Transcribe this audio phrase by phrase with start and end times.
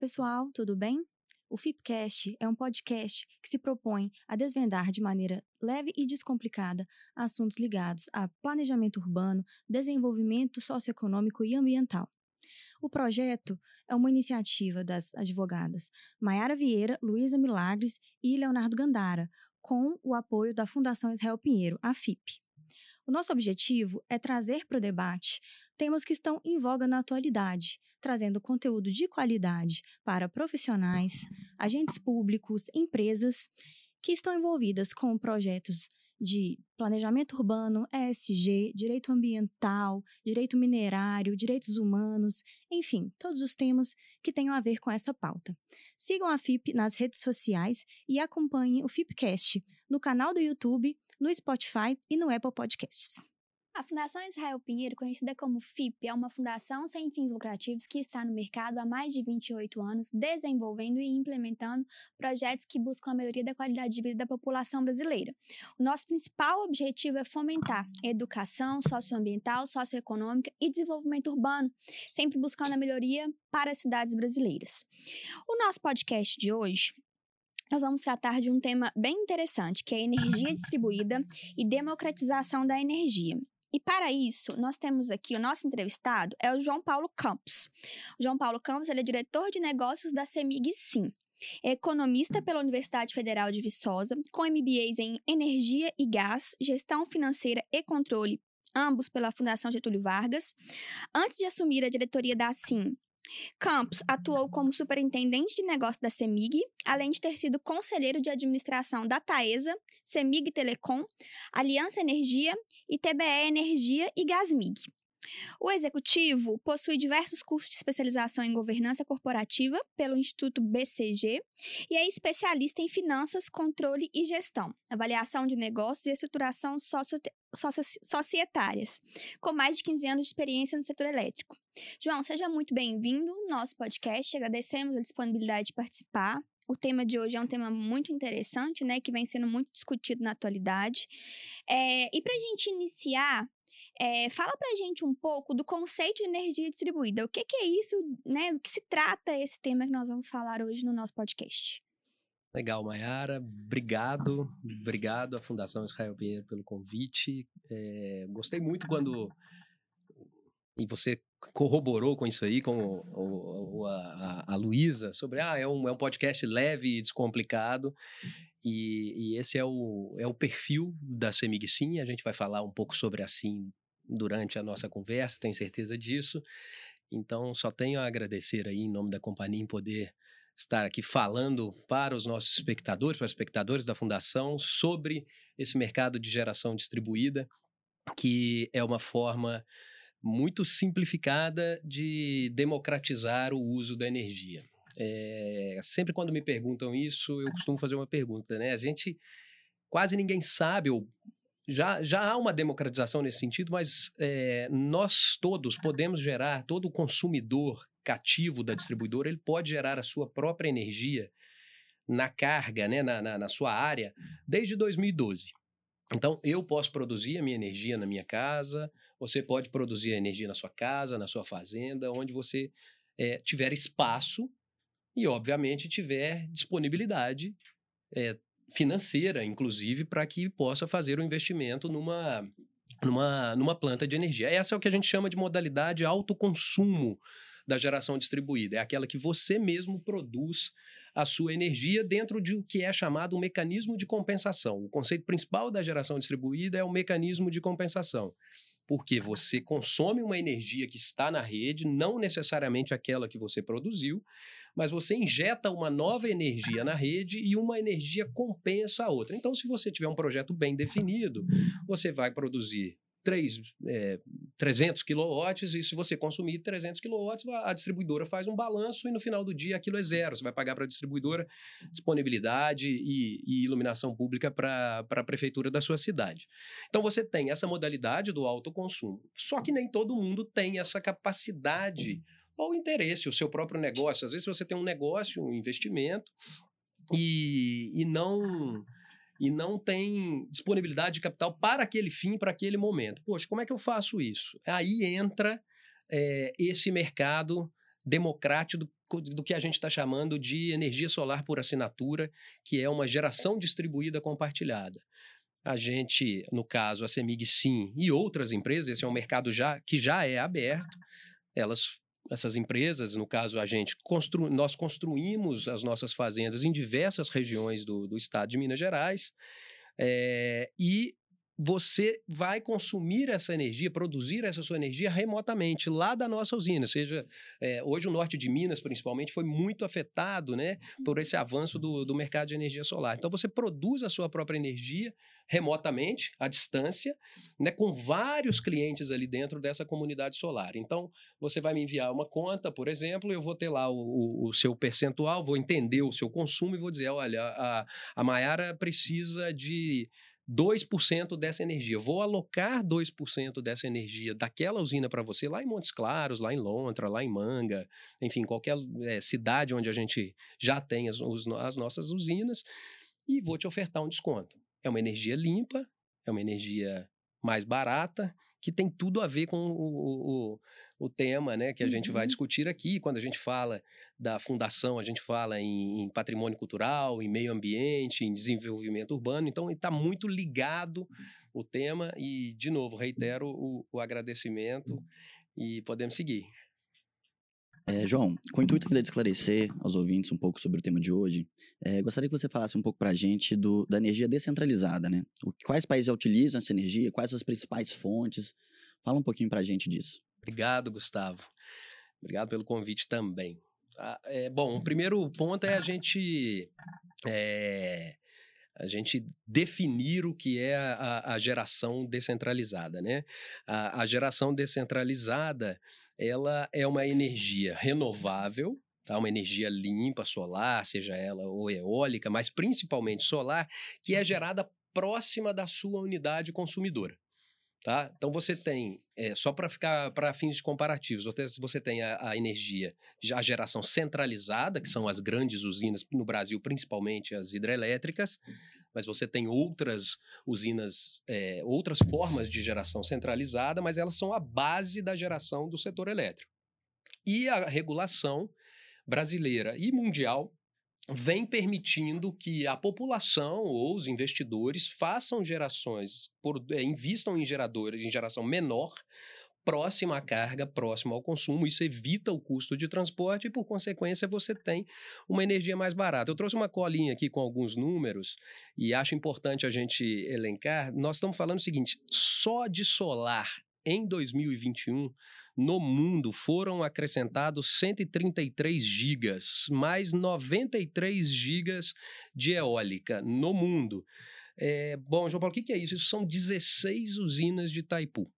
[0.00, 1.04] pessoal, tudo bem?
[1.50, 6.88] O FIPcast é um podcast que se propõe a desvendar de maneira leve e descomplicada
[7.14, 12.08] assuntos ligados a planejamento urbano, desenvolvimento socioeconômico e ambiental.
[12.80, 19.30] O projeto é uma iniciativa das advogadas Maiara Vieira, Luísa Milagres e Leonardo Gandara,
[19.60, 22.40] com o apoio da Fundação Israel Pinheiro, a FIP.
[23.10, 25.40] O nosso objetivo é trazer para o debate
[25.76, 31.26] temas que estão em voga na atualidade, trazendo conteúdo de qualidade para profissionais,
[31.58, 33.50] agentes públicos, empresas
[34.00, 35.88] que estão envolvidas com projetos
[36.20, 43.92] de planejamento urbano, ESG, direito ambiental, direito minerário, direitos humanos, enfim, todos os temas
[44.22, 45.58] que tenham a ver com essa pauta.
[45.96, 51.32] Sigam a FIP nas redes sociais e acompanhem o FIPcast no canal do YouTube, no
[51.32, 53.28] Spotify e no Apple Podcasts.
[53.72, 58.24] A Fundação Israel Pinheiro, conhecida como FIP, é uma fundação sem fins lucrativos que está
[58.24, 61.86] no mercado há mais de 28 anos, desenvolvendo e implementando
[62.18, 65.34] projetos que buscam a melhoria da qualidade de vida da população brasileira.
[65.78, 71.72] O nosso principal objetivo é fomentar educação socioambiental, socioeconômica e desenvolvimento urbano,
[72.12, 74.84] sempre buscando a melhoria para as cidades brasileiras.
[75.48, 76.92] O nosso podcast de hoje
[77.70, 81.24] nós vamos tratar de um tema bem interessante, que é energia distribuída
[81.56, 83.38] e democratização da energia.
[83.72, 87.70] E para isso, nós temos aqui o nosso entrevistado é o João Paulo Campos.
[88.18, 91.12] O João Paulo Campos ele é diretor de negócios da CEMIG Sim.
[91.64, 97.64] É economista pela Universidade Federal de Viçosa, com MBAs em Energia e Gás, Gestão Financeira
[97.72, 98.40] e Controle,
[98.76, 100.54] ambos pela Fundação Getúlio Vargas.
[101.14, 102.96] Antes de assumir a diretoria da SIM,
[103.58, 109.06] Campos atuou como superintendente de negócios da CEMIG, além de ter sido conselheiro de administração
[109.06, 111.04] da Taesa, CEMIG Telecom,
[111.52, 112.54] Aliança Energia
[112.88, 114.92] e TBE Energia e Gasmig.
[115.60, 121.42] O executivo possui diversos cursos de especialização em governança corporativa pelo Instituto BCG
[121.90, 126.76] e é especialista em finanças, controle e gestão, avaliação de negócios e estruturação
[128.02, 129.00] societárias,
[129.40, 131.56] com mais de 15 anos de experiência no setor elétrico.
[132.02, 134.36] João, seja muito bem-vindo ao nosso podcast.
[134.36, 136.40] Agradecemos a disponibilidade de participar.
[136.66, 140.22] O tema de hoje é um tema muito interessante, né, que vem sendo muito discutido
[140.22, 141.08] na atualidade.
[141.68, 143.48] É, e para a gente iniciar,
[144.00, 147.22] é, fala para a gente um pouco do conceito de energia distribuída.
[147.22, 148.50] O que, que é isso, né?
[148.54, 151.82] O que se trata esse tema que nós vamos falar hoje no nosso podcast?
[152.54, 153.36] Legal, Mayara.
[153.36, 154.50] Obrigado.
[154.80, 157.46] Obrigado à Fundação Israel Pinheiro pelo convite.
[157.70, 159.30] É, gostei muito quando.
[160.78, 161.20] E você
[161.52, 165.92] corroborou com isso aí, com o, o, a, a Luísa, sobre ah, é um, é
[165.92, 167.94] um podcast leve e descomplicado.
[168.64, 172.00] E, e, esse é o, é o perfil da Semig Sim.
[172.00, 173.70] A gente vai falar um pouco sobre assim
[174.10, 176.42] durante a nossa conversa, tenho certeza disso.
[177.10, 180.14] Então, só tenho a agradecer aí em nome da companhia em poder
[180.56, 185.26] estar aqui falando para os nossos espectadores, para os espectadores da Fundação, sobre
[185.58, 187.48] esse mercado de geração distribuída,
[188.16, 189.64] que é uma forma
[190.22, 194.62] muito simplificada de democratizar o uso da energia.
[194.96, 198.72] É, sempre quando me perguntam isso, eu costumo fazer uma pergunta, né?
[198.72, 199.18] A gente
[199.88, 201.08] quase ninguém sabe, ou
[201.70, 207.88] já, já há uma democratização nesse sentido, mas é, nós todos podemos gerar, todo consumidor
[208.02, 211.30] cativo da distribuidora, ele pode gerar a sua própria energia
[212.08, 214.12] na carga, né, na, na, na sua área,
[214.46, 215.52] desde 2012.
[216.14, 220.48] Então, eu posso produzir a minha energia na minha casa, você pode produzir a energia
[220.48, 222.72] na sua casa, na sua fazenda, onde você
[223.16, 224.50] é, tiver espaço
[225.16, 227.54] e, obviamente, tiver disponibilidade
[228.16, 228.36] é,
[228.74, 232.48] financeira, inclusive, para que possa fazer o um investimento numa,
[233.02, 234.48] numa, numa planta de energia.
[234.48, 237.18] Essa é o que a gente chama de modalidade autoconsumo
[237.66, 238.76] da geração distribuída.
[238.76, 240.72] É aquela que você mesmo produz
[241.14, 244.84] a sua energia dentro de o que é chamado um mecanismo de compensação.
[244.84, 248.32] O conceito principal da geração distribuída é o mecanismo de compensação
[248.90, 254.20] porque você consome uma energia que está na rede, não necessariamente aquela que você produziu,
[254.76, 259.36] mas você injeta uma nova energia na rede e uma energia compensa a outra.
[259.36, 261.44] Então, se você tiver um projeto bem definido,
[261.86, 264.20] você vai produzir 3, é,
[264.56, 269.20] 300 quilowatts e se você consumir 300 quilowatts, a distribuidora faz um balanço e no
[269.20, 270.36] final do dia aquilo é zero.
[270.36, 271.46] Você vai pagar para a distribuidora
[271.90, 276.48] disponibilidade e, e iluminação pública para a prefeitura da sua cidade.
[276.88, 279.20] Então você tem essa modalidade do autoconsumo.
[279.36, 282.22] Só que nem todo mundo tem essa capacidade
[282.60, 284.26] ou interesse, o seu próprio negócio.
[284.26, 286.30] Às vezes você tem um negócio, um investimento
[287.12, 288.84] e, e não
[289.40, 293.22] e não tem disponibilidade de capital para aquele fim, para aquele momento.
[293.24, 294.60] Poxa, como é que eu faço isso?
[294.66, 295.58] Aí entra
[296.10, 297.72] é, esse mercado
[298.04, 302.30] democrático, do que a gente está chamando de energia solar por assinatura,
[302.62, 305.00] que é uma geração distribuída compartilhada.
[305.64, 309.80] A gente, no caso, a Semig Sim e outras empresas, esse é um mercado já
[309.80, 310.98] que já é aberto,
[311.54, 311.98] elas
[312.30, 317.84] essas empresas, no caso a gente, constru, nós construímos as nossas fazendas em diversas regiões
[317.84, 319.32] do, do estado de Minas Gerais
[319.98, 321.14] é, e
[321.62, 326.86] você vai consumir essa energia, produzir essa sua energia remotamente lá da nossa usina.
[326.86, 327.26] Seja,
[327.60, 332.06] é, hoje o norte de Minas, principalmente, foi muito afetado né, por esse avanço do,
[332.06, 333.18] do mercado de energia solar.
[333.18, 335.12] Então, você produz a sua própria energia
[335.46, 337.14] remotamente, à distância,
[337.58, 340.76] né, com vários clientes ali dentro dessa comunidade solar.
[340.76, 344.48] Então, você vai me enviar uma conta, por exemplo, eu vou ter lá o, o,
[344.48, 347.86] o seu percentual, vou entender o seu consumo e vou dizer, olha, a,
[348.16, 350.08] a Maiara precisa de
[350.50, 351.98] 2% dessa energia.
[351.98, 356.58] Vou alocar 2% dessa energia daquela usina para você lá em Montes Claros, lá em
[356.58, 357.88] Lontra, lá em Manga,
[358.20, 362.64] enfim, qualquer é, cidade onde a gente já tem as, os, as nossas usinas,
[363.28, 364.58] e vou te ofertar um desconto.
[364.82, 365.86] É uma energia limpa,
[366.26, 367.08] é uma energia
[367.40, 370.60] mais barata, que tem tudo a ver com o, o, o
[371.08, 371.92] tema né, que a uhum.
[371.92, 372.26] gente vai uhum.
[372.26, 373.00] discutir aqui.
[373.00, 373.82] Quando a gente fala
[374.18, 379.48] da fundação, a gente fala em, em patrimônio cultural, em meio ambiente, em desenvolvimento urbano.
[379.48, 381.08] Então, está muito ligado
[381.54, 382.12] o tema.
[382.16, 385.02] E, de novo, reitero o, o agradecimento
[385.56, 386.46] e podemos seguir.
[387.86, 391.10] É, João, com o intuito de esclarecer aos ouvintes um pouco sobre o tema de
[391.10, 391.48] hoje,
[391.84, 395.24] é, gostaria que você falasse um pouco para a gente do, da energia descentralizada, né?
[395.44, 398.54] O, quais países utilizam essa energia, quais são as principais fontes?
[399.02, 400.20] Fala um pouquinho para a gente disso.
[400.42, 401.42] Obrigado, Gustavo.
[402.22, 403.60] Obrigado pelo convite também.
[403.98, 406.70] Ah, é, bom, o primeiro ponto é a gente
[407.26, 408.16] é,
[408.76, 413.24] a gente definir o que é a, a geração descentralizada, né?
[413.66, 415.78] A, a, geração descentralizada,
[416.18, 419.18] ela é uma energia renovável, tá?
[419.18, 423.68] Uma energia limpa, solar, seja ela ou eólica, mas principalmente solar,
[424.02, 427.16] que é gerada próxima da sua unidade consumidora.
[427.82, 428.12] Tá?
[428.14, 431.24] Então você tem, é, só para ficar para fins comparativos,
[431.58, 432.94] você tem a, a, energia,
[433.34, 438.38] a geração centralizada, que são as grandes usinas no Brasil, principalmente as hidrelétricas,
[438.94, 444.40] mas você tem outras usinas, é, outras formas de geração centralizada, mas elas são a
[444.40, 446.52] base da geração do setor elétrico.
[447.24, 448.50] E a regulação
[449.06, 450.54] brasileira e mundial
[451.12, 458.04] vem permitindo que a população ou os investidores façam gerações, por, é, invistam em geradores
[458.04, 458.94] em geração menor,
[459.64, 461.66] próxima à carga, próxima ao consumo.
[461.66, 464.86] Isso evita o custo de transporte e, por consequência, você tem
[465.28, 466.30] uma energia mais barata.
[466.30, 468.36] Eu trouxe uma colinha aqui com alguns números
[468.76, 470.92] e acho importante a gente elencar.
[470.92, 475.12] Nós estamos falando o seguinte: só de solar em 2021
[475.56, 481.92] no mundo foram acrescentados 133 gigas, mais 93 gigas
[482.34, 484.04] de eólica no mundo.
[484.56, 485.94] É, bom, João Paulo, o que é isso?
[485.94, 488.30] Isso são 16 usinas de Itaipu.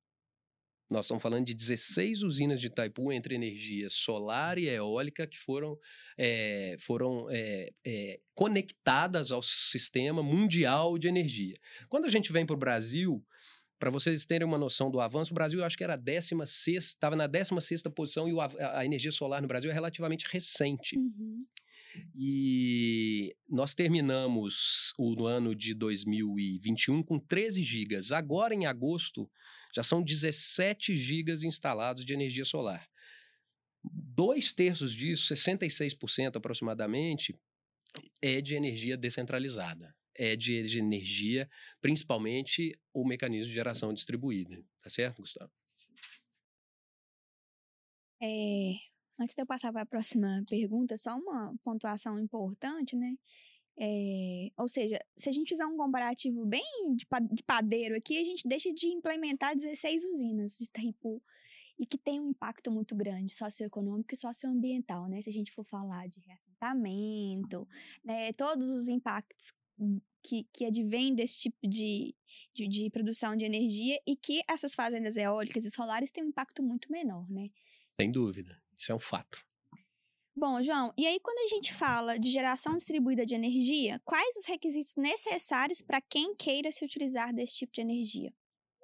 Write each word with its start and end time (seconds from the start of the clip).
Nós 0.88 1.06
estamos 1.06 1.22
falando 1.22 1.46
de 1.46 1.54
16 1.54 2.22
usinas 2.22 2.60
de 2.60 2.66
Itaipu 2.66 3.12
entre 3.12 3.34
energia 3.34 3.88
solar 3.88 4.58
e 4.58 4.68
eólica 4.68 5.26
que 5.26 5.38
foram, 5.38 5.78
é, 6.18 6.76
foram 6.80 7.28
é, 7.30 7.72
é, 7.84 8.20
conectadas 8.34 9.32
ao 9.32 9.42
sistema 9.42 10.22
mundial 10.22 10.98
de 10.98 11.08
energia. 11.08 11.56
Quando 11.88 12.04
a 12.04 12.10
gente 12.10 12.30
vem 12.30 12.44
para 12.44 12.54
o 12.54 12.58
Brasil, 12.58 13.24
para 13.82 13.90
vocês 13.90 14.24
terem 14.24 14.46
uma 14.46 14.56
noção 14.56 14.92
do 14.92 15.00
avanço, 15.00 15.32
o 15.32 15.34
Brasil 15.34 15.58
eu 15.58 15.66
acho 15.66 15.76
que 15.76 15.82
era 15.82 15.96
16, 15.96 16.84
estava 16.84 17.16
na 17.16 17.26
16 17.26 17.82
posição 17.92 18.28
e 18.28 18.32
o, 18.32 18.40
a, 18.40 18.48
a, 18.78 18.84
energia 18.84 19.10
solar 19.10 19.42
no 19.42 19.48
Brasil 19.48 19.72
é 19.72 19.74
relativamente 19.74 20.24
recente. 20.30 20.96
Uhum. 20.96 21.44
E 22.14 23.34
nós 23.48 23.74
terminamos 23.74 24.94
o 24.96 25.26
ano 25.26 25.52
de 25.52 25.74
2021 25.74 27.02
com 27.02 27.18
13 27.18 27.60
gigas. 27.64 28.12
Agora, 28.12 28.54
em 28.54 28.66
agosto, 28.66 29.28
já 29.74 29.82
são 29.82 30.00
17 30.00 30.94
gigas 30.94 31.42
instalados 31.42 32.04
de 32.04 32.14
energia 32.14 32.44
solar. 32.44 32.86
Dois 33.82 34.52
terços 34.52 34.92
disso, 34.94 35.34
66% 35.34 36.36
aproximadamente, 36.36 37.34
é 38.22 38.40
de 38.40 38.54
energia 38.54 38.96
descentralizada 38.96 39.92
é 40.14 40.36
de, 40.36 40.78
energia, 40.78 41.48
principalmente 41.80 42.78
o 42.92 43.04
mecanismo 43.04 43.46
de 43.46 43.54
geração 43.54 43.92
distribuída. 43.92 44.62
Tá 44.82 44.88
certo, 44.88 45.22
Gustavo? 45.22 45.50
É, 48.20 48.74
antes 49.18 49.34
de 49.34 49.42
eu 49.42 49.46
passar 49.46 49.72
para 49.72 49.82
a 49.82 49.86
próxima 49.86 50.44
pergunta, 50.48 50.96
só 50.96 51.16
uma 51.16 51.54
pontuação 51.64 52.18
importante, 52.18 52.96
né? 52.96 53.16
É, 53.78 54.50
ou 54.58 54.68
seja, 54.68 54.98
se 55.16 55.28
a 55.28 55.32
gente 55.32 55.48
fizer 55.48 55.64
um 55.66 55.76
comparativo 55.76 56.44
bem 56.44 56.62
de, 56.94 57.06
de 57.32 57.42
padeiro 57.42 57.96
aqui, 57.96 58.18
a 58.18 58.24
gente 58.24 58.46
deixa 58.46 58.72
de 58.72 58.86
implementar 58.88 59.56
16 59.56 60.04
usinas 60.04 60.56
de 60.58 60.64
Itaipu 60.64 61.22
e 61.78 61.86
que 61.86 61.96
tem 61.98 62.20
um 62.20 62.30
impacto 62.30 62.70
muito 62.70 62.94
grande 62.94 63.32
socioeconômico 63.34 64.12
e 64.12 64.16
socioambiental, 64.16 65.08
né? 65.08 65.20
Se 65.20 65.30
a 65.30 65.32
gente 65.32 65.50
for 65.50 65.64
falar 65.64 66.06
de 66.06 66.20
reassentamento, 66.20 67.66
né? 68.04 68.32
todos 68.34 68.68
os 68.68 68.88
impactos 68.88 69.50
que, 70.22 70.44
que 70.52 70.64
advém 70.64 71.14
desse 71.14 71.38
tipo 71.38 71.66
de, 71.66 72.14
de, 72.54 72.68
de, 72.68 72.90
produção 72.90 73.36
de 73.36 73.44
energia 73.44 74.00
e 74.06 74.16
que 74.16 74.40
essas 74.48 74.74
fazendas 74.74 75.16
eólicas 75.16 75.64
e 75.64 75.70
solares 75.70 76.10
têm 76.10 76.24
um 76.24 76.28
impacto 76.28 76.62
muito 76.62 76.90
menor, 76.90 77.28
né? 77.28 77.50
Sem 77.88 78.10
dúvida, 78.10 78.56
isso 78.78 78.92
é 78.92 78.94
um 78.94 79.00
fato. 79.00 79.44
Bom, 80.34 80.62
João, 80.62 80.94
e 80.96 81.06
aí 81.06 81.20
quando 81.20 81.38
a 81.44 81.54
gente 81.54 81.74
fala 81.74 82.18
de 82.18 82.30
geração 82.30 82.76
distribuída 82.76 83.26
de 83.26 83.34
energia, 83.34 84.00
quais 84.04 84.34
os 84.36 84.46
requisitos 84.46 84.94
necessários 84.96 85.82
para 85.82 86.00
quem 86.00 86.34
queira 86.34 86.70
se 86.70 86.84
utilizar 86.84 87.34
desse 87.34 87.54
tipo 87.54 87.72
de 87.72 87.82
energia? 87.82 88.32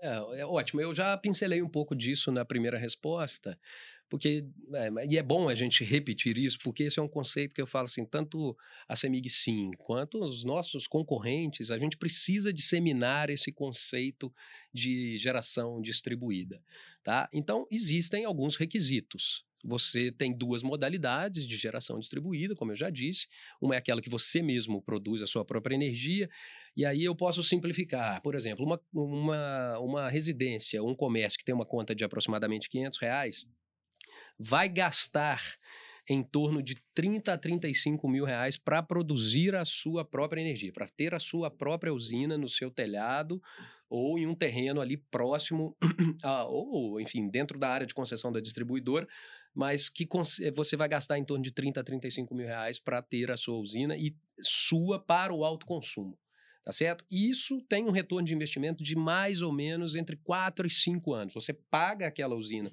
É, 0.00 0.40
é 0.40 0.46
ótimo, 0.46 0.80
eu 0.80 0.92
já 0.92 1.16
pincelei 1.16 1.62
um 1.62 1.68
pouco 1.68 1.96
disso 1.96 2.30
na 2.30 2.44
primeira 2.44 2.78
resposta, 2.78 3.58
porque 4.08 4.44
é, 4.74 5.06
e 5.08 5.18
é 5.18 5.22
bom 5.22 5.48
a 5.48 5.54
gente 5.54 5.84
repetir 5.84 6.38
isso, 6.38 6.58
porque 6.62 6.84
esse 6.84 6.98
é 6.98 7.02
um 7.02 7.08
conceito 7.08 7.54
que 7.54 7.60
eu 7.60 7.66
falo 7.66 7.84
assim, 7.84 8.04
tanto 8.04 8.56
a 8.88 8.96
Semig 8.96 9.28
Sim 9.28 9.70
quanto 9.78 10.18
os 10.18 10.44
nossos 10.44 10.86
concorrentes, 10.86 11.70
a 11.70 11.78
gente 11.78 11.96
precisa 11.96 12.52
disseminar 12.52 13.30
esse 13.30 13.52
conceito 13.52 14.32
de 14.72 15.18
geração 15.18 15.80
distribuída, 15.80 16.62
tá? 17.02 17.28
Então 17.32 17.66
existem 17.70 18.24
alguns 18.24 18.56
requisitos, 18.56 19.44
você 19.64 20.12
tem 20.12 20.32
duas 20.32 20.62
modalidades 20.62 21.46
de 21.46 21.56
geração 21.56 21.98
distribuída, 21.98 22.54
como 22.54 22.72
eu 22.72 22.76
já 22.76 22.90
disse. 22.90 23.26
Uma 23.60 23.74
é 23.74 23.78
aquela 23.78 24.00
que 24.00 24.08
você 24.08 24.40
mesmo 24.40 24.80
produz 24.80 25.20
a 25.20 25.26
sua 25.26 25.44
própria 25.44 25.74
energia, 25.74 26.30
e 26.76 26.84
aí 26.84 27.04
eu 27.04 27.14
posso 27.14 27.42
simplificar. 27.42 28.22
Por 28.22 28.34
exemplo, 28.34 28.64
uma, 28.64 28.80
uma, 28.92 29.78
uma 29.80 30.08
residência, 30.08 30.82
um 30.82 30.94
comércio 30.94 31.38
que 31.38 31.44
tem 31.44 31.54
uma 31.54 31.66
conta 31.66 31.94
de 31.94 32.04
aproximadamente 32.04 32.68
500 32.68 32.98
reais, 33.00 33.46
vai 34.38 34.68
gastar 34.68 35.42
em 36.08 36.22
torno 36.22 36.62
de 36.62 36.76
30 36.94 37.34
a 37.34 37.38
35 37.38 38.08
mil 38.08 38.24
reais 38.24 38.56
para 38.56 38.82
produzir 38.82 39.54
a 39.54 39.64
sua 39.64 40.04
própria 40.04 40.40
energia, 40.40 40.72
para 40.72 40.88
ter 40.88 41.14
a 41.14 41.18
sua 41.18 41.50
própria 41.50 41.92
usina 41.92 42.38
no 42.38 42.48
seu 42.48 42.70
telhado 42.70 43.42
ou 43.90 44.18
em 44.18 44.26
um 44.26 44.34
terreno 44.34 44.80
ali 44.80 44.96
próximo, 44.96 45.76
a, 46.22 46.44
ou 46.44 47.00
enfim, 47.00 47.28
dentro 47.28 47.58
da 47.58 47.68
área 47.68 47.86
de 47.86 47.94
concessão 47.94 48.32
da 48.32 48.40
distribuidora, 48.40 49.06
mas 49.54 49.88
que 49.88 50.06
você 50.54 50.76
vai 50.76 50.88
gastar 50.88 51.18
em 51.18 51.24
torno 51.24 51.42
de 51.42 51.50
30 51.50 51.80
a 51.80 51.84
35 51.84 52.34
mil 52.34 52.46
reais 52.46 52.78
para 52.78 53.02
ter 53.02 53.30
a 53.30 53.36
sua 53.36 53.58
usina 53.58 53.96
e 53.96 54.14
sua 54.40 54.98
para 54.98 55.32
o 55.32 55.44
autoconsumo. 55.44 56.18
Tá 56.64 56.72
certo? 56.72 57.02
Isso 57.10 57.62
tem 57.62 57.86
um 57.86 57.90
retorno 57.90 58.26
de 58.26 58.34
investimento 58.34 58.84
de 58.84 58.94
mais 58.94 59.40
ou 59.40 59.50
menos 59.50 59.94
entre 59.94 60.16
4 60.16 60.66
e 60.66 60.70
5 60.70 61.14
anos. 61.14 61.32
Você 61.32 61.54
paga 61.54 62.06
aquela 62.06 62.36
usina 62.36 62.70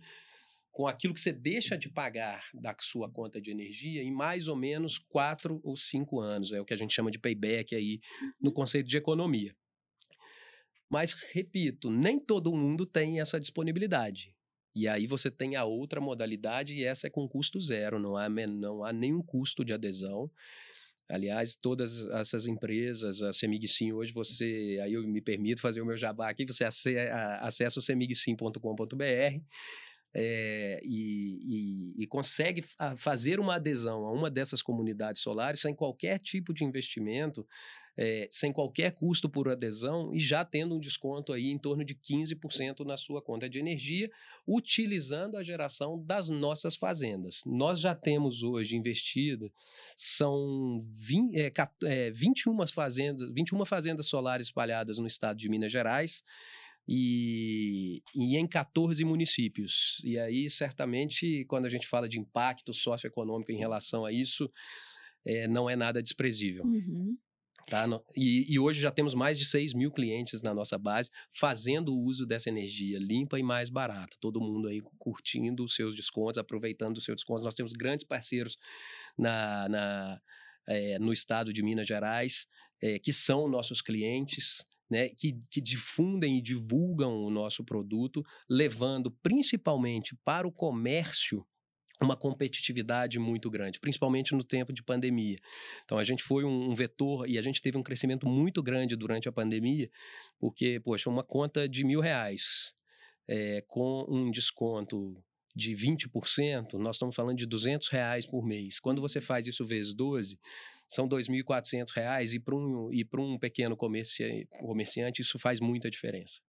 com 0.76 0.90
aquilo 0.90 1.14
que 1.14 1.22
você 1.22 1.32
deixa 1.32 1.78
de 1.78 1.88
pagar 1.88 2.50
da 2.54 2.76
sua 2.82 3.10
conta 3.10 3.40
de 3.40 3.50
energia 3.50 4.04
em 4.04 4.12
mais 4.12 4.50
ou 4.50 4.58
menos 4.58 4.98
4 4.98 5.62
ou 5.64 5.74
5 5.74 6.20
anos. 6.20 6.52
É 6.52 6.60
o 6.60 6.66
que 6.66 6.74
a 6.74 6.78
gente 6.78 6.94
chama 6.94 7.10
de 7.10 7.18
payback 7.18 7.74
aí 7.74 8.02
no 8.42 8.50
uhum. 8.50 8.54
conceito 8.54 8.86
de 8.86 8.98
economia. 8.98 9.56
Mas, 10.90 11.14
repito, 11.32 11.90
nem 11.90 12.20
todo 12.20 12.54
mundo 12.54 12.86
tem 12.86 13.22
essa 13.22 13.40
disponibilidade. 13.40 14.36
E 14.76 14.86
aí 14.86 15.08
você 15.08 15.32
tem 15.32 15.56
a 15.56 15.64
outra 15.64 16.02
modalidade 16.02 16.76
e 16.76 16.84
essa 16.84 17.08
é 17.08 17.10
com 17.10 17.26
custo 17.26 17.58
zero, 17.62 17.98
não 17.98 18.18
há, 18.18 18.28
não 18.28 18.84
há 18.84 18.92
nenhum 18.92 19.22
custo 19.22 19.64
de 19.64 19.72
adesão. 19.72 20.30
Aliás, 21.08 21.56
todas 21.56 22.06
essas 22.08 22.48
empresas, 22.48 23.22
a 23.22 23.32
Semig 23.32 23.66
Sim, 23.66 23.94
hoje 23.94 24.12
você, 24.12 24.78
aí 24.84 24.92
eu 24.92 25.08
me 25.08 25.22
permito 25.22 25.62
fazer 25.62 25.80
o 25.80 25.86
meu 25.86 25.98
jabá 25.98 26.30
aqui, 26.30 26.46
você 26.46 26.66
acessa 26.66 27.80
o 27.80 27.82
semigsim.com.br 27.82 29.40
é, 30.18 30.80
e, 30.82 31.94
e, 31.98 32.04
e, 32.04 32.08
consegue 32.08 32.64
fazer 32.96 33.38
uma 33.38 33.56
adesão 33.56 34.06
a 34.06 34.14
uma 34.14 34.32
dessas 34.32 34.62
comunidades 34.62 35.22
solares 35.22 35.60
sem 35.60 35.76
qualquer 35.76 36.20
tipo 36.20 36.54
de 36.54 36.64
investimento, 36.64 37.46
é, 37.98 38.26
sem 38.32 38.54
qualquer 38.54 38.94
custo 38.94 39.30
por 39.30 39.50
adesão 39.50 40.14
e 40.14 40.20
já 40.22 40.46
tendo 40.46 40.74
um 40.74 40.80
desconto 40.80 41.34
aí 41.34 41.52
em 41.52 41.58
torno 41.58 41.84
de 41.84 41.96
15% 41.96 42.86
na 42.86 42.96
sua 42.96 43.22
conta 43.22 43.50
de 43.50 43.60
energia, 43.60 44.10
utilizando 44.48 45.36
a 45.36 45.44
geração 45.44 46.02
das 46.02 46.30
nossas 46.30 46.78
fazendas. 46.78 47.42
Nós 47.46 47.82
já 47.82 47.94
temos 47.94 48.42
hoje 48.42 48.78
investido, 48.78 49.52
são 49.98 50.80
20, 50.82 51.36
é, 51.36 51.52
é, 51.84 52.12
21, 52.12 52.66
fazendas, 52.68 53.30
21 53.34 53.66
fazendas 53.66 54.06
solares 54.06 54.48
espalhadas 54.48 54.98
no 54.98 55.08
estado 55.08 55.38
de 55.38 55.50
Minas 55.50 55.74
Gerais 55.74 56.24
e, 56.88 58.02
e, 58.16 58.38
em 58.38 58.48
14 58.48 59.04
municípios. 59.04 60.02
E 60.04 60.18
aí, 60.20 60.50
certamente, 60.50 61.46
quando 61.46 61.66
a 61.66 61.70
gente 61.70 61.88
fala 61.88 62.08
de 62.08 62.20
impacto 62.20 62.74
socioeconômico 62.74 63.52
em 63.52 63.58
relação 63.58 64.06
a 64.06 64.12
isso, 64.12 64.52
é, 65.26 65.48
não 65.48 65.70
é 65.70 65.76
nada 65.76 66.02
desprezível. 66.02 66.64
Uhum. 66.64 67.18
Tá? 67.68 67.88
E, 68.16 68.54
e, 68.54 68.60
hoje 68.60 68.80
já 68.80 68.92
temos 68.92 69.16
mais 69.16 69.40
de 69.40 69.46
6 69.46 69.74
mil 69.74 69.90
clientes 69.90 70.44
na 70.44 70.54
nossa 70.54 70.78
base 70.78 71.10
fazendo 71.32 71.98
uso 71.98 72.24
dessa 72.24 72.48
energia 72.48 73.00
limpa 73.00 73.40
e 73.40 73.44
mais 73.44 73.70
barata. 73.70 74.16
Todo 74.20 74.40
mundo 74.40 74.68
aí 74.68 74.82
curtindo 75.00 75.64
os 75.64 75.74
seus 75.74 75.96
descontos, 75.96 76.38
aproveitando 76.38 76.98
os 76.98 77.04
seus 77.04 77.16
descontos. 77.16 77.44
Nós 77.44 77.56
temos 77.56 77.74
grandes 77.74 78.06
parceiros 78.06 78.56
na, 79.18 79.68
na 79.68 80.22
é, 80.68 81.00
no 81.00 81.12
estado 81.14 81.52
de 81.52 81.64
Minas 81.64 81.88
Gerais 81.88 82.48
é, 82.82 83.00
que 83.00 83.14
são 83.14 83.48
nossos 83.48 83.82
clientes 83.82 84.66
né, 84.90 85.10
que, 85.10 85.38
que 85.50 85.62
difundem 85.62 86.38
e 86.38 86.42
divulgam 86.42 87.24
o 87.24 87.30
nosso 87.30 87.64
produto, 87.64 88.24
levando 88.50 89.12
principalmente 89.12 90.16
para 90.24 90.48
o 90.48 90.52
comércio 90.52 91.46
uma 92.02 92.16
competitividade 92.16 93.18
muito 93.18 93.50
grande, 93.50 93.80
principalmente 93.80 94.34
no 94.34 94.44
tempo 94.44 94.74
de 94.74 94.84
pandemia. 94.84 95.38
Então 95.86 95.98
a 95.98 96.04
gente 96.04 96.24
foi 96.24 96.44
um, 96.44 96.70
um, 96.72 96.76
vetor 96.76 97.28
e 97.28 97.38
a 97.38 97.42
gente 97.42 97.62
teve 97.62 97.78
um 97.78 97.84
crescimento 97.84 98.28
muito 98.28 98.62
grande 98.62 98.96
durante 98.96 99.30
a 99.30 99.32
pandemia, 99.32 99.90
porque, 100.38 100.80
poxa, 100.82 101.10
uma 101.10 101.24
conta 101.24 101.70
de 101.70 101.86
mil 101.86 102.02
reais 102.02 102.74
é, 103.28 103.64
com 103.68 104.06
um 104.10 104.30
desconto 104.30 105.16
de 105.56 105.74
20%, 105.74 106.74
nós 106.74 106.98
estamos 106.98 107.16
falando 107.16 107.38
de 107.38 107.46
200 107.46 107.88
reais 107.88 108.26
por 108.26 108.46
mês. 108.46 108.78
Quando 108.78 109.02
você 109.02 109.22
faz 109.22 109.48
isso 109.48 109.66
vezes 109.66 109.94
12, 109.94 110.38
são 110.88 111.06
R$ 111.06 111.18
2.400 111.18 112.34
e 112.34 112.40
para 112.40 112.56
um, 112.56 112.92
e 112.92 113.08
um 113.18 113.40
pequeno 113.40 113.76
comerci 113.76 114.48
comerciante 114.60 115.22
isso 115.22 115.40
faz 115.40 115.60
muita 115.60 115.90
diferença. 115.90 116.42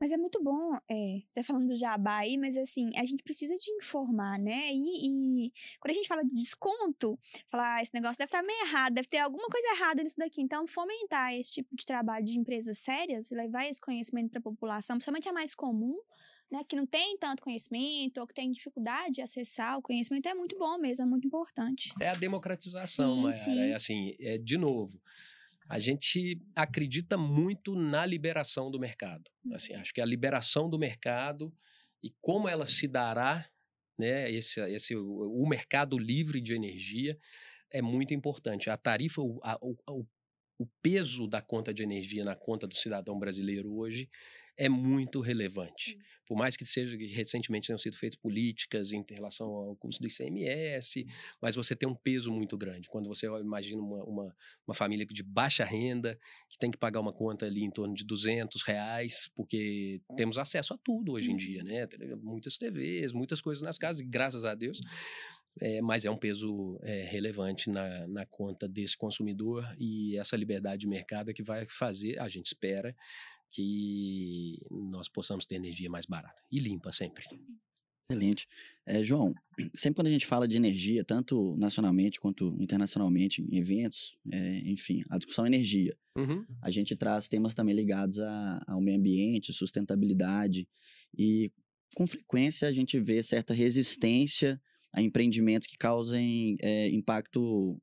Mas 0.00 0.12
é 0.12 0.16
muito 0.16 0.40
bom, 0.40 0.76
é, 0.88 1.20
você 1.24 1.40
tá 1.40 1.42
falando 1.42 1.66
do 1.66 1.76
jabá 1.76 2.18
aí, 2.18 2.38
mas 2.38 2.56
assim, 2.56 2.92
a 2.96 3.04
gente 3.04 3.24
precisa 3.24 3.56
de 3.56 3.68
informar, 3.72 4.38
né? 4.38 4.70
E, 4.72 5.46
e 5.46 5.52
quando 5.80 5.90
a 5.90 5.94
gente 5.94 6.06
fala 6.06 6.22
de 6.22 6.32
desconto, 6.32 7.18
falar, 7.50 7.76
ah, 7.76 7.82
esse 7.82 7.92
negócio 7.92 8.16
deve 8.16 8.28
estar 8.28 8.40
tá 8.40 8.46
meio 8.46 8.60
errado, 8.60 8.94
deve 8.94 9.08
ter 9.08 9.18
alguma 9.18 9.48
coisa 9.48 9.66
errada 9.74 10.00
nisso 10.00 10.14
daqui. 10.16 10.40
Então, 10.40 10.68
fomentar 10.68 11.34
esse 11.34 11.50
tipo 11.50 11.74
de 11.74 11.84
trabalho 11.84 12.24
de 12.24 12.38
empresas 12.38 12.78
sérias 12.78 13.32
e 13.32 13.34
levar 13.34 13.66
esse 13.66 13.80
conhecimento 13.80 14.30
para 14.30 14.38
a 14.38 14.42
população, 14.42 14.94
principalmente 14.94 15.28
a 15.28 15.32
mais 15.32 15.52
comum, 15.52 15.98
né, 16.50 16.64
que 16.66 16.74
não 16.74 16.86
tem 16.86 17.16
tanto 17.18 17.42
conhecimento 17.42 18.18
ou 18.18 18.26
que 18.26 18.34
tem 18.34 18.50
dificuldade 18.50 19.16
de 19.16 19.22
acessar 19.22 19.78
o 19.78 19.82
conhecimento 19.82 20.28
é 20.28 20.34
muito 20.34 20.56
bom 20.56 20.78
mesmo, 20.78 21.04
é 21.04 21.06
muito 21.06 21.26
importante. 21.26 21.92
É 22.00 22.08
a 22.08 22.14
democratização, 22.14 23.30
sim, 23.30 23.38
sim. 23.44 23.58
É 23.58 23.74
assim, 23.74 24.16
é 24.18 24.38
de 24.38 24.56
novo. 24.56 25.00
A 25.68 25.78
gente 25.78 26.40
acredita 26.56 27.18
muito 27.18 27.74
na 27.74 28.06
liberação 28.06 28.70
do 28.70 28.80
mercado. 28.80 29.30
Assim, 29.52 29.74
uhum. 29.74 29.80
acho 29.80 29.92
que 29.92 30.00
a 30.00 30.06
liberação 30.06 30.70
do 30.70 30.78
mercado 30.78 31.52
e 32.02 32.10
como 32.22 32.48
ela 32.48 32.64
se 32.64 32.88
dará, 32.88 33.46
né, 33.98 34.30
esse, 34.30 34.60
esse 34.70 34.96
o, 34.96 35.42
o 35.42 35.46
mercado 35.46 35.98
livre 35.98 36.40
de 36.40 36.54
energia 36.54 37.18
é 37.70 37.82
muito 37.82 38.14
importante. 38.14 38.70
A 38.70 38.76
tarifa, 38.78 39.20
o, 39.20 39.38
a, 39.42 39.58
o, 39.60 40.06
o 40.58 40.66
peso 40.80 41.26
da 41.26 41.42
conta 41.42 41.74
de 41.74 41.82
energia 41.82 42.24
na 42.24 42.34
conta 42.34 42.66
do 42.66 42.74
cidadão 42.74 43.18
brasileiro 43.18 43.76
hoje 43.76 44.08
é 44.58 44.68
muito 44.68 45.20
relevante. 45.20 45.96
Por 46.26 46.36
mais 46.36 46.56
que 46.56 46.66
seja 46.66 46.94
recentemente 47.14 47.68
tenham 47.68 47.78
sido 47.78 47.96
feitas 47.96 48.18
políticas 48.20 48.92
em 48.92 49.02
relação 49.08 49.48
ao 49.48 49.76
custo 49.76 50.02
do 50.02 50.08
ICMS, 50.08 51.06
mas 51.40 51.56
você 51.56 51.74
tem 51.74 51.88
um 51.88 51.94
peso 51.94 52.30
muito 52.30 52.58
grande. 52.58 52.88
Quando 52.90 53.08
você 53.08 53.26
imagina 53.26 53.80
uma, 53.80 54.04
uma, 54.04 54.36
uma, 54.66 54.74
família 54.74 55.06
de 55.06 55.22
baixa 55.22 55.64
renda, 55.64 56.18
que 56.50 56.58
tem 56.58 56.70
que 56.70 56.76
pagar 56.76 57.00
uma 57.00 57.14
conta 57.14 57.46
ali 57.46 57.64
em 57.64 57.70
torno 57.70 57.94
de 57.94 58.04
200 58.04 58.62
reais, 58.62 59.30
porque 59.34 60.02
temos 60.16 60.36
acesso 60.36 60.74
a 60.74 60.78
tudo 60.78 61.12
hoje 61.12 61.30
em 61.32 61.36
dia, 61.36 61.62
né? 61.62 61.88
Muitas 62.20 62.58
TVs, 62.58 63.12
muitas 63.12 63.40
coisas 63.40 63.62
nas 63.62 63.78
casas, 63.78 64.06
graças 64.06 64.44
a 64.44 64.54
Deus. 64.54 64.82
É, 65.60 65.80
mas 65.80 66.04
é 66.04 66.10
um 66.10 66.16
peso 66.16 66.78
é, 66.82 67.04
relevante 67.04 67.70
na, 67.70 68.06
na 68.06 68.26
conta 68.26 68.68
desse 68.68 68.96
consumidor 68.96 69.66
e 69.78 70.16
essa 70.16 70.36
liberdade 70.36 70.82
de 70.82 70.86
mercado 70.86 71.30
é 71.30 71.34
que 71.34 71.42
vai 71.42 71.66
fazer, 71.66 72.16
a 72.20 72.28
gente 72.28 72.46
espera, 72.46 72.94
que 73.50 74.58
nós 74.70 75.08
possamos 75.08 75.46
ter 75.46 75.56
energia 75.56 75.90
mais 75.90 76.06
barata 76.06 76.42
e 76.50 76.58
limpa 76.58 76.92
sempre. 76.92 77.24
Excelente. 78.10 78.46
É, 78.86 79.04
João, 79.04 79.34
sempre 79.74 79.96
quando 79.96 80.06
a 80.06 80.10
gente 80.10 80.26
fala 80.26 80.48
de 80.48 80.56
energia, 80.56 81.04
tanto 81.04 81.54
nacionalmente 81.58 82.18
quanto 82.18 82.56
internacionalmente, 82.58 83.42
em 83.42 83.58
eventos, 83.58 84.16
é, 84.32 84.60
enfim, 84.60 85.02
a 85.10 85.18
discussão 85.18 85.44
é 85.44 85.48
energia. 85.48 85.94
Uhum. 86.16 86.42
A 86.62 86.70
gente 86.70 86.96
traz 86.96 87.28
temas 87.28 87.52
também 87.52 87.74
ligados 87.74 88.18
a, 88.18 88.64
ao 88.66 88.80
meio 88.80 88.98
ambiente, 88.98 89.52
sustentabilidade, 89.52 90.66
e 91.16 91.52
com 91.94 92.06
frequência 92.06 92.66
a 92.66 92.72
gente 92.72 92.98
vê 92.98 93.22
certa 93.22 93.52
resistência 93.52 94.58
a 94.90 95.02
empreendimentos 95.02 95.66
que 95.66 95.76
causem 95.76 96.56
é, 96.62 96.88
impacto 96.88 97.78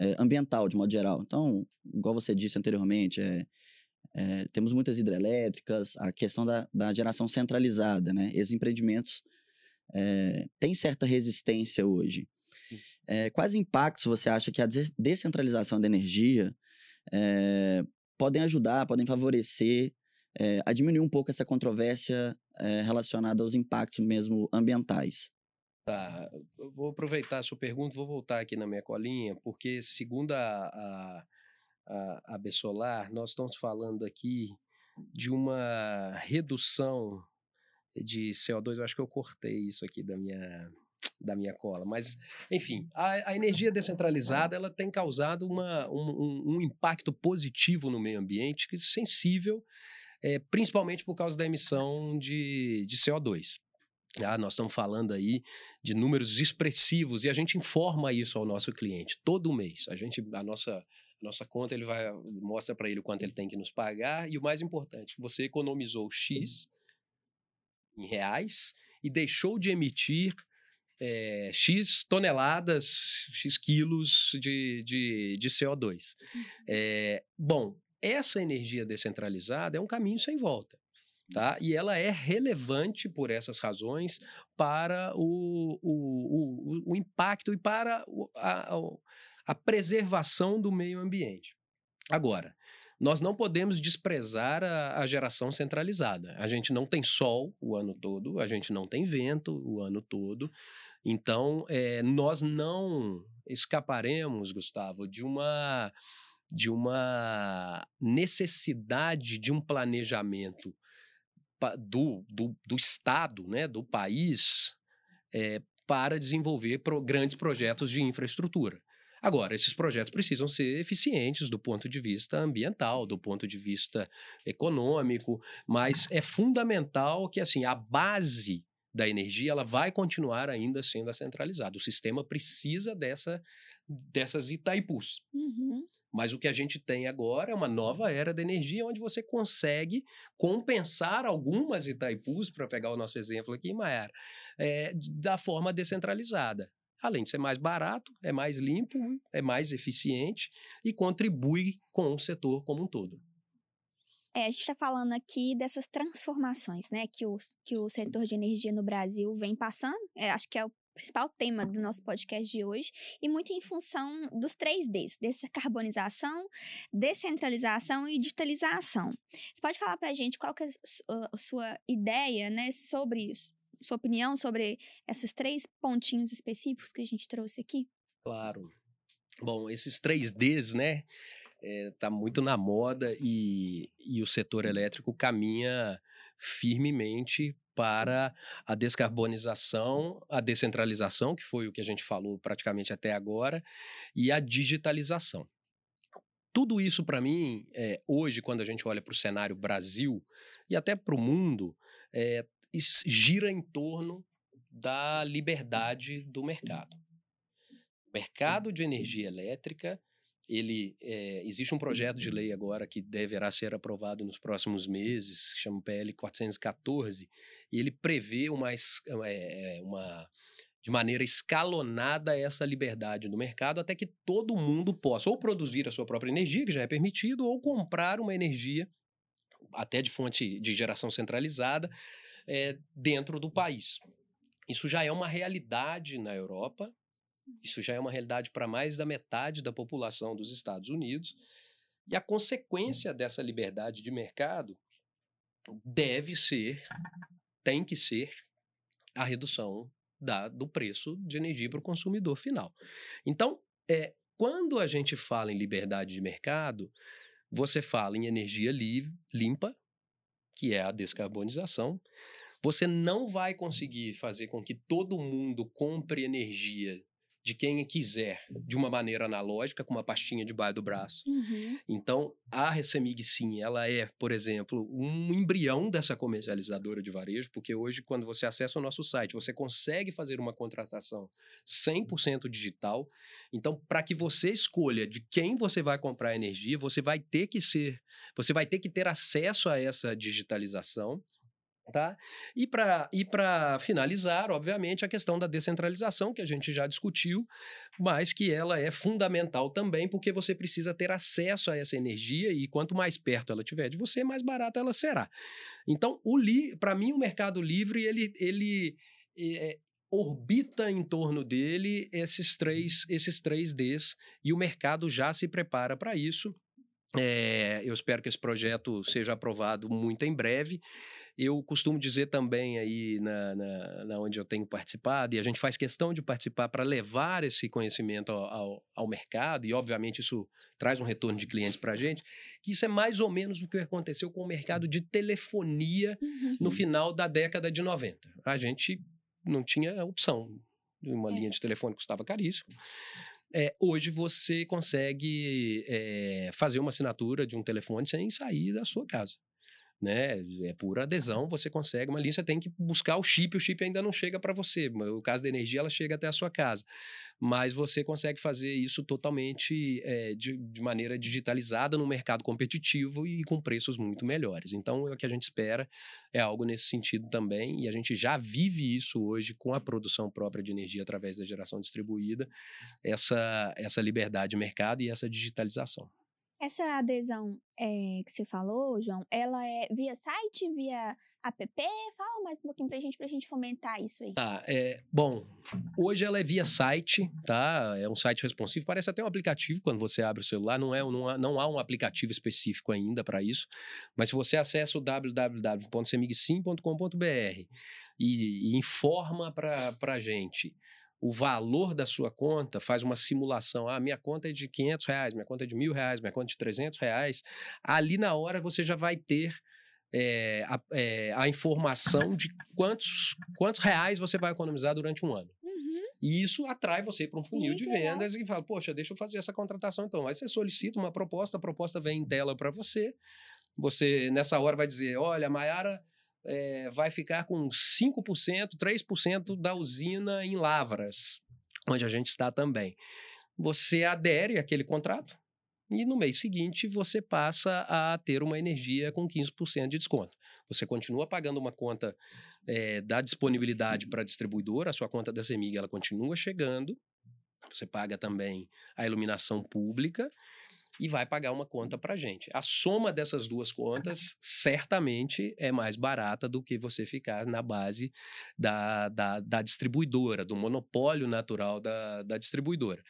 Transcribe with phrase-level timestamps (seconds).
[0.00, 1.22] é, ambiental, de modo geral.
[1.26, 3.46] Então, igual você disse anteriormente, é,
[4.14, 8.30] é, temos muitas hidrelétricas, a questão da, da geração centralizada, né?
[8.34, 9.22] Esses empreendimentos
[9.94, 12.28] é, têm certa resistência hoje.
[13.06, 16.54] É, quais impactos você acha que a descentralização da energia
[17.12, 17.82] é,
[18.18, 19.94] podem ajudar, podem favorecer
[20.38, 25.30] é, a diminuir um pouco essa controvérsia é, relacionada aos impactos mesmo ambientais?
[25.86, 30.32] Tá, eu vou aproveitar a sua pergunta, vou voltar aqui na minha colinha, porque segundo
[30.32, 31.26] a, a
[31.88, 34.50] a, a Bessolar, nós estamos falando aqui
[35.12, 37.22] de uma redução
[37.96, 38.76] de CO2.
[38.76, 40.70] Eu acho que eu cortei isso aqui da minha
[41.20, 41.84] da minha cola.
[41.84, 42.16] Mas,
[42.50, 48.18] enfim, a, a energia descentralizada ela tem causado uma, um, um, impacto positivo no meio
[48.18, 49.64] ambiente, que sensível,
[50.22, 53.60] é, principalmente por causa da emissão de, de CO2.
[54.24, 55.42] Ah, nós estamos falando aí
[55.82, 59.86] de números expressivos e a gente informa isso ao nosso cliente todo mês.
[59.88, 60.84] A gente, a nossa,
[61.20, 64.38] nossa conta, ele vai mostra para ele o quanto ele tem que nos pagar e
[64.38, 66.68] o mais importante, você economizou X
[67.96, 70.34] em reais e deixou de emitir
[71.00, 76.16] é, X toneladas, X quilos de, de, de CO2.
[76.20, 76.44] É, uhum.
[76.68, 80.78] eh, bom, essa energia descentralizada é um caminho sem volta.
[81.32, 81.58] Tá?
[81.60, 84.18] E ela é relevante por essas razões
[84.56, 88.02] para o, o, o, o impacto e para
[88.34, 88.74] a,
[89.48, 91.56] a preservação do meio ambiente.
[92.10, 92.54] Agora,
[93.00, 96.36] nós não podemos desprezar a, a, geração centralizada.
[96.38, 100.02] A gente não tem sol o ano todo, a gente não tem vento o ano
[100.02, 100.52] todo.
[101.02, 105.90] Então, é, nós não escaparemos, Gustavo, de uma,
[106.52, 110.76] de uma necessidade de um planejamento
[111.78, 114.76] do, do, do Estado, né, do país,
[115.32, 118.78] é, para desenvolver pro, grandes projetos de infraestrutura.
[119.22, 124.08] Agora, esses projetos precisam ser eficientes do ponto de vista ambiental, do ponto de vista
[124.44, 131.12] econômico, mas é fundamental que assim a base da energia ela vai continuar ainda sendo
[131.12, 131.76] centralizada.
[131.76, 133.42] O sistema precisa dessa,
[133.88, 135.20] dessas Itaipus.
[135.32, 135.84] Uhum.
[136.12, 139.22] Mas o que a gente tem agora é uma nova era da energia, onde você
[139.22, 140.02] consegue
[140.36, 144.12] compensar algumas Itaipus, para pegar o nosso exemplo aqui, Maera,
[144.58, 146.70] é, da forma descentralizada.
[147.02, 148.98] Além de ser mais barato, é mais limpo,
[149.32, 150.50] é mais eficiente
[150.84, 153.20] e contribui com o setor como um todo.
[154.34, 158.34] É, a gente está falando aqui dessas transformações, né, que o, que o setor de
[158.34, 159.98] energia no Brasil vem passando.
[160.14, 162.90] É, acho que é o principal tema do nosso podcast de hoje,
[163.22, 166.48] e muito em função dos três Ds: descarbonização,
[166.92, 169.10] descentralização e digitalização.
[169.30, 170.68] Você pode falar para a gente qual que é
[171.08, 173.57] a sua ideia, né, sobre isso?
[173.80, 177.88] Sua opinião sobre esses três pontinhos específicos que a gente trouxe aqui?
[178.24, 178.70] Claro.
[179.40, 181.04] Bom, esses três Ds, né?
[181.60, 186.00] Está é, muito na moda e, e o setor elétrico caminha
[186.36, 188.34] firmemente para
[188.66, 193.62] a descarbonização, a descentralização, que foi o que a gente falou praticamente até agora,
[194.14, 195.48] e a digitalização.
[196.52, 200.20] Tudo isso, para mim, é, hoje, quando a gente olha para o cenário Brasil
[200.68, 201.76] e até para o mundo,
[202.12, 204.24] é, gira em torno
[204.70, 206.96] da liberdade do mercado.
[208.06, 210.00] O mercado de energia elétrica,
[210.48, 215.52] ele é, existe um projeto de lei agora que deverá ser aprovado nos próximos meses,
[215.54, 217.28] que chama PL 414,
[217.70, 220.28] e ele prevê uma, é, uma
[220.80, 225.90] de maneira escalonada essa liberdade do mercado até que todo mundo possa ou produzir a
[225.90, 228.88] sua própria energia, que já é permitido, ou comprar uma energia
[229.72, 231.90] até de fonte de geração centralizada,
[232.48, 234.00] é, dentro do país.
[234.68, 236.92] Isso já é uma realidade na Europa,
[237.62, 241.36] isso já é uma realidade para mais da metade da população dos Estados Unidos,
[242.06, 244.76] e a consequência dessa liberdade de mercado
[245.84, 246.82] deve ser,
[247.62, 248.32] tem que ser,
[249.14, 252.72] a redução da, do preço de energia para o consumidor final.
[253.26, 256.90] Então, é, quando a gente fala em liberdade de mercado,
[257.50, 259.76] você fala em energia livre, limpa,
[260.54, 262.00] que é a descarbonização,
[262.62, 267.00] você não vai conseguir fazer com que todo mundo compre energia
[267.48, 271.22] de quem quiser, de uma maneira analógica, com uma pastinha debaixo do braço.
[271.26, 271.78] Uhum.
[271.88, 277.74] Então, a Recemig, sim, ela é, por exemplo, um embrião dessa comercializadora de varejo, porque
[277.74, 281.30] hoje, quando você acessa o nosso site, você consegue fazer uma contratação
[281.66, 283.08] 100% digital.
[283.50, 287.62] Então, para que você escolha de quem você vai comprar energia, você vai ter que
[287.62, 287.98] ser,
[288.36, 291.24] você vai ter que ter acesso a essa digitalização.
[291.92, 292.16] Tá?
[292.54, 293.26] E para e
[293.80, 297.46] finalizar, obviamente, a questão da descentralização, que a gente já discutiu,
[297.98, 302.68] mas que ela é fundamental também, porque você precisa ter acesso a essa energia e
[302.68, 305.30] quanto mais perto ela tiver de você, mais barata ela será.
[305.86, 306.20] Então,
[306.78, 308.96] para mim, o mercado livre, ele, ele
[309.36, 309.78] é,
[310.10, 315.96] orbita em torno dele esses três, esses três Ds, e o mercado já se prepara
[315.96, 316.54] para isso.
[317.16, 320.80] É, eu espero que esse projeto seja aprovado muito em breve.
[321.38, 325.60] Eu costumo dizer também aí na, na, na, onde eu tenho participado, e a gente
[325.60, 330.48] faz questão de participar para levar esse conhecimento ao, ao, ao, mercado, e obviamente isso
[330.76, 332.24] traz um retorno de clientes para a gente,
[332.60, 336.56] que isso é mais ou menos o que aconteceu com o mercado de telefonia uhum.
[336.60, 338.28] no final da década de 90.
[338.44, 339.00] A gente
[339.44, 340.50] não tinha opção.
[341.04, 341.34] uma É.
[341.34, 342.74] linha de telefone que custava caríssimo.
[343.54, 349.06] É, hoje você consegue é, fazer uma assinatura de um telefone sem sair da sua
[349.06, 349.36] casa.
[350.00, 350.44] Né?
[350.62, 353.82] É por adesão, você consegue uma linha, você tem que buscar o chip, o chip
[353.82, 354.88] ainda não chega para você.
[354.88, 356.84] No caso da energia, ela chega até a sua casa.
[357.40, 363.42] Mas você consegue fazer isso totalmente é, de, de maneira digitalizada no mercado competitivo e
[363.44, 364.72] com preços muito melhores.
[364.72, 365.88] Então, o que a gente espera
[366.32, 370.30] é algo nesse sentido também, e a gente já vive isso hoje com a produção
[370.30, 372.48] própria de energia através da geração distribuída,
[373.02, 376.08] essa, essa liberdade de mercado e essa digitalização.
[376.60, 381.66] Essa adesão é, que você falou, João, ela é via site, via app?
[382.16, 384.34] Fala mais um pouquinho pra gente, pra gente fomentar isso aí.
[384.34, 385.46] Tá, é, bom,
[385.96, 387.94] hoje ela é via site, tá?
[387.96, 391.00] É um site responsivo, parece até um aplicativo quando você abre o celular, não, é,
[391.00, 393.68] não, há, não há um aplicativo específico ainda para isso,
[394.16, 397.66] mas se você acessa o www.semigsim.com.br
[398.18, 400.74] e, e informa para a gente
[401.20, 403.88] o valor da sua conta, faz uma simulação.
[403.88, 406.46] Ah, minha conta é de 500 reais, minha conta é de mil reais, minha conta
[406.46, 407.42] é de 300 reais.
[407.82, 409.60] Ali na hora você já vai ter
[410.12, 415.50] é, a, é, a, informação de quantos, quantos reais você vai economizar durante um ano.
[415.62, 416.02] Uhum.
[416.22, 418.12] E isso atrai você para um funil Sim, de legal.
[418.12, 420.26] vendas e fala, poxa, deixa eu fazer essa contratação então.
[420.26, 423.14] Aí você solicita uma proposta, a proposta vem em tela para você.
[423.76, 426.02] Você, nessa hora, vai dizer, olha, Mayara
[426.44, 431.40] é, vai ficar com 5%, 3% da usina em Lavras,
[431.88, 432.96] onde a gente está também.
[433.56, 435.36] Você adere àquele contrato
[435.90, 440.36] e no mês seguinte você passa a ter uma energia com 15% de desconto.
[440.68, 442.14] Você continua pagando uma conta
[442.66, 446.96] é, da disponibilidade para a distribuidora, a sua conta da CEMIG ela continua chegando,
[447.72, 450.30] você paga também a iluminação pública
[450.98, 452.50] e vai pagar uma conta para a gente.
[452.52, 458.12] A soma dessas duas contas certamente é mais barata do que você ficar na base
[458.58, 463.02] da, da, da distribuidora, do monopólio natural da, da distribuidora.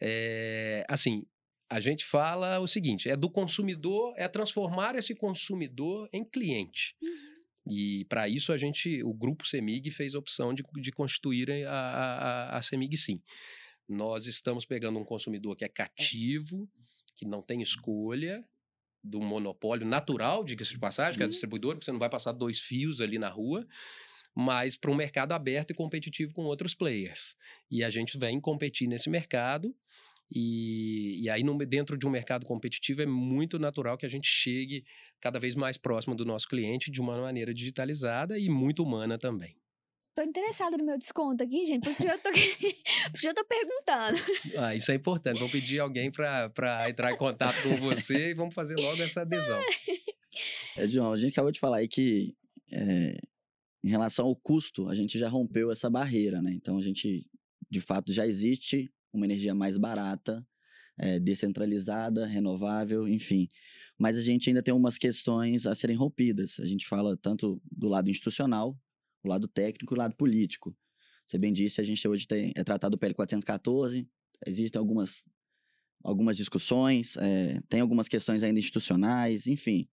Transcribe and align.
É, 0.00 0.84
assim, 0.88 1.24
a 1.68 1.80
gente 1.80 2.04
fala 2.04 2.60
o 2.60 2.66
seguinte: 2.66 3.08
é 3.08 3.16
do 3.16 3.30
consumidor, 3.30 4.14
é 4.16 4.28
transformar 4.28 4.94
esse 4.94 5.14
consumidor 5.14 6.08
em 6.12 6.24
cliente. 6.24 6.94
Uhum. 7.02 7.32
E 7.66 8.04
para 8.06 8.28
isso 8.28 8.52
a 8.52 8.56
gente, 8.56 9.02
o 9.02 9.14
grupo 9.14 9.46
Semig 9.46 9.90
fez 9.90 10.14
a 10.14 10.18
opção 10.18 10.52
de, 10.52 10.62
de 10.80 10.92
constituir 10.92 11.50
a, 11.66 11.72
a, 11.72 12.56
a 12.56 12.62
Semig 12.62 12.96
Sim. 12.96 13.22
Nós 13.88 14.26
estamos 14.26 14.64
pegando 14.64 14.98
um 14.98 15.04
consumidor 15.04 15.56
que 15.56 15.64
é 15.64 15.68
cativo, 15.68 16.68
que 17.16 17.26
não 17.26 17.42
tem 17.42 17.62
escolha, 17.62 18.44
do 19.04 19.20
monopólio 19.20 19.86
natural, 19.86 20.44
diga-se 20.44 20.72
de 20.72 20.78
passagem, 20.78 21.18
que 21.18 21.24
é 21.24 21.28
Sim. 21.28 21.28
distribuidor, 21.28 21.74
porque 21.74 21.84
você 21.86 21.92
não 21.92 21.98
vai 21.98 22.10
passar 22.10 22.32
dois 22.32 22.60
fios 22.60 23.00
ali 23.00 23.18
na 23.18 23.28
rua, 23.28 23.66
mas 24.34 24.76
para 24.76 24.90
um 24.90 24.94
mercado 24.94 25.32
aberto 25.32 25.70
e 25.72 25.74
competitivo 25.74 26.32
com 26.32 26.42
outros 26.44 26.74
players. 26.74 27.36
E 27.70 27.84
a 27.84 27.90
gente 27.90 28.18
vem 28.18 28.40
competir 28.40 28.88
nesse 28.88 29.10
mercado. 29.10 29.74
E, 30.34 31.22
e 31.22 31.30
aí, 31.30 31.42
no- 31.44 31.58
dentro 31.58 31.96
de 31.98 32.06
um 32.06 32.10
mercado 32.10 32.46
competitivo, 32.46 33.02
é 33.02 33.06
muito 33.06 33.58
natural 33.58 33.98
que 33.98 34.06
a 34.06 34.10
gente 34.10 34.28
chegue 34.28 34.84
cada 35.20 35.38
vez 35.38 35.54
mais 35.54 35.78
próximo 35.78 36.14
do 36.16 36.24
nosso 36.24 36.48
cliente 36.48 36.90
de 36.90 37.00
uma 37.00 37.20
maneira 37.20 37.54
digitalizada 37.54 38.38
e 38.38 38.48
muito 38.48 38.82
humana 38.82 39.18
também. 39.18 39.56
Tô 40.14 40.22
interessada 40.22 40.76
no 40.76 40.84
meu 40.84 40.98
desconto 40.98 41.42
aqui, 41.42 41.64
gente, 41.64 41.84
porque 41.84 42.06
eu 42.06 42.18
tô, 42.18 42.28
porque 43.12 43.28
eu 43.28 43.34
tô 43.34 43.44
perguntando. 43.46 44.18
Ah, 44.58 44.74
isso 44.74 44.92
é 44.92 44.94
importante. 44.94 45.38
Vou 45.38 45.48
pedir 45.48 45.78
alguém 45.78 46.10
para 46.10 46.90
entrar 46.90 47.12
em 47.12 47.16
contato 47.16 47.62
com 47.62 47.80
você 47.80 48.30
e 48.30 48.34
vamos 48.34 48.54
fazer 48.54 48.76
logo 48.76 49.02
essa 49.02 49.22
adesão. 49.22 49.60
É, 50.74 50.86
João, 50.86 51.12
a 51.12 51.18
gente 51.18 51.32
acabou 51.32 51.52
de 51.52 51.60
falar 51.60 51.76
aí 51.76 51.88
que 51.88 52.34
é, 52.72 53.20
em 53.84 53.90
relação 53.90 54.24
ao 54.24 54.34
custo, 54.34 54.88
a 54.88 54.94
gente 54.94 55.18
já 55.18 55.28
rompeu 55.28 55.70
essa 55.70 55.90
barreira, 55.90 56.40
né? 56.40 56.54
Então 56.54 56.78
a 56.78 56.82
gente, 56.82 57.26
de 57.70 57.80
fato, 57.82 58.10
já 58.14 58.26
existe 58.26 58.90
uma 59.12 59.26
energia 59.26 59.54
mais 59.54 59.76
barata, 59.76 60.42
é, 60.98 61.18
descentralizada, 61.20 62.24
renovável, 62.24 63.06
enfim. 63.06 63.46
Mas 63.98 64.16
a 64.16 64.22
gente 64.22 64.48
ainda 64.48 64.62
tem 64.62 64.72
umas 64.72 64.96
questões 64.96 65.66
a 65.66 65.74
serem 65.74 65.96
rompidas. 65.96 66.58
A 66.60 66.66
gente 66.66 66.86
fala 66.86 67.14
tanto 67.14 67.60
do 67.70 67.88
lado 67.88 68.08
institucional, 68.08 68.74
o 69.22 69.28
lado 69.28 69.48
técnico 69.48 69.94
e 69.94 69.96
o 69.96 69.98
lado 69.98 70.14
político. 70.16 70.76
Você 71.26 71.38
bem 71.38 71.52
disse, 71.52 71.80
a 71.80 71.84
gente 71.84 72.06
hoje 72.06 72.26
tem, 72.26 72.52
é 72.56 72.64
tratado 72.64 72.96
o 72.96 72.98
PL 72.98 73.14
414, 73.14 74.08
existem 74.46 74.78
algumas, 74.78 75.24
algumas 76.02 76.36
discussões, 76.36 77.16
é, 77.16 77.60
tem 77.68 77.80
algumas 77.80 78.08
questões 78.08 78.42
ainda 78.42 78.58
institucionais, 78.58 79.46
enfim. 79.46 79.88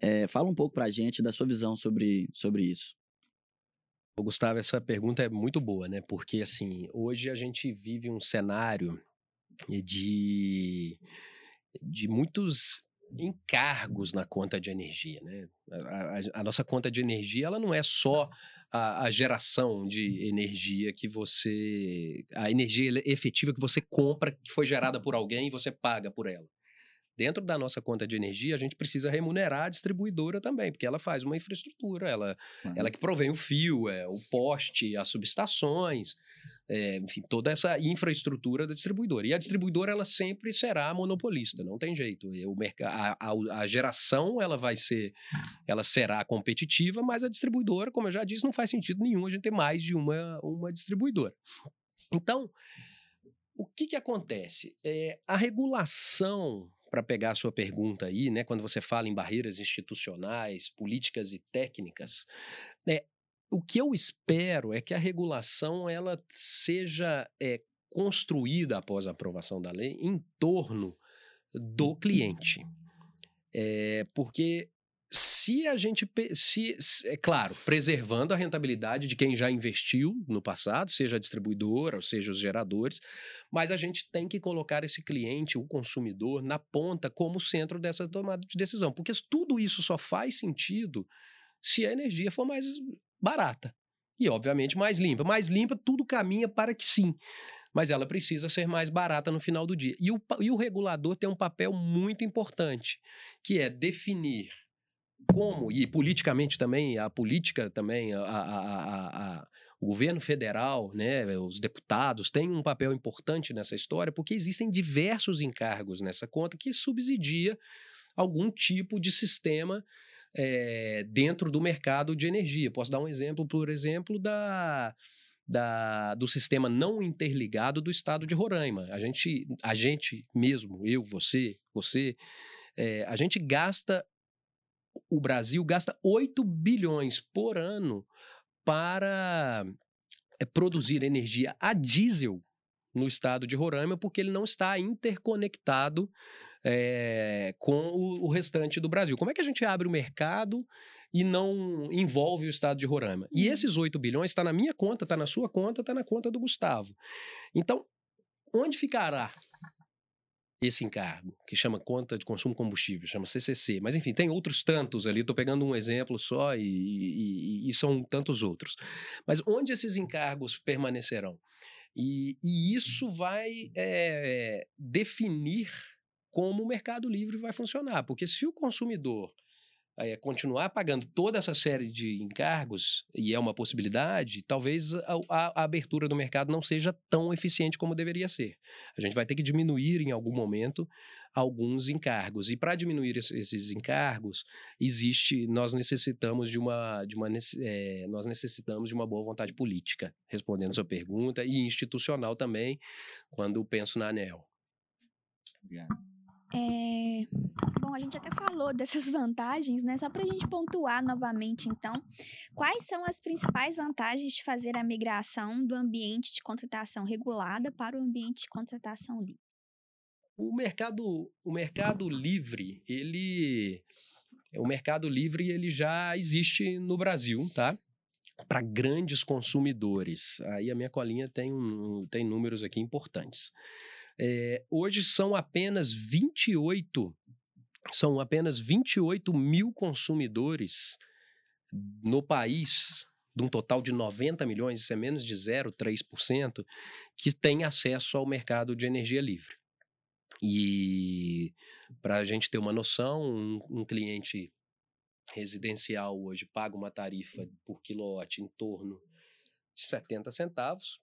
É, 0.00 0.26
fala 0.26 0.48
um 0.48 0.54
pouco 0.54 0.74
pra 0.74 0.90
gente 0.90 1.22
da 1.22 1.32
sua 1.32 1.46
visão 1.46 1.76
sobre, 1.76 2.28
sobre 2.32 2.64
isso. 2.64 2.96
Gustavo, 4.18 4.58
essa 4.58 4.80
pergunta 4.80 5.22
é 5.22 5.28
muito 5.28 5.60
boa, 5.60 5.88
né? 5.88 6.00
Porque, 6.00 6.40
assim, 6.40 6.88
hoje 6.92 7.28
a 7.30 7.34
gente 7.34 7.72
vive 7.72 8.08
um 8.08 8.20
cenário 8.20 9.00
de, 9.68 10.96
de 11.82 12.08
muitos 12.08 12.82
encargos 13.18 14.12
na 14.12 14.24
conta 14.24 14.60
de 14.60 14.70
energia, 14.70 15.20
né? 15.22 15.46
A, 15.70 15.76
a- 15.76 16.40
a 16.40 16.44
nossa 16.44 16.64
conta 16.64 16.90
de 16.90 17.00
energia, 17.00 17.46
ela 17.46 17.58
não 17.58 17.72
é 17.72 17.82
só 17.82 18.28
a, 18.72 19.04
a 19.04 19.10
geração 19.10 19.86
de 19.86 20.26
energia 20.28 20.92
que 20.92 21.08
você... 21.08 22.24
A 22.34 22.50
energia 22.50 22.90
efetiva 23.06 23.52
que 23.54 23.60
você 23.60 23.80
compra, 23.80 24.32
que 24.32 24.50
foi 24.52 24.66
gerada 24.66 25.00
por 25.00 25.14
alguém 25.14 25.46
e 25.46 25.50
você 25.50 25.70
paga 25.70 26.10
por 26.10 26.26
ela. 26.26 26.46
Dentro 27.16 27.40
da 27.44 27.56
nossa 27.56 27.80
conta 27.80 28.08
de 28.08 28.16
energia, 28.16 28.56
a 28.56 28.58
gente 28.58 28.74
precisa 28.74 29.08
remunerar 29.08 29.66
a 29.66 29.68
distribuidora 29.68 30.40
também, 30.40 30.72
porque 30.72 30.84
ela 30.84 30.98
faz 30.98 31.22
uma 31.22 31.36
infraestrutura, 31.36 32.08
ela 32.08 32.36
ela 32.74 32.90
que 32.90 32.98
provém 32.98 33.30
o 33.30 33.36
fio, 33.36 33.88
é, 33.88 34.04
o 34.08 34.18
poste, 34.32 34.96
as 34.96 35.08
subestações, 35.10 36.16
é, 36.68 36.96
enfim, 36.96 37.22
toda 37.28 37.50
essa 37.50 37.78
infraestrutura 37.78 38.66
da 38.66 38.74
distribuidora. 38.74 39.26
E 39.26 39.34
a 39.34 39.38
distribuidora, 39.38 39.92
ela 39.92 40.04
sempre 40.04 40.52
será 40.52 40.92
monopolista, 40.94 41.62
não 41.62 41.78
tem 41.78 41.94
jeito. 41.94 42.28
O 42.28 42.56
a, 42.82 43.16
a, 43.20 43.60
a 43.60 43.66
geração, 43.66 44.40
ela 44.40 44.56
vai 44.56 44.76
ser, 44.76 45.12
ela 45.66 45.84
será 45.84 46.24
competitiva, 46.24 47.02
mas 47.02 47.22
a 47.22 47.28
distribuidora, 47.28 47.90
como 47.90 48.08
eu 48.08 48.12
já 48.12 48.24
disse, 48.24 48.44
não 48.44 48.52
faz 48.52 48.70
sentido 48.70 49.02
nenhum 49.02 49.26
a 49.26 49.30
gente 49.30 49.42
ter 49.42 49.52
mais 49.52 49.82
de 49.82 49.94
uma, 49.94 50.40
uma 50.42 50.72
distribuidora. 50.72 51.34
Então, 52.12 52.50
o 53.56 53.66
que 53.66 53.86
que 53.86 53.96
acontece? 53.96 54.74
É, 54.84 55.18
a 55.26 55.36
regulação, 55.36 56.70
para 56.90 57.02
pegar 57.02 57.32
a 57.32 57.34
sua 57.34 57.52
pergunta 57.52 58.06
aí, 58.06 58.30
né, 58.30 58.42
quando 58.44 58.62
você 58.62 58.80
fala 58.80 59.08
em 59.08 59.14
barreiras 59.14 59.58
institucionais, 59.58 60.68
políticas 60.70 61.32
e 61.32 61.42
técnicas, 61.52 62.26
né, 62.86 63.00
o 63.54 63.62
que 63.62 63.80
eu 63.80 63.94
espero 63.94 64.72
é 64.72 64.80
que 64.80 64.92
a 64.92 64.98
regulação 64.98 65.88
ela 65.88 66.20
seja 66.28 67.30
é, 67.40 67.60
construída 67.88 68.78
após 68.78 69.06
a 69.06 69.12
aprovação 69.12 69.62
da 69.62 69.70
lei 69.70 69.96
em 70.00 70.18
torno 70.40 70.96
do 71.54 71.94
cliente. 71.94 72.60
É, 73.54 74.04
porque 74.12 74.68
se 75.08 75.68
a 75.68 75.76
gente. 75.76 76.04
se- 76.32 76.76
é 77.04 77.16
claro, 77.16 77.54
preservando 77.64 78.34
a 78.34 78.36
rentabilidade 78.36 79.06
de 79.06 79.14
quem 79.14 79.36
já 79.36 79.48
investiu 79.48 80.12
no 80.26 80.42
passado, 80.42 80.90
seja 80.90 81.14
a 81.14 81.20
distribuidora, 81.20 81.94
ou 81.94 82.02
seja 82.02 82.32
os 82.32 82.40
geradores, 82.40 83.00
mas 83.52 83.70
a 83.70 83.76
gente 83.76 84.10
tem 84.10 84.26
que 84.26 84.40
colocar 84.40 84.82
esse 84.82 85.00
cliente, 85.00 85.56
o 85.56 85.64
consumidor, 85.64 86.42
na 86.42 86.58
ponta 86.58 87.08
como 87.08 87.38
centro 87.38 87.78
dessa 87.78 88.08
tomada 88.08 88.44
de 88.44 88.58
decisão. 88.58 88.90
Porque 88.90 89.12
tudo 89.30 89.60
isso 89.60 89.80
só 89.80 89.96
faz 89.96 90.40
sentido 90.40 91.06
se 91.62 91.86
a 91.86 91.92
energia 91.92 92.32
for 92.32 92.44
mais 92.44 92.66
barata. 93.24 93.74
e, 94.20 94.28
obviamente, 94.28 94.78
mais 94.78 94.98
limpa. 94.98 95.24
Mais 95.24 95.48
limpa, 95.48 95.76
tudo 95.76 96.04
caminha 96.04 96.48
para 96.48 96.74
que 96.74 96.84
sim. 96.84 97.14
Mas 97.72 97.90
ela 97.90 98.06
precisa 98.06 98.48
ser 98.48 98.68
mais 98.68 98.88
barata 98.88 99.32
no 99.32 99.40
final 99.40 99.66
do 99.66 99.74
dia. 99.74 99.96
E 99.98 100.12
o, 100.12 100.22
e 100.40 100.50
o 100.50 100.56
regulador 100.56 101.16
tem 101.16 101.28
um 101.28 101.34
papel 101.34 101.72
muito 101.72 102.22
importante, 102.22 103.00
que 103.42 103.58
é 103.58 103.68
definir 103.68 104.48
como, 105.32 105.72
e 105.72 105.86
politicamente 105.86 106.56
também, 106.56 106.98
a 106.98 107.10
política 107.10 107.70
também, 107.70 108.12
a, 108.14 108.20
a, 108.20 109.38
a, 109.40 109.48
o 109.80 109.86
governo 109.86 110.20
federal, 110.20 110.92
né, 110.94 111.26
os 111.38 111.58
deputados 111.58 112.30
têm 112.30 112.50
um 112.50 112.62
papel 112.62 112.92
importante 112.92 113.52
nessa 113.52 113.74
história, 113.74 114.12
porque 114.12 114.34
existem 114.34 114.70
diversos 114.70 115.40
encargos 115.40 116.00
nessa 116.00 116.26
conta 116.26 116.56
que 116.56 116.72
subsidia 116.72 117.58
algum 118.16 118.50
tipo 118.50 119.00
de 119.00 119.10
sistema 119.10 119.84
é, 120.34 121.04
dentro 121.08 121.50
do 121.50 121.60
mercado 121.60 122.16
de 122.16 122.26
energia. 122.26 122.70
Posso 122.70 122.90
dar 122.90 123.00
um 123.00 123.08
exemplo, 123.08 123.46
por 123.46 123.68
exemplo, 123.68 124.18
da, 124.18 124.94
da, 125.46 126.14
do 126.14 126.26
sistema 126.26 126.68
não 126.68 127.02
interligado 127.02 127.80
do 127.80 127.90
estado 127.90 128.26
de 128.26 128.34
Roraima. 128.34 128.86
A 128.90 128.98
gente, 128.98 129.46
a 129.62 129.74
gente 129.74 130.24
mesmo, 130.34 130.86
eu, 130.86 131.04
você, 131.04 131.56
você, 131.72 132.16
é, 132.76 133.04
a 133.04 133.16
gente 133.16 133.38
gasta, 133.38 134.04
o 135.08 135.20
Brasil 135.20 135.64
gasta 135.64 135.96
8 136.02 136.42
bilhões 136.42 137.20
por 137.20 137.56
ano 137.56 138.04
para 138.64 139.64
é, 140.40 140.44
produzir 140.44 141.02
energia 141.02 141.54
a 141.60 141.72
diesel 141.72 142.42
no 142.94 143.06
estado 143.06 143.46
de 143.46 143.56
Roraima, 143.56 143.96
porque 143.96 144.20
ele 144.20 144.30
não 144.30 144.44
está 144.44 144.78
interconectado 144.78 146.10
é, 146.64 147.54
com 147.58 147.74
o, 147.74 148.24
o, 148.24 148.28
restante 148.28 148.80
do 148.80 148.88
Brasil. 148.88 149.16
Como 149.16 149.30
é 149.30 149.34
que 149.34 149.40
a 149.40 149.44
gente 149.44 149.64
abre 149.64 149.86
o 149.86 149.90
mercado 149.90 150.66
e 151.12 151.22
não 151.22 151.92
envolve 151.92 152.46
o 152.46 152.50
estado 152.50 152.78
de 152.78 152.86
Roraima? 152.86 153.28
E 153.30 153.46
uhum. 153.46 153.52
esses 153.52 153.76
8 153.76 153.98
bilhões 153.98 154.30
está 154.30 154.42
na 154.42 154.52
minha 154.52 154.72
conta, 154.72 155.04
está 155.04 155.16
na 155.16 155.26
sua 155.26 155.48
conta, 155.48 155.82
está 155.82 155.92
na 155.92 156.02
conta 156.02 156.30
do 156.30 156.40
Gustavo. 156.40 156.96
Então, 157.54 157.84
onde 158.54 158.78
ficará 158.78 159.32
esse 160.62 160.84
encargo, 160.84 161.36
que 161.46 161.54
chama 161.54 161.78
conta 161.78 162.16
de 162.16 162.24
consumo 162.24 162.54
combustível, 162.54 163.06
chama 163.06 163.26
CCC. 163.26 163.80
Mas, 163.80 163.94
enfim, 163.94 164.14
tem 164.14 164.30
outros 164.30 164.62
tantos 164.62 165.06
ali. 165.06 165.20
Estou 165.20 165.36
pegando 165.36 165.64
um 165.64 165.76
exemplo 165.76 166.18
só 166.18 166.56
e, 166.56 166.62
e, 166.62 167.68
e, 167.68 167.74
são 167.74 168.02
tantos 168.02 168.42
outros. 168.42 168.76
Mas 169.26 169.42
onde 169.46 169.72
esses 169.72 169.96
encargos 169.96 170.56
permanecerão? 170.56 171.38
E, 171.94 172.38
e 172.42 172.74
isso 172.74 173.12
vai 173.12 173.70
é, 173.76 174.66
definir 174.78 175.70
como 176.34 176.64
o 176.64 176.66
mercado 176.66 177.08
livre 177.08 177.38
vai 177.38 177.52
funcionar. 177.52 178.02
Porque 178.02 178.26
se 178.26 178.44
o 178.44 178.52
consumidor 178.52 179.32
é, 179.96 180.16
continuar 180.16 180.68
pagando 180.70 181.06
toda 181.06 181.38
essa 181.38 181.54
série 181.54 181.88
de 181.92 182.20
encargos, 182.20 183.06
e 183.14 183.32
é 183.32 183.38
uma 183.38 183.54
possibilidade, 183.54 184.42
talvez 184.42 184.96
a, 184.96 185.16
a, 185.28 185.62
abertura 185.62 186.08
do 186.08 186.16
mercado 186.16 186.50
não 186.50 186.60
seja 186.60 186.92
tão 187.08 187.32
eficiente 187.32 187.78
como 187.78 187.94
deveria 187.94 188.26
ser. 188.26 188.58
A 188.98 189.00
gente 189.00 189.14
vai 189.14 189.24
ter 189.24 189.36
que 189.36 189.44
diminuir 189.44 190.00
em 190.00 190.10
algum 190.10 190.32
momento 190.32 190.88
alguns 191.32 191.88
encargos. 191.88 192.50
E 192.50 192.56
para 192.56 192.74
diminuir 192.74 193.16
esses 193.16 193.70
encargos, 193.70 194.44
existe, 194.80 195.46
nós 195.46 195.72
necessitamos 195.72 196.50
de 196.50 196.58
uma, 196.58 197.04
de 197.04 197.14
uma 197.14 197.28
é, 197.60 198.06
nós 198.08 198.26
necessitamos 198.26 198.88
de 198.88 198.94
uma 198.96 199.06
boa 199.06 199.24
vontade 199.24 199.52
política, 199.52 200.12
respondendo 200.26 200.70
a 200.70 200.74
sua 200.74 200.84
pergunta, 200.84 201.44
e 201.44 201.64
institucional 201.64 202.34
também, 202.34 202.80
quando 203.30 203.64
penso 203.64 204.00
na 204.00 204.08
ANEL. 204.08 204.44
Obrigado. 205.62 206.13
É... 206.54 207.26
Bom, 207.80 207.94
a 207.94 207.98
gente 207.98 208.16
até 208.16 208.30
falou 208.30 208.72
dessas 208.74 209.10
vantagens, 209.10 209.82
né? 209.82 209.98
Só 209.98 210.08
para 210.08 210.22
a 210.22 210.26
gente 210.26 210.46
pontuar 210.46 211.04
novamente, 211.04 211.68
então, 211.68 211.92
quais 212.54 212.84
são 212.84 213.04
as 213.04 213.18
principais 213.20 213.76
vantagens 213.76 214.32
de 214.32 214.44
fazer 214.44 214.76
a 214.76 214.84
migração 214.84 215.66
do 215.66 215.74
ambiente 215.74 216.32
de 216.32 216.42
contratação 216.42 217.04
regulada 217.04 217.72
para 217.72 217.98
o 217.98 218.02
ambiente 218.02 218.42
de 218.42 218.48
contratação 218.48 219.20
livre? 219.20 219.40
O 220.36 220.54
mercado, 220.54 221.30
o 221.44 221.52
mercado 221.52 222.08
livre, 222.08 222.82
ele, 222.88 223.82
o 224.56 224.66
mercado 224.66 225.08
livre, 225.08 225.50
ele 225.50 225.70
já 225.70 226.16
existe 226.16 226.78
no 226.78 226.96
Brasil, 226.96 227.48
tá? 227.54 227.78
Para 228.48 228.60
grandes 228.60 229.22
consumidores. 229.22 230.40
Aí 230.46 230.70
a 230.70 230.74
minha 230.74 230.90
colinha 230.90 231.28
tem, 231.28 231.52
tem 232.10 232.24
números 232.24 232.64
aqui 232.64 232.80
importantes. 232.80 233.52
É, 234.18 234.64
hoje 234.70 235.02
são 235.02 235.34
apenas 235.34 235.92
28, 235.92 237.14
são 237.92 238.20
apenas 238.20 238.60
28 238.60 239.32
mil 239.34 239.72
consumidores 239.72 240.96
no 242.02 242.22
país, 242.22 243.06
de 243.34 243.42
um 243.42 243.48
total 243.48 243.82
de 243.82 243.90
90 243.90 244.46
milhões, 244.46 244.82
isso 244.82 244.92
é 244.92 244.96
menos 244.96 245.24
de 245.24 245.34
0,3%, 245.34 246.64
que 247.16 247.32
têm 247.32 247.64
acesso 247.64 248.16
ao 248.16 248.26
mercado 248.26 248.76
de 248.76 248.86
energia 248.86 249.20
livre. 249.20 249.56
E 250.40 251.52
para 252.00 252.18
a 252.18 252.24
gente 252.24 252.48
ter 252.48 252.58
uma 252.58 252.72
noção, 252.72 253.22
um, 253.22 253.60
um 253.70 253.84
cliente 253.84 254.52
residencial 255.32 256.20
hoje 256.20 256.46
paga 256.46 256.76
uma 256.76 256.90
tarifa 256.90 257.48
por 257.64 257.80
quilowatt 257.82 258.40
em 258.40 258.48
torno 258.56 259.00
de 259.74 259.84
70 259.84 260.30
centavos, 260.30 261.00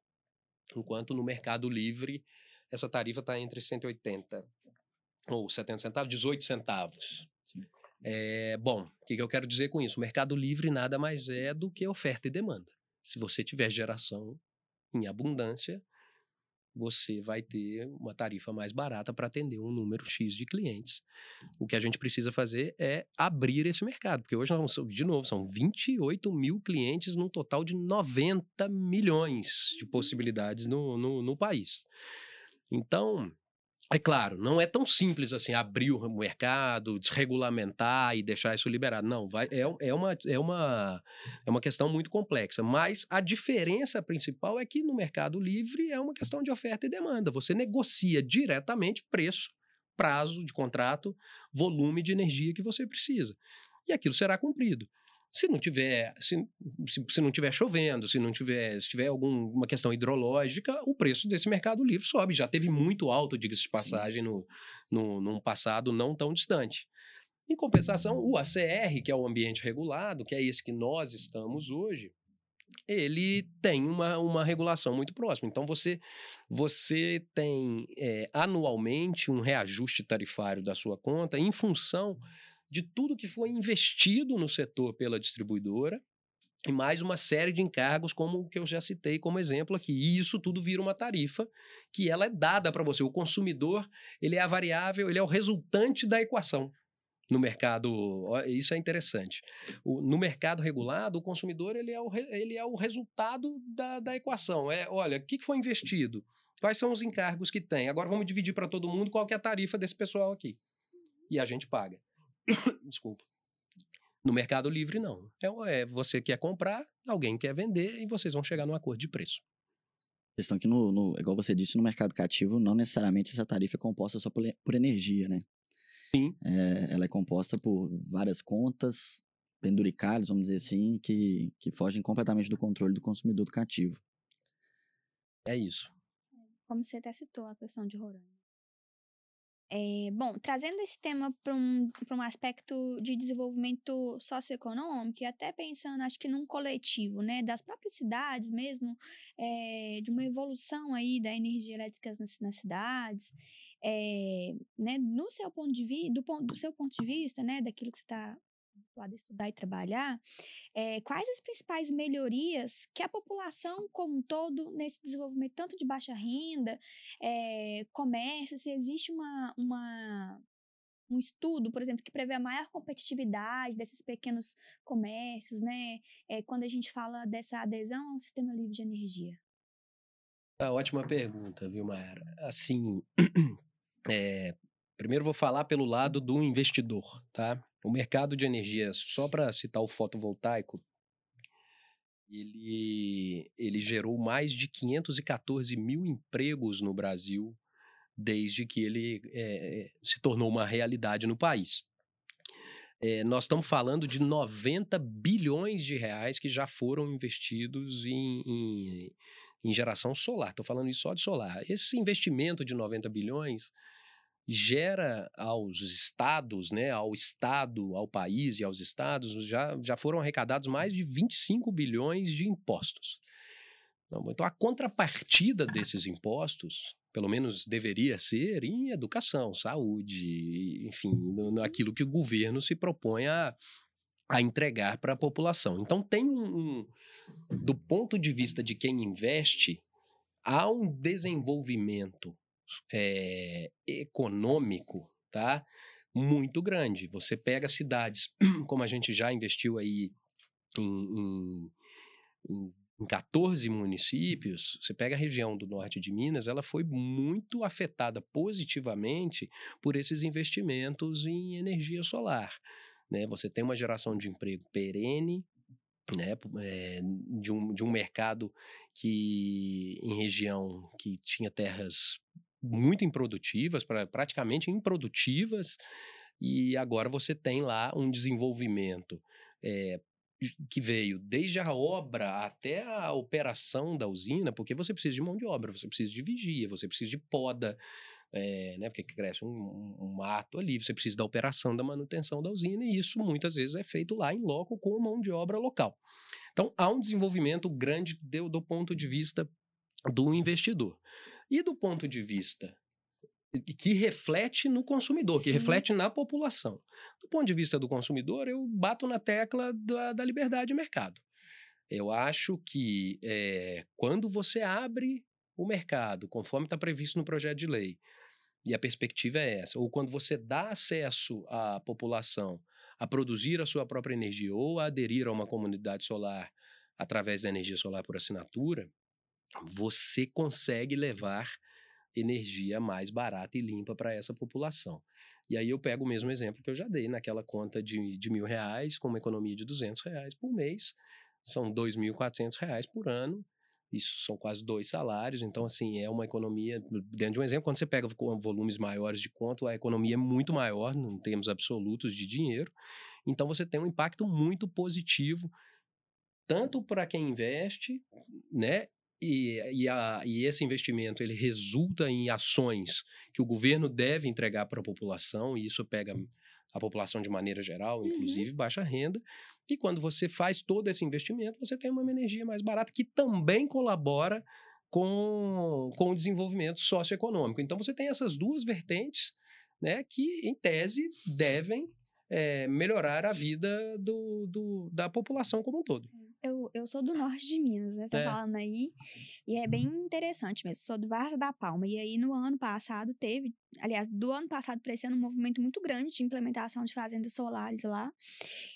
enquanto 0.75 1.13
no 1.13 1.23
mercado 1.23 1.69
livre 1.69 2.23
essa 2.71 2.87
tarifa 2.89 3.19
está 3.19 3.39
entre 3.39 3.59
180 3.59 4.45
ou 5.29 5.49
70 5.49 5.77
centavos, 5.77 6.09
18 6.09 6.43
centavos. 6.43 7.27
É, 8.03 8.57
bom, 8.57 8.83
o 8.83 9.05
que, 9.05 9.15
que 9.15 9.21
eu 9.21 9.27
quero 9.27 9.45
dizer 9.45 9.69
com 9.69 9.81
isso? 9.81 9.97
O 9.97 10.01
mercado 10.01 10.35
livre 10.35 10.71
nada 10.71 10.97
mais 10.97 11.29
é 11.29 11.53
do 11.53 11.69
que 11.69 11.87
oferta 11.87 12.27
e 12.27 12.31
demanda. 12.31 12.71
Se 13.03 13.19
você 13.19 13.43
tiver 13.43 13.69
geração 13.69 14.39
em 14.93 15.07
abundância, 15.07 15.81
você 16.75 17.21
vai 17.21 17.41
ter 17.41 17.85
uma 17.87 18.13
tarifa 18.13 18.53
mais 18.53 18.71
barata 18.71 19.13
para 19.13 19.27
atender 19.27 19.59
um 19.59 19.71
número 19.71 20.05
X 20.05 20.33
de 20.33 20.45
clientes. 20.45 21.03
O 21.59 21.67
que 21.67 21.75
a 21.75 21.79
gente 21.79 21.97
precisa 21.97 22.31
fazer 22.31 22.73
é 22.79 23.05
abrir 23.17 23.65
esse 23.67 23.83
mercado, 23.83 24.21
porque 24.21 24.35
hoje, 24.35 24.53
nós, 24.53 24.75
de 24.87 25.03
novo, 25.03 25.27
são 25.27 25.45
28 25.47 26.31
mil 26.33 26.59
clientes 26.61 27.15
num 27.15 27.29
total 27.29 27.63
de 27.63 27.75
90 27.75 28.69
milhões 28.69 29.75
de 29.77 29.85
possibilidades 29.85 30.65
no, 30.65 30.97
no, 30.97 31.21
no 31.21 31.35
país. 31.35 31.85
Então, 32.71 33.31
é 33.93 33.99
claro, 33.99 34.37
não 34.37 34.61
é 34.61 34.65
tão 34.65 34.85
simples 34.85 35.33
assim 35.33 35.53
abrir 35.53 35.91
o 35.91 36.09
mercado, 36.09 36.97
desregulamentar 36.97 38.15
e 38.15 38.23
deixar 38.23 38.55
isso 38.55 38.69
liberado. 38.69 39.05
Não, 39.05 39.27
vai, 39.27 39.49
é, 39.51 39.63
é, 39.81 39.93
uma, 39.93 40.17
é, 40.25 40.39
uma, 40.39 41.03
é 41.45 41.49
uma 41.49 41.59
questão 41.59 41.89
muito 41.89 42.09
complexa. 42.09 42.63
Mas 42.63 43.05
a 43.09 43.19
diferença 43.19 44.01
principal 44.01 44.57
é 44.57 44.65
que 44.65 44.81
no 44.81 44.95
mercado 44.95 45.41
livre 45.41 45.91
é 45.91 45.99
uma 45.99 46.13
questão 46.13 46.41
de 46.41 46.49
oferta 46.49 46.85
e 46.85 46.89
demanda. 46.89 47.31
Você 47.31 47.53
negocia 47.53 48.23
diretamente 48.23 49.05
preço, 49.11 49.49
prazo 49.97 50.45
de 50.45 50.53
contrato, 50.53 51.13
volume 51.51 52.01
de 52.01 52.13
energia 52.13 52.53
que 52.53 52.63
você 52.63 52.87
precisa. 52.87 53.35
E 53.85 53.91
aquilo 53.91 54.13
será 54.13 54.37
cumprido. 54.37 54.87
Se 55.31 55.47
não 55.47 55.57
tiver, 55.57 56.13
se, 56.19 56.45
se, 56.87 57.05
se, 57.09 57.21
não 57.21 57.31
tiver 57.31 57.51
chovendo, 57.53 58.07
se 58.07 58.19
não 58.19 58.31
tiver, 58.31 58.79
se 58.81 58.89
tiver 58.89 59.07
alguma 59.07 59.65
questão 59.65 59.93
hidrológica, 59.93 60.77
o 60.85 60.93
preço 60.93 61.27
desse 61.27 61.47
mercado 61.47 61.83
livre 61.85 62.05
sobe. 62.05 62.33
Já 62.33 62.47
teve 62.47 62.69
muito 62.69 63.09
alto, 63.09 63.37
diga-se 63.37 63.63
de 63.63 63.69
passagem, 63.69 64.21
no, 64.21 64.45
no, 64.89 65.21
num 65.21 65.39
passado 65.39 65.93
não 65.93 66.13
tão 66.13 66.33
distante. 66.33 66.85
Em 67.49 67.55
compensação, 67.55 68.17
o 68.17 68.37
ACR, 68.37 69.01
que 69.03 69.11
é 69.11 69.15
o 69.15 69.27
ambiente 69.27 69.63
regulado, 69.63 70.25
que 70.25 70.35
é 70.35 70.41
esse 70.41 70.63
que 70.63 70.71
nós 70.71 71.13
estamos 71.13 71.69
hoje, 71.69 72.11
ele 72.87 73.43
tem 73.61 73.85
uma, 73.87 74.17
uma 74.17 74.43
regulação 74.43 74.93
muito 74.93 75.13
próxima. 75.13 75.47
Então, 75.47 75.65
você, 75.65 75.99
você 76.49 77.25
tem 77.33 77.87
é, 77.97 78.29
anualmente 78.33 79.31
um 79.31 79.39
reajuste 79.39 80.03
tarifário 80.03 80.63
da 80.63 80.75
sua 80.75 80.97
conta 80.97 81.37
em 81.39 81.51
função 81.51 82.17
de 82.71 82.81
tudo 82.81 83.17
que 83.17 83.27
foi 83.27 83.49
investido 83.49 84.37
no 84.37 84.47
setor 84.47 84.93
pela 84.93 85.19
distribuidora 85.19 86.01
e 86.67 86.71
mais 86.71 87.01
uma 87.01 87.17
série 87.17 87.51
de 87.51 87.61
encargos, 87.61 88.13
como 88.13 88.39
o 88.39 88.47
que 88.47 88.57
eu 88.57 88.65
já 88.65 88.79
citei 88.79 89.19
como 89.19 89.39
exemplo 89.39 89.75
aqui. 89.75 89.91
E 89.91 90.17
isso 90.17 90.39
tudo 90.39 90.61
vira 90.61 90.81
uma 90.81 90.93
tarifa 90.93 91.49
que 91.91 92.09
ela 92.09 92.25
é 92.25 92.29
dada 92.29 92.71
para 92.71 92.83
você. 92.83 93.03
O 93.03 93.11
consumidor, 93.11 93.89
ele 94.21 94.37
é 94.37 94.41
a 94.41 94.47
variável, 94.47 95.09
ele 95.09 95.19
é 95.19 95.23
o 95.23 95.25
resultante 95.25 96.07
da 96.07 96.21
equação 96.21 96.71
no 97.29 97.39
mercado. 97.39 98.29
Isso 98.45 98.73
é 98.73 98.77
interessante. 98.77 99.41
O, 99.83 100.01
no 100.01 100.17
mercado 100.17 100.61
regulado, 100.61 101.17
o 101.17 101.21
consumidor 101.21 101.75
ele 101.75 101.91
é 101.91 101.99
o, 101.99 102.09
ele 102.15 102.55
é 102.55 102.63
o 102.63 102.75
resultado 102.75 103.59
da, 103.75 103.99
da 103.99 104.15
equação. 104.15 104.71
É, 104.71 104.87
olha, 104.87 105.17
o 105.17 105.25
que 105.25 105.39
foi 105.39 105.57
investido? 105.57 106.23
Quais 106.61 106.77
são 106.77 106.91
os 106.91 107.01
encargos 107.01 107.49
que 107.49 107.59
tem? 107.59 107.89
Agora 107.89 108.07
vamos 108.07 108.25
dividir 108.25 108.53
para 108.53 108.67
todo 108.67 108.87
mundo 108.87 109.09
qual 109.09 109.27
é 109.29 109.33
a 109.33 109.39
tarifa 109.39 109.79
desse 109.79 109.95
pessoal 109.95 110.31
aqui. 110.31 110.57
E 111.29 111.39
a 111.39 111.43
gente 111.43 111.65
paga. 111.65 111.99
Desculpa. 112.85 113.23
No 114.23 114.31
Mercado 114.33 114.69
Livre, 114.69 114.99
não. 114.99 115.31
É, 115.41 115.81
é, 115.81 115.85
você 115.85 116.21
quer 116.21 116.37
comprar, 116.37 116.87
alguém 117.07 117.37
quer 117.37 117.53
vender 117.55 117.99
e 117.99 118.05
vocês 118.05 118.33
vão 118.33 118.43
chegar 118.43 118.65
num 118.65 118.75
acordo 118.75 118.99
de 118.99 119.07
preço. 119.07 119.41
Questão 120.37 120.57
que, 120.57 120.67
no, 120.67 120.91
no, 120.91 121.15
igual 121.19 121.35
você 121.35 121.53
disse, 121.53 121.75
no 121.75 121.83
mercado 121.83 122.13
cativo, 122.13 122.59
não 122.59 122.75
necessariamente 122.75 123.31
essa 123.31 123.45
tarifa 123.45 123.77
é 123.77 123.79
composta 123.79 124.19
só 124.19 124.29
por, 124.29 124.43
por 124.63 124.75
energia, 124.75 125.27
né? 125.27 125.39
Sim. 126.15 126.35
É, 126.45 126.93
ela 126.93 127.05
é 127.05 127.07
composta 127.07 127.57
por 127.57 127.89
várias 128.09 128.41
contas 128.41 129.23
penduricalhos, 129.59 130.27
vamos 130.27 130.43
dizer 130.43 130.57
assim, 130.57 130.97
que, 130.97 131.53
que 131.59 131.71
fogem 131.71 132.01
completamente 132.01 132.49
do 132.49 132.57
controle 132.57 132.93
do 132.93 133.01
consumidor 133.01 133.45
do 133.45 133.51
cativo. 133.51 133.99
É 135.45 135.55
isso. 135.55 135.91
Como 136.65 136.83
você 136.83 136.97
até 136.97 137.11
citou 137.11 137.45
a 137.45 137.55
questão 137.55 137.85
de 137.85 137.97
Roraima. 137.97 138.40
É, 139.73 140.11
bom, 140.11 140.33
trazendo 140.33 140.81
esse 140.81 140.99
tema 140.99 141.33
para 141.41 141.55
um, 141.55 141.89
um 142.11 142.21
aspecto 142.21 142.99
de 143.01 143.15
desenvolvimento 143.15 144.17
socioeconômico 144.19 145.23
e 145.23 145.25
até 145.25 145.53
pensando, 145.53 146.01
acho 146.01 146.19
que 146.19 146.27
num 146.27 146.45
coletivo, 146.45 147.21
né, 147.21 147.41
das 147.41 147.61
próprias 147.61 147.95
cidades 147.95 148.49
mesmo, 148.49 148.97
é, 149.37 150.01
de 150.03 150.11
uma 150.11 150.25
evolução 150.25 150.93
aí 150.93 151.21
da 151.21 151.33
energia 151.33 151.75
elétrica 151.75 152.13
nas, 152.19 152.37
nas 152.41 152.55
cidades, 152.55 153.31
é, 153.81 154.53
né, 154.77 154.97
no 154.97 155.29
seu 155.29 155.49
ponto 155.49 155.71
de 155.71 155.85
vista, 155.85 156.13
do, 156.15 156.41
do 156.41 156.55
seu 156.55 156.73
ponto 156.73 156.93
de 156.99 157.05
vista, 157.05 157.41
né, 157.41 157.61
daquilo 157.61 157.93
que 157.93 157.99
você 157.99 158.03
está 158.03 158.37
habituado 158.91 159.13
a 159.13 159.15
estudar 159.15 159.49
e 159.49 159.53
trabalhar, 159.53 160.21
é, 160.73 161.01
quais 161.01 161.27
as 161.29 161.39
principais 161.39 161.89
melhorias 161.89 162.87
que 162.93 163.01
a 163.01 163.09
população 163.09 163.87
como 163.91 164.17
um 164.17 164.21
todo, 164.21 164.71
nesse 164.71 165.01
desenvolvimento 165.01 165.53
tanto 165.55 165.77
de 165.77 165.85
baixa 165.85 166.13
renda, 166.13 166.79
é, 167.21 167.85
comércio, 167.91 168.59
se 168.59 168.71
existe 168.71 169.11
uma, 169.11 169.53
uma, 169.57 170.41
um 171.09 171.17
estudo, 171.17 171.71
por 171.71 171.81
exemplo, 171.81 172.03
que 172.03 172.11
prevê 172.11 172.33
a 172.33 172.39
maior 172.39 172.67
competitividade 172.67 173.75
desses 173.75 174.01
pequenos 174.01 174.55
comércios, 174.83 175.61
né? 175.61 175.99
É, 176.29 176.41
quando 176.41 176.63
a 176.63 176.67
gente 176.67 176.91
fala 176.91 177.25
dessa 177.25 177.59
adesão 177.59 178.13
ao 178.13 178.19
sistema 178.19 178.53
livre 178.53 178.71
de 178.71 178.81
energia. 178.81 179.39
Ah, 180.59 180.71
ótima 180.71 181.05
pergunta, 181.07 181.67
viu, 181.69 181.83
Mayara? 181.83 182.35
Assim, 182.39 183.01
é, 184.09 184.55
primeiro 184.95 185.23
vou 185.23 185.33
falar 185.33 185.65
pelo 185.65 185.85
lado 185.85 186.21
do 186.21 186.43
investidor, 186.43 187.23
tá? 187.33 187.59
O 187.83 187.91
mercado 187.91 188.35
de 188.35 188.45
energia, 188.45 188.91
só 188.93 189.27
para 189.27 189.51
citar 189.51 189.81
o 189.81 189.87
fotovoltaico, 189.87 190.81
ele, 192.29 193.51
ele 193.57 193.81
gerou 193.81 194.17
mais 194.17 194.53
de 194.53 194.67
514 194.67 195.75
mil 195.75 196.05
empregos 196.05 196.81
no 196.81 196.93
Brasil 196.93 197.55
desde 198.17 198.65
que 198.65 198.81
ele 198.81 199.21
é, 199.33 199.91
se 200.01 200.19
tornou 200.21 200.49
uma 200.49 200.65
realidade 200.65 201.27
no 201.27 201.35
país. 201.35 201.83
É, 203.01 203.23
nós 203.23 203.45
estamos 203.45 203.65
falando 203.65 204.07
de 204.07 204.21
90 204.21 204.99
bilhões 204.99 205.83
de 205.83 205.97
reais 205.97 206.37
que 206.37 206.47
já 206.47 206.67
foram 206.67 207.11
investidos 207.11 208.05
em, 208.05 208.43
em, 208.45 209.15
em 209.63 209.73
geração 209.73 210.13
solar. 210.13 210.51
Estou 210.51 210.63
falando 210.63 210.89
isso 210.89 211.01
só 211.01 211.13
de 211.13 211.21
solar. 211.21 211.63
Esse 211.67 211.97
investimento 211.97 212.63
de 212.63 212.75
90 212.75 213.09
bilhões 213.09 213.73
gera 214.47 215.29
aos 215.37 215.81
estados, 215.81 216.71
né, 216.71 216.91
ao 216.91 217.13
estado, 217.13 217.95
ao 217.95 218.07
país 218.07 218.59
e 218.59 218.63
aos 218.63 218.79
estados, 218.79 219.45
já, 219.45 219.77
já 219.81 219.95
foram 219.95 220.19
arrecadados 220.19 220.67
mais 220.67 220.93
de 220.93 221.03
25 221.03 221.71
bilhões 221.71 222.33
de 222.33 222.47
impostos. 222.47 223.19
Então, 224.27 224.45
a 224.45 224.51
contrapartida 224.51 225.65
desses 225.65 226.05
impostos, 226.05 226.95
pelo 227.13 227.29
menos 227.29 227.65
deveria 227.65 228.17
ser 228.17 228.63
em 228.63 228.89
educação, 228.89 229.53
saúde, 229.53 230.85
enfim, 230.85 231.13
naquilo 231.53 231.93
que 231.93 232.03
o 232.03 232.09
governo 232.09 232.61
se 232.61 232.75
propõe 232.75 233.27
a, 233.27 233.55
a 234.27 234.41
entregar 234.41 234.97
para 234.97 235.13
a 235.13 235.17
população. 235.17 235.81
Então, 235.81 236.03
tem 236.03 236.25
um, 236.25 236.45
um, 236.45 236.87
do 237.49 237.73
ponto 237.73 238.19
de 238.19 238.33
vista 238.33 238.61
de 238.61 238.75
quem 238.75 239.01
investe, 239.01 239.81
há 240.43 240.69
um 240.69 240.91
desenvolvimento 240.91 242.35
é, 242.91 243.71
econômico, 243.87 245.09
tá? 245.31 245.65
Muito 246.13 246.61
grande. 246.61 247.07
Você 247.07 247.37
pega 247.37 247.69
cidades, 247.69 248.29
como 248.67 248.83
a 248.83 248.87
gente 248.87 249.13
já 249.13 249.31
investiu 249.31 249.77
aí 249.77 250.11
em, 250.77 250.83
em, 250.85 251.71
em 252.49 252.73
em 253.01 253.05
14 253.05 253.67
municípios, 253.67 254.77
você 254.79 254.93
pega 254.93 255.15
a 255.15 255.17
região 255.17 255.57
do 255.57 255.65
norte 255.65 255.99
de 255.99 256.13
Minas, 256.13 256.47
ela 256.47 256.61
foi 256.61 256.83
muito 256.83 257.63
afetada 257.63 258.21
positivamente 258.21 259.49
por 259.81 259.95
esses 259.95 260.21
investimentos 260.21 261.25
em 261.25 261.55
energia 261.55 262.03
solar. 262.03 262.59
Né? 263.09 263.25
Você 263.25 263.49
tem 263.49 263.63
uma 263.63 263.75
geração 263.75 264.15
de 264.15 264.29
emprego 264.29 264.63
perene, 264.71 265.43
né, 266.15 266.37
é, 266.59 267.01
de, 267.03 267.51
um, 267.51 267.73
de 267.73 267.83
um 267.83 267.89
mercado 267.89 268.53
que 268.93 269.99
em 270.03 270.17
região 270.17 270.89
que 270.99 271.17
tinha 271.23 271.49
terras 271.49 272.19
muito 272.61 273.03
improdutivas, 273.03 273.83
pra, 273.83 274.05
praticamente 274.05 274.69
improdutivas, 274.69 275.77
e 276.39 276.75
agora 276.75 277.07
você 277.07 277.35
tem 277.35 277.61
lá 277.61 277.91
um 277.95 278.09
desenvolvimento 278.09 279.21
é, 279.63 279.99
que 280.69 280.81
veio 280.81 281.19
desde 281.19 281.59
a 281.59 281.71
obra 281.71 282.45
até 282.45 282.83
a 282.83 283.11
operação 283.11 283.95
da 283.95 284.07
usina, 284.07 284.51
porque 284.51 284.73
você 284.73 284.93
precisa 284.93 285.13
de 285.13 285.21
mão 285.21 285.37
de 285.37 285.45
obra, 285.45 285.71
você 285.71 285.87
precisa 285.87 286.11
de 286.11 286.21
vigia, 286.21 286.67
você 286.67 286.87
precisa 286.87 287.11
de 287.11 287.17
poda, 287.17 287.77
é, 288.33 288.75
né, 288.79 288.89
porque 288.89 289.03
cresce 289.03 289.45
um, 289.45 289.95
um, 289.99 290.13
mato 290.15 290.57
ali, 290.57 290.81
você 290.81 290.93
precisa 290.93 291.17
da 291.17 291.23
operação, 291.23 291.75
da 291.75 291.83
manutenção 291.83 292.41
da 292.41 292.49
usina, 292.49 292.83
e 292.83 292.97
isso 292.97 293.19
muitas 293.19 293.55
vezes 293.55 293.75
é 293.75 293.83
feito 293.83 294.15
lá 294.15 294.33
em 294.33 294.39
loco 294.39 294.77
com 294.79 294.99
mão 294.99 295.19
de 295.19 295.31
obra 295.31 295.59
local. 295.59 295.95
Então, 296.53 296.73
há 296.75 296.89
um 296.89 296.99
desenvolvimento 296.99 297.69
grande 297.69 298.17
do, 298.21 298.49
do 298.49 298.61
ponto 298.61 298.95
de 298.95 299.07
vista 299.07 299.47
do 300.11 300.33
investidor. 300.33 300.97
E 301.51 301.61
do 301.61 301.75
ponto 301.75 302.07
de 302.07 302.23
vista 302.23 302.73
que 303.77 303.91
reflete 303.91 304.69
no 304.69 304.83
consumidor, 304.83 305.39
Sim. 305.39 305.43
que 305.43 305.51
reflete 305.51 305.91
na 305.91 306.09
população. 306.09 306.81
Do 307.21 307.27
ponto 307.27 307.45
de 307.45 307.53
vista 307.53 307.77
do 307.77 307.89
consumidor, 307.89 308.47
eu 308.47 308.65
bato 308.65 309.05
na 309.05 309.19
tecla 309.19 309.73
da, 309.73 310.13
da 310.13 310.23
liberdade 310.23 310.67
de 310.67 310.73
mercado. 310.73 311.21
Eu 311.89 312.09
acho 312.09 312.57
que 312.65 313.19
é, 313.21 313.85
quando 313.97 314.29
você 314.29 314.61
abre 314.61 315.25
o 315.57 315.65
mercado, 315.65 316.29
conforme 316.29 316.65
está 316.65 316.77
previsto 316.77 317.19
no 317.19 317.25
projeto 317.25 317.57
de 317.57 317.67
lei, 317.67 317.99
e 318.65 318.73
a 318.73 318.79
perspectiva 318.79 319.39
é 319.39 319.59
essa, 319.59 319.77
ou 319.77 319.89
quando 319.89 320.09
você 320.09 320.37
dá 320.37 320.69
acesso 320.69 321.45
à 321.49 321.81
população 321.81 322.61
a 322.97 323.07
produzir 323.07 323.59
a 323.59 323.65
sua 323.65 323.85
própria 323.85 324.13
energia 324.13 324.55
ou 324.55 324.79
a 324.79 324.85
aderir 324.85 325.27
a 325.27 325.31
uma 325.31 325.47
comunidade 325.47 326.05
solar 326.05 326.49
através 326.97 327.41
da 327.41 327.49
energia 327.49 327.75
solar 327.75 328.03
por 328.03 328.15
assinatura, 328.15 328.89
você 329.63 330.25
consegue 330.25 330.95
levar 330.95 331.49
energia 332.15 332.79
mais 332.79 333.09
barata 333.09 333.57
e 333.57 333.61
limpa 333.61 333.95
para 333.95 334.13
essa 334.13 334.33
população. 334.33 335.01
E 335.49 335.57
aí 335.57 335.69
eu 335.69 335.79
pego 335.79 336.03
o 336.03 336.07
mesmo 336.07 336.31
exemplo 336.31 336.63
que 336.63 336.69
eu 336.69 336.75
já 336.75 336.87
dei 336.87 337.07
naquela 337.07 337.43
conta 337.43 337.81
de, 337.81 338.17
de 338.17 338.29
mil 338.29 338.45
reais 338.45 338.97
com 338.97 339.07
uma 339.07 339.17
economia 339.17 339.55
de 339.55 339.65
duzentos 339.65 340.01
reais 340.01 340.33
por 340.33 340.51
mês, 340.51 340.93
são 341.43 341.71
dois 341.71 341.95
mil 341.95 342.13
quatrocentos 342.13 342.57
reais 342.57 342.85
por 342.85 343.07
ano, 343.07 343.43
isso 343.91 344.23
são 344.23 344.37
quase 344.37 344.63
dois 344.63 344.87
salários, 344.87 345.41
então 345.41 345.65
assim, 345.65 345.99
é 345.99 346.09
uma 346.09 346.23
economia, 346.23 346.79
dentro 347.11 347.33
de 347.33 347.39
um 347.39 347.43
exemplo, 347.43 347.63
quando 347.63 347.77
você 347.77 347.85
pega 347.85 348.07
volumes 348.39 348.77
maiores 348.77 349.19
de 349.19 349.29
conta, 349.29 349.67
a 349.67 349.75
economia 349.75 350.13
é 350.13 350.17
muito 350.17 350.53
maior, 350.53 350.95
em 350.95 351.19
termos 351.19 351.49
absolutos 351.49 352.15
de 352.15 352.25
dinheiro, 352.25 352.71
então 353.27 353.45
você 353.47 353.65
tem 353.65 353.79
um 353.79 353.87
impacto 353.87 354.25
muito 354.25 354.67
positivo 354.67 355.51
tanto 356.47 356.81
para 356.81 357.05
quem 357.05 357.29
investe, 357.29 358.01
né, 358.51 358.87
e, 359.21 359.61
e, 359.71 359.87
a, 359.87 360.21
e, 360.25 360.45
esse 360.45 360.63
investimento 360.63 361.21
ele 361.21 361.33
resulta 361.33 362.09
em 362.09 362.29
ações 362.29 363.03
que 363.33 363.41
o 363.41 363.45
governo 363.45 363.87
deve 363.87 364.27
entregar 364.27 364.65
para 364.65 364.79
a 364.79 364.83
população, 364.83 365.57
e 365.57 365.65
isso 365.65 365.85
pega 365.85 366.15
a 366.73 366.79
população 366.79 367.21
de 367.21 367.29
maneira 367.29 367.61
geral, 367.61 368.01
uhum. 368.01 368.07
inclusive 368.07 368.49
uhum. 368.49 368.55
baixa 368.55 368.81
renda. 368.81 369.21
E 369.69 369.77
quando 369.77 370.01
você 370.01 370.27
faz 370.27 370.61
todo 370.61 370.87
esse 370.87 371.05
investimento, 371.05 371.59
você 371.59 371.77
tem 371.77 371.91
uma 371.91 372.01
energia 372.09 372.45
mais 372.45 372.61
barata 372.61 372.91
que 372.93 373.03
também 373.03 373.67
colabora 373.67 374.43
com, 374.89 375.91
com 375.95 376.09
o 376.09 376.15
desenvolvimento 376.15 376.79
socioeconômico. 376.79 377.61
Então 377.61 377.77
você 377.77 377.93
tem 377.93 378.09
essas 378.09 378.35
duas 378.35 378.63
vertentes 378.63 379.33
né, 379.81 380.03
que, 380.03 380.41
em 380.43 380.53
tese, 380.53 381.09
devem 381.25 381.89
é, 382.31 382.65
melhorar 382.65 383.25
a 383.25 383.33
vida 383.33 383.97
do, 383.99 384.47
do, 384.47 384.89
da 384.89 385.09
população 385.09 385.61
como 385.61 385.79
um 385.79 385.83
todo. 385.83 386.09
Eu, 386.41 386.71
eu 386.73 386.87
sou 386.87 387.03
do 387.03 387.13
norte 387.13 387.45
de 387.45 387.59
Minas, 387.59 387.95
né? 387.95 388.05
Você 388.05 388.09
tá 388.09 388.19
é. 388.19 388.23
falando 388.23 388.55
aí. 388.55 388.91
E 389.47 389.57
é 389.57 389.67
bem 389.67 389.83
interessante 389.83 390.65
mesmo. 390.65 390.83
Sou 390.83 390.97
do 390.97 391.07
Varsa 391.07 391.37
da 391.37 391.53
Palma. 391.53 391.85
E 391.85 391.99
aí, 391.99 392.17
no 392.17 392.33
ano 392.33 392.57
passado, 392.57 393.13
teve. 393.13 393.53
Aliás, 393.79 394.07
do 394.07 394.31
ano 394.31 394.47
passado 394.47 394.79
para 394.81 394.93
esse 394.93 395.05
ano, 395.05 395.17
um 395.17 395.19
movimento 395.19 395.61
muito 395.61 395.79
grande 395.81 396.15
de 396.15 396.23
implementação 396.23 396.83
de 396.83 396.93
fazendas 396.93 397.33
solares 397.33 397.83
lá. 397.83 398.11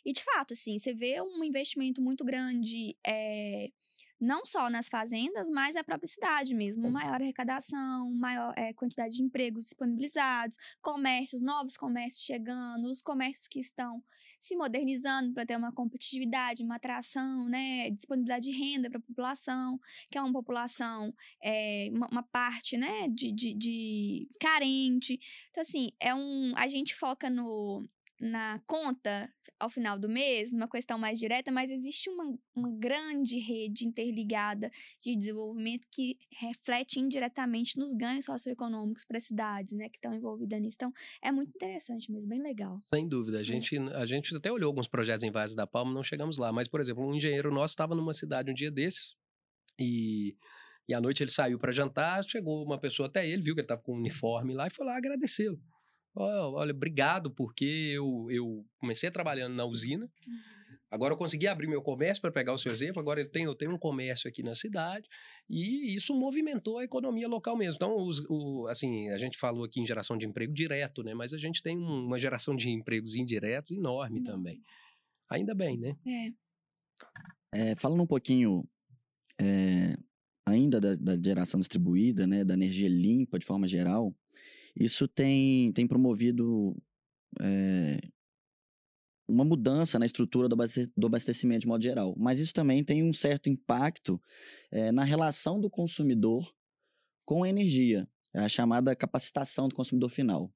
E, 0.05 0.13
de 0.13 0.23
fato, 0.23 0.53
assim, 0.53 0.77
você 0.77 0.93
vê 0.93 1.19
um 1.21 1.43
investimento 1.43 2.03
muito 2.03 2.23
grande. 2.23 2.95
É, 3.03 3.71
não 4.19 4.45
só 4.45 4.69
nas 4.69 4.87
fazendas, 4.87 5.49
mas 5.49 5.75
a 5.75 5.83
própria 5.83 6.07
cidade 6.07 6.53
mesmo. 6.53 6.89
Maior 6.89 7.21
arrecadação, 7.21 8.11
maior 8.13 8.53
é, 8.57 8.73
quantidade 8.73 9.15
de 9.15 9.23
empregos 9.23 9.65
disponibilizados, 9.65 10.57
comércios, 10.81 11.41
novos 11.41 11.75
comércios 11.75 12.23
chegando, 12.23 12.89
os 12.89 13.01
comércios 13.01 13.47
que 13.47 13.59
estão 13.59 14.03
se 14.39 14.55
modernizando 14.55 15.33
para 15.33 15.45
ter 15.45 15.57
uma 15.57 15.71
competitividade, 15.71 16.63
uma 16.63 16.75
atração, 16.75 17.47
né, 17.49 17.89
disponibilidade 17.91 18.45
de 18.45 18.57
renda 18.57 18.89
para 18.89 18.99
a 18.99 19.01
população, 19.01 19.79
que 20.09 20.17
é 20.17 20.21
uma 20.21 20.33
população, 20.33 21.13
é, 21.41 21.89
uma, 21.91 22.07
uma, 22.07 22.23
parte, 22.23 22.77
né, 22.77 23.07
de, 23.09 23.31
de, 23.31 23.53
de 23.53 24.29
carente. 24.39 25.19
Então, 25.51 25.61
assim, 25.61 25.91
é 25.99 26.13
um, 26.13 26.53
a 26.55 26.67
gente 26.67 26.95
foca 26.95 27.29
no 27.29 27.87
na 28.19 28.59
conta 28.65 29.31
ao 29.59 29.69
final 29.69 29.97
do 29.97 30.09
mês, 30.09 30.51
numa 30.51 30.69
questão 30.69 30.97
mais 30.97 31.17
direta, 31.17 31.51
mas 31.51 31.71
existe 31.71 32.09
uma, 32.09 32.37
uma 32.53 32.71
grande 32.71 33.39
rede 33.39 33.85
interligada 33.85 34.69
de 35.01 35.15
desenvolvimento 35.15 35.87
que 35.91 36.17
reflete 36.31 36.99
indiretamente 36.99 37.77
nos 37.77 37.93
ganhos 37.93 38.25
socioeconômicos 38.25 39.05
para 39.05 39.17
as 39.17 39.23
cidades, 39.23 39.71
né, 39.73 39.89
que 39.89 39.97
estão 39.97 40.13
envolvidas 40.13 40.61
nisso. 40.61 40.75
Então, 40.75 40.93
é 41.21 41.31
muito 41.31 41.49
interessante 41.55 42.11
mesmo, 42.11 42.27
bem 42.27 42.41
legal. 42.41 42.77
Sem 42.77 43.07
dúvida. 43.07 43.39
A 43.39 43.43
gente, 43.43 43.77
a 43.77 44.05
gente 44.05 44.35
até 44.35 44.51
olhou 44.51 44.67
alguns 44.67 44.87
projetos 44.87 45.23
em 45.23 45.31
Vaz 45.31 45.55
da 45.55 45.65
Palma, 45.65 45.93
não 45.93 46.03
chegamos 46.03 46.37
lá. 46.37 46.51
Mas, 46.51 46.67
por 46.67 46.81
exemplo, 46.81 47.05
um 47.05 47.15
engenheiro 47.15 47.53
nosso 47.53 47.73
estava 47.73 47.95
numa 47.95 48.13
cidade 48.13 48.51
um 48.51 48.53
dia 48.53 48.71
desses 48.71 49.15
e 49.79 50.35
e 50.87 50.93
à 50.93 51.01
noite 51.01 51.23
ele 51.23 51.31
saiu 51.31 51.57
para 51.57 51.71
jantar, 51.71 52.23
chegou 52.23 52.63
uma 52.63 52.79
pessoa 52.79 53.07
até 53.07 53.27
ele, 53.27 53.41
viu 53.41 53.55
que 53.55 53.61
ele 53.61 53.65
estava 53.65 53.81
com 53.81 53.93
um 53.93 53.97
uniforme 53.97 54.53
lá 54.53 54.67
e 54.67 54.69
foi 54.69 54.85
lá 54.85 54.95
agradecê-lo. 54.95 55.59
Olha, 56.15 56.71
obrigado, 56.71 57.29
porque 57.29 57.91
eu, 57.93 58.27
eu 58.29 58.65
comecei 58.77 59.11
trabalhando 59.11 59.53
na 59.53 59.65
usina. 59.65 60.09
Uhum. 60.25 60.55
Agora 60.89 61.13
eu 61.13 61.17
consegui 61.17 61.45
abrir 61.45 61.67
meu 61.67 61.81
comércio, 61.81 62.21
para 62.21 62.31
pegar 62.31 62.53
o 62.53 62.57
seu 62.57 62.71
exemplo. 62.71 63.01
Agora 63.01 63.19
eu 63.19 63.29
tenho, 63.29 63.49
eu 63.49 63.55
tenho 63.55 63.73
um 63.73 63.77
comércio 63.77 64.29
aqui 64.29 64.41
na 64.41 64.55
cidade 64.55 65.09
e 65.49 65.93
isso 65.93 66.15
movimentou 66.15 66.77
a 66.77 66.85
economia 66.85 67.27
local 67.27 67.57
mesmo. 67.57 67.75
Então, 67.75 67.97
os, 67.97 68.23
o, 68.29 68.65
assim, 68.67 69.09
a 69.09 69.17
gente 69.17 69.37
falou 69.37 69.65
aqui 69.65 69.81
em 69.81 69.85
geração 69.85 70.17
de 70.17 70.25
emprego 70.25 70.53
direto, 70.53 71.03
né? 71.03 71.13
Mas 71.13 71.33
a 71.33 71.37
gente 71.37 71.61
tem 71.61 71.77
uma 71.77 72.17
geração 72.17 72.55
de 72.55 72.69
empregos 72.69 73.15
indiretos 73.15 73.71
enorme 73.71 74.19
Não. 74.19 74.25
também. 74.25 74.61
Ainda 75.29 75.53
bem, 75.53 75.77
né? 75.77 75.97
É. 77.53 77.71
é 77.71 77.75
falando 77.75 78.03
um 78.03 78.07
pouquinho 78.07 78.63
é, 79.41 79.97
ainda 80.45 80.79
da, 80.79 80.95
da, 80.95 81.21
geração 81.21 81.59
distribuída, 81.59 82.25
né, 82.25 82.45
da 82.45 82.53
energia 82.53 82.87
limpa 82.87 83.37
de 83.37 83.45
forma 83.45 83.67
geral, 83.67 84.15
isso 84.75 85.07
tem, 85.07 85.71
tem 85.71 85.87
promovido 85.87 86.75
é, 87.39 87.99
uma 89.27 89.43
mudança 89.43 89.97
na 89.97 90.05
estrutura 90.05 90.47
do 90.47 91.07
abastecimento 91.07 91.61
de 91.61 91.67
modo 91.67 91.83
geral. 91.83 92.15
Mas 92.17 92.39
isso 92.39 92.53
também 92.53 92.83
tem 92.83 93.03
um 93.03 93.13
certo 93.13 93.49
impacto 93.49 94.21
é, 94.71 94.91
na 94.91 95.03
relação 95.03 95.59
do 95.59 95.69
consumidor 95.69 96.53
com 97.25 97.43
a 97.43 97.49
energia, 97.49 98.07
é 98.33 98.39
a 98.39 98.49
chamada 98.49 98.95
capacitação 98.95 99.67
do 99.67 99.75
consumidor 99.75 100.09
final. 100.09 100.53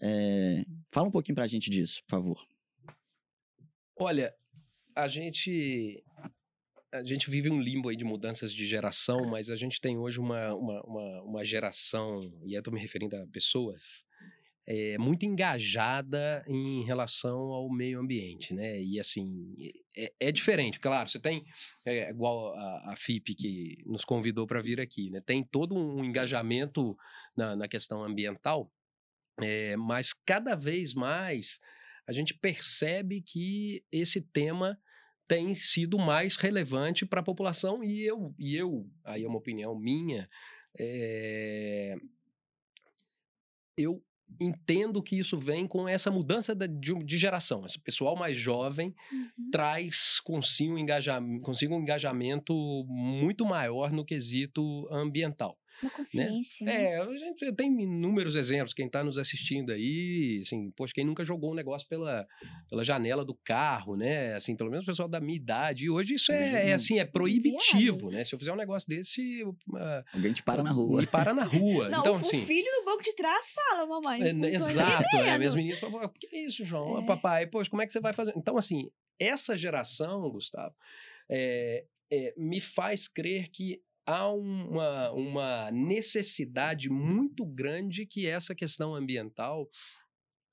É, 0.00 0.64
fala 0.92 1.08
um 1.08 1.10
pouquinho 1.10 1.34
para 1.34 1.44
a 1.44 1.48
gente 1.48 1.70
disso, 1.70 2.02
por 2.04 2.10
favor. 2.10 2.46
Olha, 3.98 4.34
a 4.94 5.08
gente 5.08 6.04
a 6.92 7.02
gente 7.02 7.30
vive 7.30 7.50
um 7.50 7.60
limbo 7.60 7.88
aí 7.88 7.96
de 7.96 8.04
mudanças 8.04 8.52
de 8.52 8.64
geração, 8.66 9.26
mas 9.26 9.50
a 9.50 9.56
gente 9.56 9.80
tem 9.80 9.98
hoje 9.98 10.18
uma, 10.18 10.54
uma, 10.54 10.82
uma, 10.82 11.22
uma 11.22 11.44
geração, 11.44 12.32
e 12.44 12.54
eu 12.54 12.60
estou 12.60 12.72
me 12.72 12.80
referindo 12.80 13.16
a 13.16 13.26
pessoas, 13.26 14.04
é, 14.68 14.98
muito 14.98 15.24
engajada 15.24 16.44
em 16.48 16.84
relação 16.84 17.38
ao 17.52 17.70
meio 17.70 18.00
ambiente, 18.00 18.52
né? 18.52 18.82
E 18.82 18.98
assim, 18.98 19.54
é, 19.96 20.12
é 20.18 20.32
diferente, 20.32 20.80
claro, 20.80 21.08
você 21.08 21.20
tem, 21.20 21.44
é, 21.84 22.10
igual 22.10 22.52
a, 22.56 22.92
a 22.92 22.96
FIP 22.96 23.34
que 23.36 23.78
nos 23.86 24.04
convidou 24.04 24.46
para 24.46 24.60
vir 24.60 24.80
aqui, 24.80 25.08
né? 25.10 25.20
Tem 25.24 25.44
todo 25.44 25.76
um 25.76 26.04
engajamento 26.04 26.96
na, 27.36 27.54
na 27.54 27.68
questão 27.68 28.02
ambiental, 28.02 28.72
é, 29.40 29.76
mas 29.76 30.12
cada 30.12 30.56
vez 30.56 30.94
mais 30.94 31.60
a 32.08 32.12
gente 32.12 32.34
percebe 32.34 33.20
que 33.20 33.84
esse 33.92 34.20
tema 34.20 34.78
tem 35.26 35.54
sido 35.54 35.98
mais 35.98 36.36
relevante 36.36 37.04
para 37.04 37.20
a 37.20 37.24
população 37.24 37.82
e 37.82 38.02
eu, 38.02 38.34
e 38.38 38.54
eu, 38.56 38.88
aí 39.04 39.24
é 39.24 39.28
uma 39.28 39.38
opinião 39.38 39.74
minha, 39.74 40.28
é, 40.78 41.96
eu 43.76 44.02
entendo 44.40 45.02
que 45.02 45.18
isso 45.18 45.38
vem 45.38 45.66
com 45.66 45.88
essa 45.88 46.10
mudança 46.10 46.54
de, 46.54 47.18
geração. 47.18 47.64
Esse 47.64 47.78
pessoal 47.78 48.16
mais 48.16 48.36
jovem 48.36 48.94
uhum. 49.12 49.50
traz 49.50 50.20
consigo 50.20 50.74
um, 50.74 50.78
engajamento, 50.78 51.42
consigo 51.42 51.74
um 51.74 51.80
engajamento 51.80 52.54
muito 52.88 53.44
maior 53.44 53.92
no 53.92 54.04
quesito 54.04 54.88
ambiental. 54.90 55.58
Uma 55.82 55.90
né? 55.90 55.96
consciência. 55.96 56.64
Né? 56.64 56.92
É, 56.92 57.00
a 57.00 57.12
gente 57.12 57.52
tem 57.52 57.82
inúmeros 57.82 58.34
exemplos. 58.34 58.72
Quem 58.72 58.86
está 58.86 59.04
nos 59.04 59.18
assistindo 59.18 59.72
aí, 59.72 60.40
assim, 60.42 60.70
poxa, 60.70 60.94
quem 60.94 61.04
nunca 61.04 61.24
jogou 61.24 61.52
um 61.52 61.54
negócio 61.54 61.86
pela, 61.88 62.26
pela 62.68 62.84
janela 62.84 63.24
do 63.24 63.34
carro, 63.34 63.96
né? 63.96 64.34
Assim, 64.34 64.56
pelo 64.56 64.70
menos 64.70 64.84
o 64.84 64.86
pessoal 64.86 65.08
da 65.08 65.20
minha 65.20 65.36
idade. 65.36 65.84
E 65.84 65.90
hoje 65.90 66.14
isso 66.14 66.32
é, 66.32 66.70
é 66.70 66.72
assim, 66.72 66.98
é 66.98 67.04
proibitivo, 67.04 68.10
né? 68.10 68.24
Se 68.24 68.34
eu 68.34 68.38
fizer 68.38 68.52
um 68.52 68.56
negócio 68.56 68.88
desse. 68.88 69.44
Uh, 69.44 70.04
Alguém 70.14 70.32
te 70.32 70.42
para 70.42 70.62
na 70.62 70.70
rua. 70.70 71.00
Me 71.00 71.06
para 71.06 71.34
na 71.34 71.44
rua. 71.44 71.88
Não, 71.88 72.00
então, 72.00 72.14
o 72.14 72.16
assim. 72.16 72.42
O 72.42 72.46
filho 72.46 72.70
no 72.78 72.84
banco 72.84 73.02
de 73.02 73.14
trás 73.14 73.50
fala, 73.50 73.86
mamãe. 73.86 74.22
É, 74.22 74.54
exato. 74.54 75.16
Né? 75.16 75.38
Minhas 75.38 75.54
meninas 75.54 75.78
falam, 75.78 76.04
o 76.04 76.08
que 76.08 76.34
é 76.34 76.46
isso, 76.46 76.64
João? 76.64 77.02
É. 77.02 77.06
Papai, 77.06 77.46
poxa, 77.46 77.70
como 77.70 77.82
é 77.82 77.86
que 77.86 77.92
você 77.92 78.00
vai 78.00 78.12
fazer? 78.12 78.32
Então, 78.36 78.56
assim, 78.56 78.90
essa 79.18 79.56
geração, 79.56 80.28
Gustavo, 80.30 80.74
é, 81.28 81.84
é, 82.10 82.34
me 82.36 82.60
faz 82.60 83.08
crer 83.08 83.48
que 83.50 83.80
há 84.06 84.30
uma, 84.32 85.10
uma 85.10 85.70
necessidade 85.72 86.88
muito 86.88 87.44
grande 87.44 88.06
que 88.06 88.26
essa 88.26 88.54
questão 88.54 88.94
ambiental, 88.94 89.68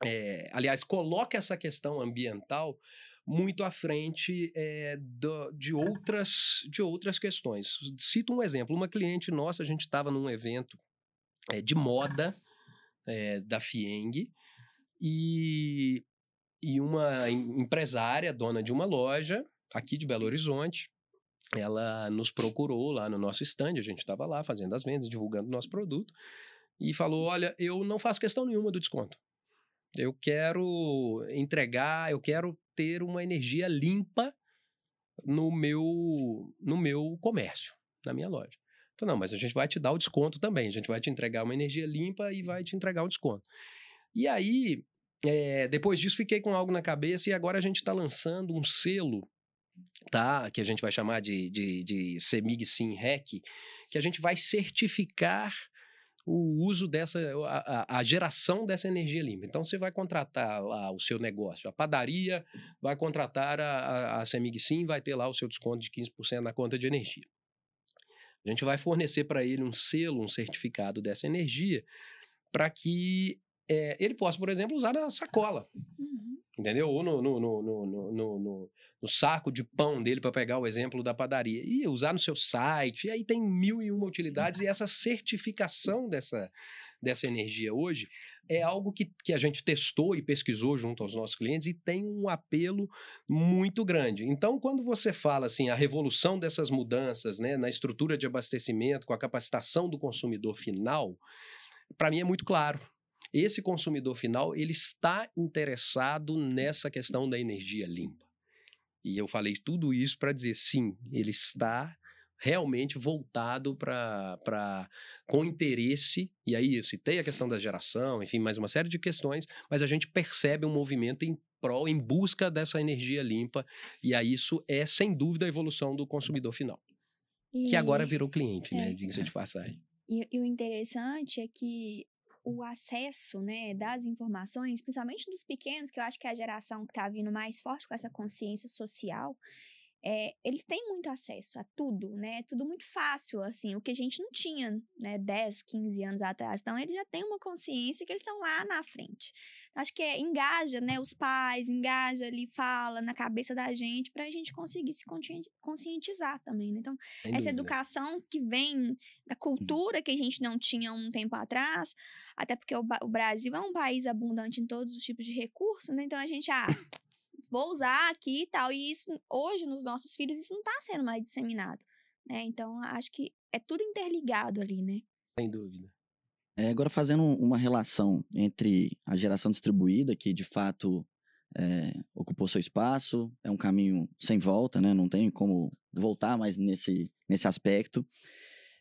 é, 0.04 0.50
aliás, 0.52 0.84
coloca 0.84 1.38
essa 1.38 1.56
questão 1.56 2.02
ambiental 2.02 2.78
muito 3.26 3.64
à 3.64 3.72
frente 3.72 4.52
é, 4.56 4.98
do, 5.00 5.52
de, 5.52 5.74
outras, 5.74 6.68
de 6.70 6.82
outras 6.82 7.20
questões. 7.20 7.78
Cito 7.98 8.34
um 8.34 8.44
exemplo: 8.44 8.76
uma 8.76 8.90
cliente 8.90 9.32
nossa, 9.32 9.64
a 9.64 9.66
gente 9.66 9.82
estava 9.82 10.12
num 10.12 10.30
evento 10.30 10.78
é, 11.50 11.62
de 11.62 11.76
moda 11.76 12.36
é, 13.08 13.40
da 13.42 13.60
Fieng 13.60 14.30
e, 15.00 16.04
e 16.62 16.82
uma 16.82 17.30
empresária, 17.30 18.34
dona 18.34 18.64
de 18.64 18.74
uma 18.74 18.86
loja 18.86 19.46
aqui 19.74 19.98
de 19.98 20.06
Belo 20.06 20.26
Horizonte, 20.26 20.90
ela 21.56 22.10
nos 22.10 22.32
procurou 22.32 22.92
lá 22.92 23.10
no 23.10 23.18
nosso 23.18 23.44
stand, 23.44 23.78
a 23.78 23.82
gente 23.82 24.00
estava 24.00 24.26
lá 24.26 24.44
fazendo 24.44 24.74
as 24.76 24.84
vendas, 24.84 25.10
divulgando 25.10 25.48
o 25.48 25.52
nosso 25.52 25.70
produto, 25.70 26.14
e 26.80 26.94
falou: 26.94 27.26
Olha, 27.26 27.56
eu 27.58 27.84
não 27.84 28.00
faço 28.00 28.20
questão 28.20 28.46
nenhuma 28.46 28.72
do 28.72 28.80
desconto. 28.80 29.18
Eu 29.96 30.14
quero 30.14 31.24
entregar, 31.30 32.12
eu 32.12 32.20
quero 32.20 32.58
ter 32.76 33.04
uma 33.04 33.24
energia 33.24 33.68
limpa 33.68 34.34
no 35.24 35.52
meu, 35.52 36.54
no 36.60 36.78
meu 36.78 37.18
comércio, 37.22 37.74
na 38.06 38.14
minha 38.14 38.28
loja. 38.28 38.54
Eu 38.54 39.00
falei, 39.00 39.14
não, 39.14 39.20
mas 39.20 39.34
a 39.34 39.38
gente 39.38 39.54
vai 39.54 39.68
te 39.68 39.80
dar 39.80 39.92
o 39.92 39.98
desconto 39.98 40.40
também. 40.40 40.68
A 40.68 40.72
gente 40.72 40.88
vai 40.88 41.00
te 41.00 41.10
entregar 41.10 41.44
uma 41.44 41.54
energia 41.54 41.86
limpa 41.86 42.34
e 42.34 42.42
vai 42.42 42.64
te 42.64 42.76
entregar 42.76 43.04
o 43.04 43.08
desconto. 43.08 43.48
E 44.16 44.28
aí, 44.28 44.84
é, 45.26 45.68
depois 45.68 46.00
disso, 46.00 46.18
fiquei 46.18 46.42
com 46.42 46.56
algo 46.56 46.72
na 46.72 46.82
cabeça 46.82 47.30
e 47.30 47.34
agora 47.34 47.58
a 47.58 47.62
gente 47.62 47.78
está 47.78 47.94
lançando 47.94 48.56
um 48.56 48.64
selo 48.64 49.28
tá? 50.12 50.50
Que 50.52 50.62
a 50.62 50.64
gente 50.64 50.82
vai 50.82 50.92
chamar 50.92 51.22
de, 51.22 51.50
de, 51.50 51.84
de 51.84 52.20
CEMIG 52.20 52.66
SIM 52.66 52.94
REC, 52.94 53.42
que 53.90 53.98
a 53.98 54.02
gente 54.02 54.22
vai 54.22 54.36
certificar 54.36 55.54
o 56.26 56.66
uso 56.66 56.88
dessa, 56.88 57.20
a, 57.46 57.98
a, 57.98 58.04
geração 58.04 58.66
dessa 58.66 58.88
energia 58.88 59.22
limpa. 59.22 59.46
Então, 59.46 59.64
você 59.64 59.78
vai 59.78 59.92
contratar 59.92 60.64
lá 60.64 60.92
o 60.92 61.00
seu 61.00 61.20
negócio, 61.20 61.70
a 61.70 61.74
padaria 61.74 62.46
vai 62.82 62.96
contratar 62.96 63.60
a, 63.60 63.66
a, 63.66 64.22
a 64.22 64.26
CEMIG 64.26 64.60
SIM, 64.60 64.86
vai 64.86 65.02
ter 65.02 65.16
lá 65.16 65.28
o 65.28 65.34
seu 65.34 65.48
desconto 65.48 65.80
de 65.80 65.90
15% 65.90 66.40
na 66.40 66.54
conta 66.54 66.80
de 66.80 66.88
energia. 66.88 67.26
A 68.46 68.50
gente 68.50 68.66
vai 68.66 68.78
fornecer 68.78 69.24
para 69.26 69.44
ele 69.44 69.64
um 69.64 69.72
selo, 69.72 70.24
um 70.24 70.28
certificado 70.28 71.02
dessa 71.02 71.28
energia, 71.28 71.84
para 72.52 72.70
que 72.70 73.40
é, 73.70 73.98
ele 74.00 74.14
possa, 74.14 74.38
por 74.38 74.50
exemplo, 74.50 74.76
usar 74.76 74.94
na 74.94 75.10
sacola. 75.10 75.68
Uhum. 75.76 76.38
Entendeu? 76.58 76.90
Ou 76.90 77.04
no, 77.04 77.22
no, 77.22 77.40
no, 77.40 78.70
no, 79.02 79.08
saco 79.08 79.52
de 79.52 79.64
pão 79.64 80.02
dele, 80.02 80.22
para 80.22 80.32
pegar 80.32 80.60
o 80.60 80.68
exemplo 80.68 81.04
da 81.04 81.14
padaria, 81.14 81.62
e 81.66 81.88
usar 81.88 82.14
no 82.14 82.20
seu 82.20 82.36
site, 82.36 83.08
e 83.08 83.12
aí 83.12 83.24
tem 83.24 83.42
mil 83.42 83.82
e 83.82 83.92
uma 83.92 84.06
utilidades, 84.06 84.62
e 84.62 84.68
essa 84.68 84.88
certificação 84.88 86.08
dessa, 86.08 86.50
dessa 87.02 87.28
energia 87.28 87.74
hoje 87.74 88.08
é 88.50 88.62
algo 88.62 88.92
que, 88.92 89.12
que 89.24 89.34
a 89.34 89.38
gente 89.38 89.64
testou 89.64 90.16
e 90.16 90.22
pesquisou 90.22 90.78
junto 90.78 91.04
aos 91.04 91.16
nossos 91.16 91.36
clientes 91.36 91.68
e 91.68 91.74
tem 91.74 92.08
um 92.08 92.30
apelo 92.30 92.90
muito 93.28 93.84
grande. 93.84 94.26
Então, 94.26 94.60
quando 94.60 94.84
você 94.84 95.12
fala 95.12 95.46
assim, 95.46 95.70
a 95.70 95.76
revolução 95.76 96.38
dessas 96.38 96.70
mudanças 96.70 97.40
né, 97.40 97.58
na 97.58 97.70
estrutura 97.70 98.18
de 98.18 98.26
abastecimento, 98.26 99.08
com 99.08 99.14
a 99.14 99.18
capacitação 99.18 99.90
do 99.90 99.98
consumidor 99.98 100.56
final, 100.56 101.18
para 101.98 102.10
mim 102.10 102.20
é 102.20 102.24
muito 102.24 102.46
claro. 102.46 102.80
Esse 103.34 103.62
consumidor 103.62 104.16
final 104.16 104.56
ele 104.56 104.72
está 104.72 105.30
interessado 105.36 106.38
nessa 106.38 106.92
questão 106.92 107.28
da 107.28 107.40
energia 107.40 107.88
limpa. 107.88 108.26
E 109.04 109.18
eu 109.18 109.28
falei 109.28 109.56
tudo 109.56 109.94
isso 109.94 110.18
para 110.18 110.32
dizer 110.32 110.54
sim, 110.54 110.96
ele 111.12 111.32
está 111.32 111.98
realmente 112.38 112.98
voltado 112.98 113.74
para 113.74 114.90
com 115.26 115.46
interesse, 115.46 116.30
e 116.46 116.56
aí 116.56 116.76
eu 116.76 116.84
citei 116.84 117.18
a 117.18 117.24
questão 117.24 117.48
da 117.48 117.58
geração, 117.58 118.22
enfim, 118.22 118.38
mais 118.38 118.58
uma 118.58 118.68
série 118.68 118.90
de 118.90 119.00
questões, 119.00 119.48
mas 119.70 119.82
a 119.82 119.86
gente 119.86 120.08
percebe 120.10 120.66
um 120.66 120.74
movimento 120.74 121.24
em 121.24 121.38
prol, 121.62 121.88
em 121.88 121.98
busca 121.98 122.52
dessa 122.52 122.82
energia 122.82 123.24
limpa, 123.24 123.66
e 124.04 124.14
aí 124.14 124.34
isso 124.34 124.64
é 124.68 124.86
sem 124.86 125.16
dúvida 125.16 125.46
a 125.46 125.50
evolução 125.50 125.96
do 125.96 126.06
consumidor 126.06 126.52
final. 126.52 126.80
E... 127.54 127.70
Que 127.70 127.76
agora 127.78 128.06
virou 128.06 128.28
cliente, 128.28 128.76
né? 128.76 128.92
É. 128.92 128.94
Diga-se 128.94 129.24
de 129.24 129.32
passagem. 129.32 129.82
E, 130.10 130.28
e 130.30 130.40
o 130.40 130.46
interessante 130.46 131.40
é 131.40 131.48
que 131.48 132.06
o 132.44 132.62
acesso 132.62 133.42
né, 133.42 133.74
das 133.74 134.06
informações, 134.06 134.82
principalmente 134.82 135.30
dos 135.30 135.44
pequenos, 135.44 135.90
que 135.90 136.00
eu 136.00 136.04
acho 136.04 136.20
que 136.20 136.28
é 136.28 136.32
a 136.32 136.36
geração 136.36 136.86
que 136.86 136.92
está 136.92 137.08
vindo 137.08 137.32
mais 137.32 137.62
forte 137.62 137.88
com 137.88 137.94
essa 137.94 138.10
consciência 138.10 138.68
social, 138.68 139.36
é, 140.06 140.36
eles 140.44 140.66
têm 140.66 140.86
muito 140.90 141.10
acesso 141.10 141.58
a 141.58 141.64
tudo, 141.76 142.10
né? 142.18 142.44
Tudo 142.44 142.66
muito 142.66 142.86
fácil, 142.86 143.42
assim, 143.42 143.74
o 143.74 143.80
que 143.82 143.92
a 143.92 143.96
gente 143.96 144.22
não 144.22 144.30
tinha, 144.32 144.82
né, 145.00 145.18
10, 145.18 145.62
15 145.62 146.04
anos 146.04 146.22
atrás. 146.22 146.60
Então, 146.60 146.78
eles 146.78 146.94
já 146.94 147.06
têm 147.06 147.24
uma 147.24 147.40
consciência 147.40 148.06
que 148.06 148.12
eles 148.12 148.22
estão 148.22 148.38
lá 148.40 148.66
na 148.66 148.84
frente. 148.84 149.34
Acho 149.74 149.94
que 149.94 150.04
é, 150.04 150.20
engaja, 150.20 150.82
né, 150.82 151.00
os 151.00 151.14
pais, 151.14 151.70
engaja 151.70 152.26
ali, 152.26 152.48
fala 152.48 153.02
na 153.02 153.14
cabeça 153.14 153.56
da 153.56 153.74
gente 153.74 154.12
para 154.12 154.26
a 154.26 154.30
gente 154.30 154.52
conseguir 154.52 154.92
se 154.92 155.06
conscientizar 155.62 156.38
também, 156.42 156.74
né? 156.74 156.80
Então, 156.80 156.98
Sem 157.22 157.32
essa 157.32 157.50
dúvida. 157.50 157.62
educação 157.62 158.22
que 158.30 158.42
vem 158.42 158.98
da 159.26 159.38
cultura 159.38 160.02
que 160.02 160.12
a 160.12 160.18
gente 160.18 160.42
não 160.42 160.60
tinha 160.60 160.92
um 160.92 161.12
tempo 161.12 161.34
atrás, 161.38 161.96
até 162.36 162.58
porque 162.58 162.76
o, 162.76 162.84
o 163.02 163.08
Brasil 163.08 163.56
é 163.56 163.60
um 163.62 163.72
país 163.72 164.06
abundante 164.06 164.60
em 164.60 164.68
todos 164.68 164.94
os 164.94 165.02
tipos 165.02 165.26
de 165.26 165.32
recursos, 165.32 165.96
né? 165.96 166.04
Então, 166.04 166.20
a 166.20 166.28
gente, 166.28 166.52
ah, 166.52 166.68
vou 167.54 167.70
usar 167.70 168.10
aqui 168.10 168.42
e 168.42 168.48
tal. 168.48 168.72
E 168.72 168.90
isso, 168.90 169.06
hoje, 169.32 169.68
nos 169.68 169.84
nossos 169.84 170.16
filhos, 170.16 170.40
isso 170.40 170.54
não 170.54 170.62
está 170.62 170.74
sendo 170.82 171.04
mais 171.04 171.22
disseminado, 171.22 171.80
né? 172.28 172.42
Então, 172.42 172.82
acho 172.84 173.12
que 173.12 173.32
é 173.54 173.60
tudo 173.60 173.84
interligado 173.84 174.60
ali, 174.60 174.82
né? 174.82 175.02
Sem 175.40 175.50
dúvida. 175.50 175.88
É, 176.58 176.70
agora, 176.70 176.90
fazendo 176.90 177.24
uma 177.24 177.58
relação 177.58 178.26
entre 178.36 178.98
a 179.06 179.16
geração 179.16 179.52
distribuída, 179.52 180.16
que 180.16 180.34
de 180.34 180.44
fato 180.44 181.06
é, 181.56 181.94
ocupou 182.16 182.48
seu 182.48 182.60
espaço, 182.60 183.32
é 183.44 183.52
um 183.52 183.58
caminho 183.58 184.10
sem 184.20 184.40
volta, 184.40 184.82
né? 184.82 184.94
Não 184.94 185.08
tem 185.08 185.30
como 185.30 185.72
voltar 185.94 186.38
mais 186.38 186.58
nesse, 186.58 187.12
nesse 187.30 187.48
aspecto. 187.48 188.06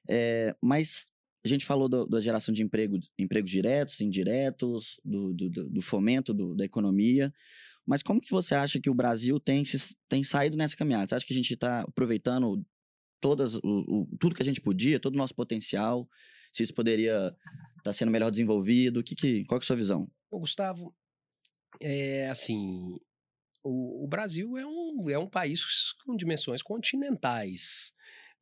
É, 0.09 0.57
mas 0.61 1.13
a 1.45 1.49
gente 1.49 1.67
falou 1.67 1.89
do, 1.89 2.07
da 2.07 2.21
geração 2.21 2.55
de 2.55 2.63
emprego, 2.63 2.99
empregos 3.19 3.51
diretos, 3.51 4.01
indiretos, 4.01 4.99
do, 5.05 5.35
do, 5.35 5.51
do 5.51 5.83
fomento 5.83 6.33
da 6.55 6.65
economia. 6.65 7.33
Mas 7.87 8.03
como 8.03 8.21
que 8.21 8.31
você 8.31 8.55
acha 8.55 8.81
que 8.81 8.91
o 8.91 8.95
Brasil 8.95 9.41
tem, 9.41 9.65
se, 9.65 9.95
tem 10.09 10.23
saído 10.23 10.57
nessa 10.57 10.77
caminhada? 10.77 11.09
Você 11.09 11.15
acha 11.15 11.27
que 11.27 11.33
a 11.33 11.37
gente 11.37 11.55
está 11.55 11.81
aproveitando 11.83 12.65
todas, 13.21 13.55
o, 13.57 13.61
o, 13.65 14.17
tudo 14.19 14.35
que 14.35 14.43
a 14.43 14.45
gente 14.45 14.61
podia, 14.61 15.01
todo 15.01 15.15
o 15.15 15.19
nosso 15.19 15.35
potencial? 15.35 16.09
Se 16.53 16.63
isso 16.63 16.75
poderia 16.75 17.29
estar 17.29 17.83
tá 17.83 17.93
sendo 17.93 18.13
melhor 18.13 18.31
desenvolvido? 18.31 19.03
Que, 19.03 19.15
que, 19.15 19.45
qual 19.45 19.59
que 19.59 19.65
é 19.65 19.67
a 19.67 19.69
sua 19.69 19.77
visão? 19.77 20.09
Ô, 20.31 20.39
Gustavo, 20.39 20.95
é 21.81 22.29
assim, 22.29 22.97
o, 23.65 24.05
o, 24.05 24.09
Brasil 24.09 24.57
é 24.57 24.67
um, 24.67 25.11
é 25.11 25.19
um 25.19 25.29
país 25.29 25.93
com 26.05 26.17
dimensões 26.17 26.63
continentais, 26.63 27.93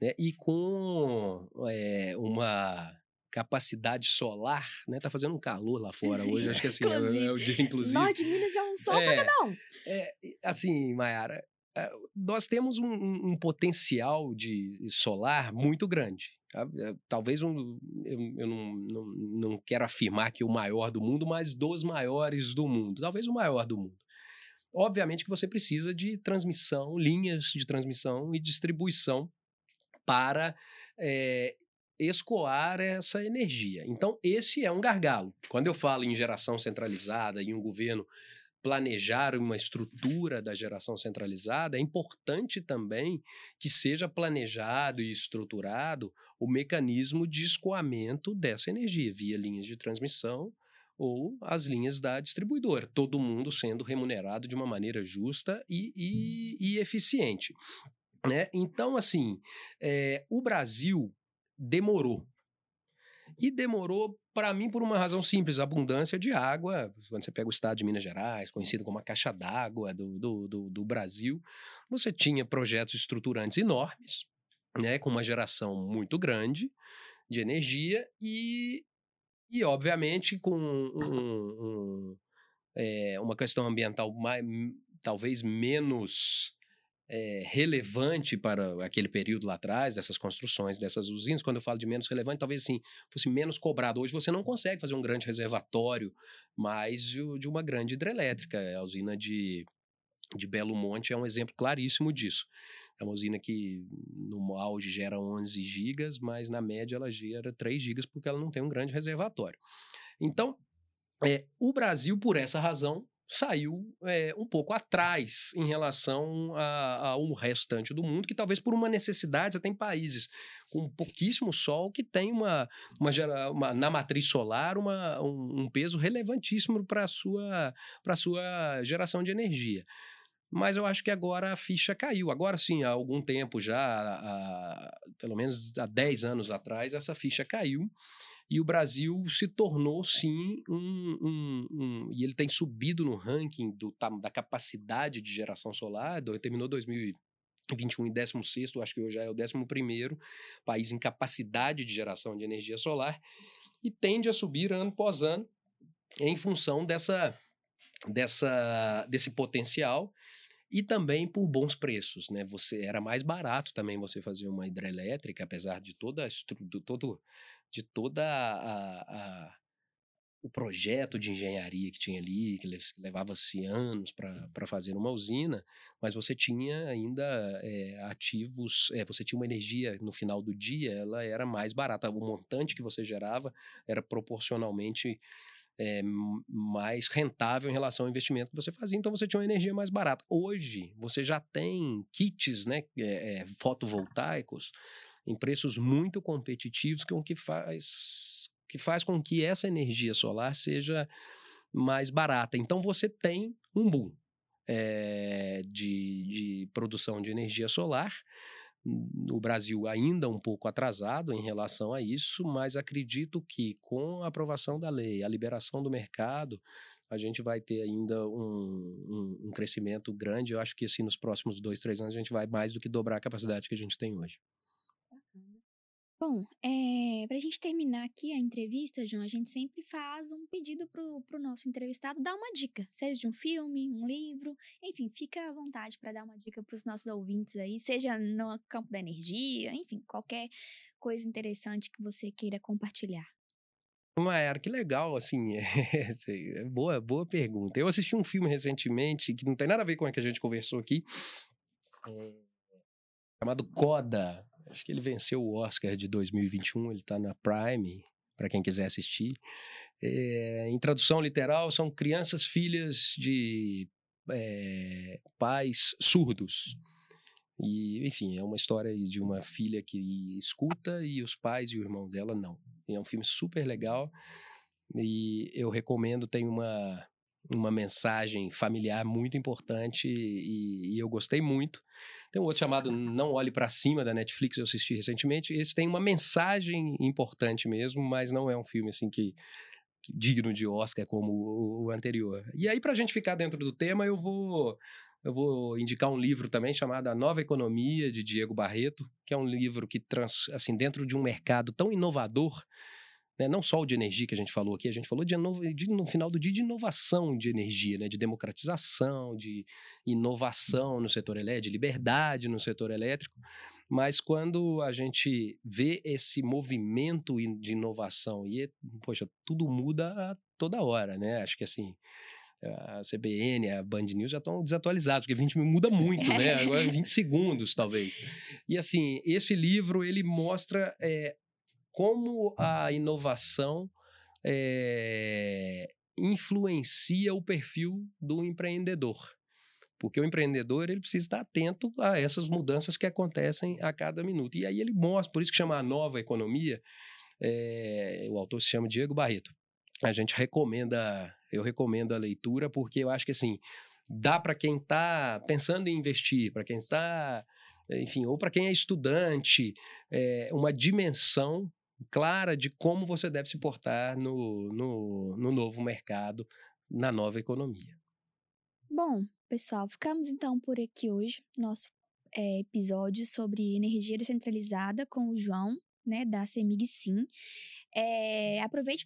né? 0.01 0.13
E 0.19 0.33
com 0.33 1.49
é, 1.69 2.17
uma 2.17 3.00
capacidade 3.31 4.07
solar, 4.09 4.69
né? 4.89 4.99
Tá 5.01 5.09
fazendo 5.09 5.35
um 5.35 5.41
calor 5.41 5.81
lá 5.81 5.93
fora 5.93 6.25
hoje, 6.25 6.49
acho 6.49 6.61
que 6.61 6.67
assim, 6.67 6.85
é, 6.85 7.27
é, 7.27 7.33
o 7.33 7.39
dia 7.39 7.61
inclusive. 7.61 7.95
Norte 7.95 8.25
de 8.25 8.31
Minas 8.31 8.55
é 8.55 8.63
um 8.63 8.77
sol 8.77 9.01
é, 9.01 9.25
não. 9.25 9.57
É, 9.87 10.15
assim, 10.43 10.95
Mayara, 10.95 11.43
é, 11.77 11.91
nós 12.15 12.47
temos 12.47 12.79
um, 12.79 12.93
um, 12.93 13.37
potencial 13.37 14.35
de 14.35 14.79
solar 14.89 15.53
muito 15.53 15.87
grande. 15.87 16.33
Tá? 16.51 16.69
É, 16.79 16.95
talvez 17.09 17.43
um, 17.43 17.79
eu, 18.05 18.35
eu 18.39 18.47
não, 18.47 18.77
não, 18.77 19.07
não 19.07 19.63
quero 19.65 19.85
afirmar 19.85 20.33
que 20.33 20.43
o 20.43 20.49
maior 20.49 20.91
do 20.91 21.01
mundo, 21.01 21.27
mas 21.27 21.55
dos 21.55 21.83
maiores 21.83 22.55
do 22.55 22.67
mundo. 22.67 23.01
Talvez 23.01 23.27
o 23.27 23.33
maior 23.33 23.65
do 23.65 23.77
mundo. 23.77 23.97
Obviamente 24.73 25.25
que 25.25 25.31
você 25.31 25.49
precisa 25.49 25.95
de 25.95 26.19
transmissão, 26.19 26.97
linhas 26.97 27.47
de 27.47 27.67
transmissão 27.67 28.35
e 28.35 28.39
distribuição 28.39 29.31
para 30.05 30.55
é, 30.99 31.57
escoar 32.07 32.81
essa 32.81 33.23
energia. 33.25 33.85
Então, 33.87 34.19
esse 34.23 34.65
é 34.65 34.73
um 34.73 34.81
gargalo. 34.81 35.35
Quando 35.49 35.67
eu 35.67 35.75
falo 35.75 36.05
em 36.05 36.15
geração 36.15 36.59
centralizada 36.59 37.43
e 37.43 37.53
um 37.53 37.61
governo 37.61 38.07
planejar 38.63 39.35
uma 39.37 39.57
estrutura 39.57 40.43
da 40.43 40.55
geração 40.55 40.97
centralizada, 40.97 41.77
é 41.77 41.81
importante 41.81 42.61
também 42.61 43.23
que 43.59 43.69
seja 43.69 44.09
planejado 44.09 45.03
e 45.03 45.11
estruturado 45.11 46.13
o 46.39 46.47
mecanismo 46.47 47.27
de 47.27 47.45
escoamento 47.45 48.35
dessa 48.35 48.71
energia 48.71 49.13
via 49.13 49.37
linhas 49.37 49.67
de 49.67 49.77
transmissão 49.77 50.53
ou 50.99 51.39
as 51.41 51.65
linhas 51.65 51.99
da 51.99 52.21
distribuidora, 52.21 52.87
todo 52.93 53.19
mundo 53.19 53.51
sendo 53.51 53.83
remunerado 53.83 54.47
de 54.47 54.55
uma 54.55 54.67
maneira 54.67 55.05
justa 55.05 55.65
e, 55.69 55.93
e, 55.97 56.57
e 56.61 56.79
eficiente. 56.79 57.55
Né? 58.27 58.51
Então, 58.53 58.97
assim, 58.97 59.41
é, 59.81 60.27
o 60.29 60.43
Brasil 60.43 61.11
demorou. 61.61 62.27
E 63.39 63.51
demorou, 63.51 64.19
para 64.35 64.53
mim, 64.55 64.71
por 64.71 64.83
uma 64.83 64.99
razão 64.99 65.23
simples: 65.23 65.59
abundância 65.59 66.19
de 66.19 66.33
água. 66.33 66.93
Quando 67.09 67.25
você 67.25 67.31
pega 67.31 67.47
o 67.47 67.51
estado 67.51 67.77
de 67.77 67.85
Minas 67.85 68.03
Gerais, 68.03 68.51
conhecido 68.51 68.83
como 68.83 68.99
a 68.99 69.03
caixa 69.03 69.33
d'água 69.33 69.93
do, 69.93 70.19
do, 70.19 70.49
do, 70.49 70.71
do 70.71 70.85
Brasil, 70.85 71.41
você 71.89 72.11
tinha 72.13 72.45
projetos 72.45 72.95
estruturantes 72.95 73.59
enormes, 73.59 74.25
né, 74.79 74.99
com 74.99 75.11
uma 75.11 75.23
geração 75.23 75.77
muito 75.87 76.19
grande 76.19 76.71
de 77.29 77.41
energia 77.41 78.07
e, 78.21 78.85
e 79.51 79.63
obviamente, 79.63 80.39
com 80.39 80.59
um, 80.59 80.91
um, 80.97 82.17
é, 82.77 83.21
uma 83.21 83.37
questão 83.37 83.67
ambiental 83.67 84.13
mais, 84.15 84.45
talvez 85.03 85.43
menos 85.43 86.53
é, 87.13 87.43
relevante 87.45 88.37
para 88.37 88.85
aquele 88.85 89.09
período 89.09 89.45
lá 89.45 89.55
atrás, 89.55 89.97
dessas 89.97 90.17
construções, 90.17 90.79
dessas 90.79 91.09
usinas. 91.09 91.43
Quando 91.43 91.57
eu 91.57 91.63
falo 91.63 91.77
de 91.77 91.85
menos 91.87 92.07
relevante, 92.07 92.39
talvez 92.39 92.63
assim, 92.63 92.81
fosse 93.11 93.29
menos 93.29 93.59
cobrado. 93.59 94.01
Hoje 94.01 94.13
você 94.13 94.31
não 94.31 94.45
consegue 94.45 94.81
fazer 94.81 94.95
um 94.95 95.03
grande 95.03 95.27
reservatório, 95.27 96.15
mas 96.57 97.03
de 97.03 97.49
uma 97.49 97.63
grande 97.63 97.95
hidrelétrica. 97.95 98.59
A 98.79 98.83
usina 98.85 99.17
de, 99.17 99.67
de 100.37 100.47
Belo 100.47 100.75
Monte 100.75 101.13
é 101.13 101.17
um 101.17 101.27
exemplo 101.27 101.53
claríssimo 101.57 102.13
disso. 102.13 102.47
É 103.01 103.05
uma 103.05 103.13
usina 103.13 103.41
que 103.41 103.85
no 104.15 104.57
auge 104.57 104.89
gera 104.89 105.19
11 105.19 105.61
gigas, 105.63 106.19
mas 106.21 106.49
na 106.49 106.63
média 106.63 106.95
ela 106.95 107.11
gera 107.11 107.53
3 107.53 107.83
gigas 107.83 108.07
porque 108.07 108.29
ela 108.29 108.39
não 108.39 108.53
tem 108.53 108.63
um 108.63 108.69
grande 108.69 108.93
reservatório. 108.93 109.59
Então, 110.21 110.57
é, 111.25 111.45
o 111.59 111.73
Brasil, 111.73 112.17
por 112.17 112.37
essa 112.37 112.61
razão, 112.61 113.05
saiu 113.33 113.95
é, 114.05 114.35
um 114.37 114.45
pouco 114.45 114.73
atrás 114.73 115.53
em 115.55 115.65
relação 115.65 116.53
ao 116.57 117.33
restante 117.33 117.95
do 117.95 118.03
mundo, 118.03 118.27
que 118.27 118.35
talvez 118.35 118.59
por 118.59 118.75
uma 118.75 118.89
necessidade, 118.89 119.55
você 119.55 119.61
tem 119.61 119.73
países 119.73 120.29
com 120.69 120.91
pouquíssimo 120.91 121.53
sol 121.53 121.93
que 121.93 122.03
tem 122.03 122.33
uma, 122.33 122.69
uma, 122.99 123.11
uma 123.51 123.75
na 123.75 123.89
matriz 123.89 124.29
solar 124.29 124.77
uma, 124.77 125.21
um, 125.23 125.61
um 125.61 125.71
peso 125.71 125.97
relevantíssimo 125.97 126.85
para 126.85 127.05
a 127.05 127.09
sua, 127.09 127.73
sua 128.17 128.83
geração 128.83 129.23
de 129.23 129.31
energia. 129.31 129.87
Mas 130.51 130.77
eu 130.77 130.85
acho 130.85 131.05
que 131.05 131.13
agora 131.13 131.53
a 131.53 131.57
ficha 131.57 131.95
caiu. 131.95 132.33
Agora 132.33 132.59
sim, 132.59 132.83
há 132.83 132.89
algum 132.89 133.23
tempo 133.23 133.61
já, 133.61 133.79
há, 133.79 134.99
pelo 135.19 135.37
menos 135.37 135.73
há 135.79 135.87
10 135.87 136.25
anos 136.25 136.51
atrás, 136.51 136.95
essa 136.95 137.15
ficha 137.15 137.45
caiu 137.45 137.89
e 138.51 138.61
o 138.61 138.65
Brasil 138.65 139.25
se 139.29 139.47
tornou, 139.47 140.03
sim, 140.03 140.61
um, 140.69 141.19
um, 141.23 141.67
um, 141.71 142.11
E 142.13 142.25
ele 142.25 142.35
tem 142.35 142.49
subido 142.49 143.05
no 143.05 143.15
ranking 143.15 143.71
do, 143.71 143.95
da 144.21 144.29
capacidade 144.29 145.21
de 145.21 145.33
geração 145.33 145.73
solar, 145.73 146.21
terminou 146.41 146.67
2021 146.67 148.07
em 148.07 148.13
16, 148.13 148.73
acho 148.83 148.95
que 148.95 149.01
hoje 149.01 149.15
já 149.15 149.23
é 149.23 149.31
o 149.31 149.35
11 149.35 150.19
país 150.65 150.91
em 150.91 150.99
capacidade 150.99 151.85
de 151.85 151.93
geração 151.93 152.37
de 152.37 152.43
energia 152.43 152.77
solar, 152.77 153.23
e 153.85 153.91
tende 153.91 154.29
a 154.29 154.33
subir 154.33 154.73
ano 154.73 154.91
após 154.91 155.23
ano 155.23 155.49
em 156.19 156.35
função 156.35 156.85
dessa, 156.85 157.33
dessa, 158.09 159.07
desse 159.09 159.31
potencial 159.31 160.13
e 160.71 160.83
também 160.83 161.27
por 161.27 161.47
bons 161.47 161.75
preços, 161.75 162.31
né? 162.31 162.45
Você 162.45 162.83
era 162.85 163.01
mais 163.01 163.23
barato 163.23 163.75
também 163.75 163.99
você 163.99 164.23
fazer 164.23 164.47
uma 164.47 164.67
hidrelétrica, 164.67 165.43
apesar 165.43 165.81
de 165.81 165.95
toda 165.95 166.25
a 166.25 166.29
todo 166.85 167.21
de 167.71 167.83
toda 167.83 168.25
a, 168.25 169.01
a, 169.03 169.55
o 170.43 170.49
projeto 170.49 171.19
de 171.19 171.33
engenharia 171.33 171.91
que 171.91 171.99
tinha 171.99 172.19
ali, 172.19 172.59
que 172.59 172.69
levava-se 172.99 173.65
anos 173.67 174.11
para 174.13 174.67
fazer 174.67 174.97
uma 174.97 175.11
usina, 175.11 175.65
mas 176.01 176.15
você 176.15 176.35
tinha 176.35 176.87
ainda 176.89 177.23
é, 177.63 177.99
ativos, 178.05 178.91
é, 178.95 179.05
você 179.05 179.23
tinha 179.23 179.39
uma 179.39 179.45
energia 179.45 179.99
no 180.01 180.13
final 180.13 180.41
do 180.41 180.55
dia, 180.55 180.93
ela 180.93 181.23
era 181.25 181.45
mais 181.45 181.73
barata, 181.73 182.11
o 182.11 182.21
montante 182.21 182.75
que 182.75 182.83
você 182.83 183.05
gerava 183.05 183.53
era 183.87 184.03
proporcionalmente 184.03 185.21
é, 185.79 186.03
mais 186.49 187.09
rentável 187.09 187.71
em 187.71 187.73
relação 187.73 188.05
ao 188.05 188.11
investimento 188.11 188.51
que 188.51 188.57
você 188.57 188.73
fazia, 188.73 188.99
então 188.99 189.15
você 189.15 189.27
tinha 189.27 189.41
uma 189.41 189.47
energia 189.47 189.73
mais 189.73 189.89
barata. 189.89 190.25
Hoje, 190.29 190.93
você 190.97 191.25
já 191.25 191.41
tem 191.41 192.05
kits 192.13 192.67
né, 192.67 192.83
fotovoltaicos 193.59 194.73
em 195.27 195.37
preços 195.37 195.79
muito 195.79 196.21
competitivos, 196.21 197.05
que, 197.05 197.15
que, 197.23 197.37
faz, 197.37 198.51
que 198.69 198.79
faz 198.79 199.05
com 199.05 199.21
que 199.21 199.45
essa 199.45 199.69
energia 199.69 200.15
solar 200.15 200.55
seja 200.55 201.09
mais 201.73 202.11
barata. 202.11 202.57
Então 202.57 202.81
você 202.81 203.09
tem 203.09 203.57
um 203.75 203.89
boom 203.89 204.13
é, 204.67 205.63
de, 205.67 206.25
de 206.25 206.69
produção 206.73 207.21
de 207.21 207.31
energia 207.31 207.69
solar, 207.69 208.13
no 208.85 209.39
Brasil 209.39 209.87
ainda 209.87 210.29
um 210.29 210.41
pouco 210.41 210.67
atrasado 210.67 211.33
em 211.33 211.43
relação 211.43 211.93
a 211.93 212.01
isso, 212.01 212.43
mas 212.45 212.77
acredito 212.77 213.43
que 213.43 213.77
com 213.81 214.23
a 214.23 214.29
aprovação 214.29 214.81
da 214.81 214.89
lei, 214.89 215.23
a 215.23 215.29
liberação 215.29 215.83
do 215.83 215.91
mercado, 215.91 216.61
a 217.11 217.19
gente 217.19 217.43
vai 217.43 217.61
ter 217.61 217.83
ainda 217.83 218.27
um, 218.27 219.05
um, 219.09 219.49
um 219.49 219.51
crescimento 219.51 220.13
grande. 220.15 220.55
Eu 220.55 220.61
acho 220.61 220.75
que 220.75 220.87
assim, 220.87 221.03
nos 221.03 221.17
próximos 221.17 221.61
dois, 221.61 221.81
três 221.81 222.01
anos 222.01 222.15
a 222.15 222.19
gente 222.19 222.33
vai 222.33 222.47
mais 222.47 222.73
do 222.73 222.81
que 222.81 222.89
dobrar 222.89 223.17
a 223.17 223.21
capacidade 223.21 223.69
que 223.69 223.75
a 223.75 223.79
gente 223.79 223.99
tem 223.99 224.17
hoje. 224.17 224.39
Bom, 226.23 226.45
é, 226.63 227.27
para 227.27 227.39
a 227.39 227.41
gente 227.41 227.59
terminar 227.59 228.05
aqui 228.05 228.31
a 228.31 228.37
entrevista, 228.37 229.07
João, 229.07 229.23
a 229.23 229.27
gente 229.27 229.49
sempre 229.49 229.83
faz 229.85 230.31
um 230.31 230.47
pedido 230.49 230.87
para 230.87 231.03
o 231.03 231.43
nosso 231.43 231.67
entrevistado 231.67 232.23
dar 232.23 232.35
uma 232.35 232.53
dica, 232.53 232.87
seja 232.93 233.19
de 233.19 233.27
um 233.27 233.33
filme, 233.33 233.89
um 233.89 234.07
livro, 234.07 234.55
enfim, 234.83 235.09
fica 235.09 235.41
à 235.49 235.53
vontade 235.55 235.99
para 235.99 236.13
dar 236.13 236.25
uma 236.25 236.39
dica 236.39 236.63
para 236.63 236.75
os 236.75 236.85
nossos 236.85 237.07
ouvintes 237.07 237.57
aí, 237.57 237.81
seja 237.81 238.19
no 238.19 238.59
campo 238.69 238.93
da 238.93 238.99
energia, 238.99 239.73
enfim, 239.73 240.05
qualquer 240.07 240.51
coisa 240.99 241.27
interessante 241.27 241.91
que 241.91 242.03
você 242.03 242.31
queira 242.31 242.61
compartilhar. 242.61 243.27
Maera, 244.19 244.59
que 244.59 244.69
legal, 244.69 245.17
assim, 245.17 245.57
é, 246.29 246.65
boa, 246.65 247.01
boa 247.01 247.25
pergunta. 247.25 247.81
Eu 247.81 247.89
assisti 247.89 248.15
um 248.15 248.23
filme 248.23 248.47
recentemente 248.47 249.33
que 249.33 249.47
não 249.47 249.57
tem 249.57 249.67
nada 249.67 249.83
a 249.83 249.87
ver 249.87 249.97
com 249.97 250.05
o 250.05 250.13
que 250.13 250.21
a 250.21 250.23
gente 250.23 250.39
conversou 250.39 250.81
aqui, 250.81 251.03
é, 252.07 252.35
chamado 253.43 253.65
Coda, 253.73 254.47
Acho 254.71 254.85
que 254.85 254.93
ele 254.93 255.01
venceu 255.01 255.43
o 255.43 255.57
Oscar 255.57 255.97
de 255.97 256.07
2021, 256.07 256.91
ele 256.91 257.01
está 257.01 257.19
na 257.19 257.35
Prime, 257.35 258.03
para 258.37 258.49
quem 258.49 258.63
quiser 258.63 258.87
assistir. 258.87 259.33
É, 260.03 260.69
em 260.71 260.79
tradução 260.79 261.21
literal, 261.21 261.71
são 261.71 261.91
crianças 261.91 262.45
filhas 262.45 263.15
de 263.19 263.89
é, 264.31 265.21
pais 265.39 265.95
surdos. 266.01 266.77
E, 267.63 268.07
enfim, 268.07 268.39
é 268.39 268.43
uma 268.43 268.57
história 268.57 268.97
de 268.97 269.21
uma 269.21 269.43
filha 269.43 269.83
que 269.83 270.39
escuta 270.39 271.05
e 271.05 271.23
os 271.23 271.35
pais 271.35 271.73
e 271.73 271.79
o 271.79 271.83
irmão 271.83 272.09
dela 272.09 272.35
não. 272.35 272.57
É 272.89 272.99
um 272.99 273.05
filme 273.05 273.25
super 273.25 273.67
legal 273.67 274.11
e 274.95 275.51
eu 275.53 275.69
recomendo. 275.69 276.27
Tem 276.27 276.49
uma, 276.49 277.07
uma 277.49 277.71
mensagem 277.71 278.51
familiar 278.51 279.05
muito 279.05 279.37
importante 279.37 280.09
e, 280.09 280.95
e 280.95 280.99
eu 280.99 281.09
gostei 281.09 281.41
muito. 281.41 281.83
Tem 282.33 282.41
um 282.41 282.45
outro 282.45 282.61
chamado 282.61 282.93
Não 282.93 283.33
Olhe 283.33 283.51
para 283.51 283.69
Cima, 283.69 284.05
da 284.05 284.15
Netflix, 284.15 284.57
eu 284.57 284.65
assisti 284.65 284.95
recentemente. 284.95 285.53
Esse 285.53 285.75
tem 285.75 285.89
uma 285.89 286.01
mensagem 286.01 286.97
importante 287.01 287.69
mesmo, 287.69 288.03
mas 288.03 288.31
não 288.31 288.49
é 288.49 288.57
um 288.57 288.65
filme 288.65 288.91
assim 288.91 289.11
que, 289.11 289.35
que 290.03 290.13
digno 290.17 290.53
de 290.53 290.67
Oscar 290.67 291.07
como 291.07 291.33
o, 291.33 291.85
o 291.87 291.91
anterior. 291.91 292.45
E 292.55 292.69
aí, 292.69 292.81
para 292.81 292.93
a 292.93 292.95
gente 292.95 293.13
ficar 293.13 293.35
dentro 293.35 293.59
do 293.59 293.73
tema, 293.73 294.07
eu 294.07 294.17
vou 294.17 294.79
eu 295.23 295.35
vou 295.35 295.79
indicar 295.79 296.11
um 296.11 296.17
livro 296.17 296.49
também 296.49 296.73
chamado 296.73 297.09
A 297.09 297.15
Nova 297.15 297.43
Economia, 297.43 298.11
de 298.11 298.23
Diego 298.23 298.55
Barreto, 298.55 299.09
que 299.27 299.35
é 299.35 299.37
um 299.37 299.45
livro 299.45 299.87
que, 299.87 300.01
trans, 300.01 300.49
assim, 300.51 300.75
dentro 300.75 301.07
de 301.07 301.15
um 301.15 301.23
mercado 301.23 301.73
tão 301.73 301.93
inovador, 301.93 302.65
né? 303.41 303.49
Não 303.49 303.63
só 303.63 303.81
o 303.81 303.87
de 303.87 303.95
energia 303.95 304.27
que 304.27 304.35
a 304.35 304.37
gente 304.37 304.53
falou 304.53 304.75
aqui, 304.75 304.87
a 304.87 304.93
gente 304.93 305.09
falou 305.09 305.25
de, 305.25 305.35
de, 305.75 305.89
no 305.89 306.05
final 306.05 306.31
do 306.31 306.39
dia 306.39 306.53
de 306.53 306.61
inovação 306.61 307.35
de 307.39 307.49
energia, 307.49 307.97
né? 307.97 308.07
de 308.07 308.19
democratização, 308.19 309.35
de 309.35 309.65
inovação 310.07 311.01
no 311.01 311.09
setor 311.09 311.39
elétrico, 311.39 311.63
de 311.63 311.71
liberdade 311.71 312.49
no 312.49 312.61
setor 312.61 312.91
elétrico. 312.91 313.41
Mas 313.89 314.21
quando 314.21 314.83
a 314.83 314.93
gente 314.93 315.59
vê 315.65 316.03
esse 316.05 316.43
movimento 316.43 317.37
de 317.59 317.73
inovação 317.73 318.47
e, 318.47 318.71
poxa, 319.03 319.27
tudo 319.47 319.67
muda 319.67 320.13
a 320.13 320.37
toda 320.59 320.83
hora, 320.83 321.17
né? 321.17 321.41
Acho 321.41 321.57
que 321.57 321.65
assim, 321.65 321.97
a 322.63 323.01
CBN, 323.01 323.71
a 323.71 323.83
Band 323.83 324.03
News 324.15 324.33
já 324.33 324.39
estão 324.39 324.63
desatualizados, 324.63 325.27
porque 325.27 325.35
20 325.35 325.57
muda 325.59 325.89
muito, 325.89 326.29
né? 326.29 326.55
Agora 326.61 326.83
20 326.83 327.09
segundos, 327.09 327.75
talvez. 327.75 328.21
E 328.69 328.77
assim, 328.77 329.19
esse 329.25 329.55
livro, 329.55 330.05
ele 330.05 330.23
mostra 330.23 330.95
é, 331.01 331.35
como 331.93 332.55
a 332.59 332.93
inovação 332.93 333.91
é, 334.45 335.89
influencia 336.19 337.35
o 337.35 337.43
perfil 337.43 338.07
do 338.21 338.45
empreendedor. 338.45 339.17
Porque 339.99 340.21
o 340.21 340.25
empreendedor 340.25 340.89
ele 340.89 341.01
precisa 341.01 341.25
estar 341.25 341.41
atento 341.41 341.93
a 341.99 342.19
essas 342.19 342.49
mudanças 342.49 342.97
que 342.97 343.07
acontecem 343.07 343.79
a 343.83 343.93
cada 343.93 344.25
minuto. 344.25 344.57
E 344.57 344.65
aí 344.65 344.81
ele 344.81 344.93
mostra, 344.93 345.31
por 345.31 345.43
isso 345.43 345.51
que 345.51 345.59
chama 345.59 345.77
a 345.77 345.83
nova 345.83 346.19
economia, 346.19 346.81
é, 347.41 348.27
o 348.31 348.39
autor 348.39 348.63
se 348.63 348.69
chama 348.69 348.89
Diego 348.89 349.15
Barreto. 349.15 349.55
A 350.03 350.13
gente 350.13 350.35
recomenda, 350.35 351.35
eu 351.53 351.63
recomendo 351.63 352.15
a 352.15 352.19
leitura, 352.19 352.71
porque 352.71 353.01
eu 353.01 353.11
acho 353.11 353.27
que 353.27 353.33
assim, 353.33 353.59
dá 354.09 354.41
para 354.41 354.55
quem 354.55 354.79
está 354.79 355.39
pensando 355.47 355.89
em 355.89 355.99
investir, 355.99 356.51
para 356.51 356.65
quem 356.65 356.79
está, 356.79 357.45
enfim, 357.91 358.25
ou 358.25 358.39
para 358.39 358.51
quem 358.51 358.69
é 358.69 358.73
estudante, 358.73 359.75
é, 360.11 360.49
uma 360.53 360.73
dimensão 360.73 361.71
clara 362.11 362.57
de 362.57 362.71
como 362.71 363.05
você 363.05 363.29
deve 363.29 363.49
se 363.49 363.59
portar 363.59 364.17
no, 364.19 364.73
no, 364.73 365.37
no 365.37 365.53
novo 365.53 365.83
mercado, 365.83 366.47
na 366.91 367.13
nova 367.13 367.39
economia. 367.39 367.99
Bom, 368.91 369.25
pessoal, 369.49 369.87
ficamos 369.89 370.29
então 370.29 370.59
por 370.59 370.81
aqui 370.81 371.11
hoje. 371.11 371.45
Nosso 371.57 371.91
é, 372.37 372.61
episódio 372.61 373.25
sobre 373.27 373.77
energia 373.77 374.19
descentralizada 374.19 375.07
com 375.07 375.31
o 375.31 375.39
João, 375.39 375.77
né, 376.05 376.25
da 376.25 376.47
CEMIG 376.47 376.87
Sim. 376.87 377.27
É, 377.95 378.61
aproveite 378.63 379.05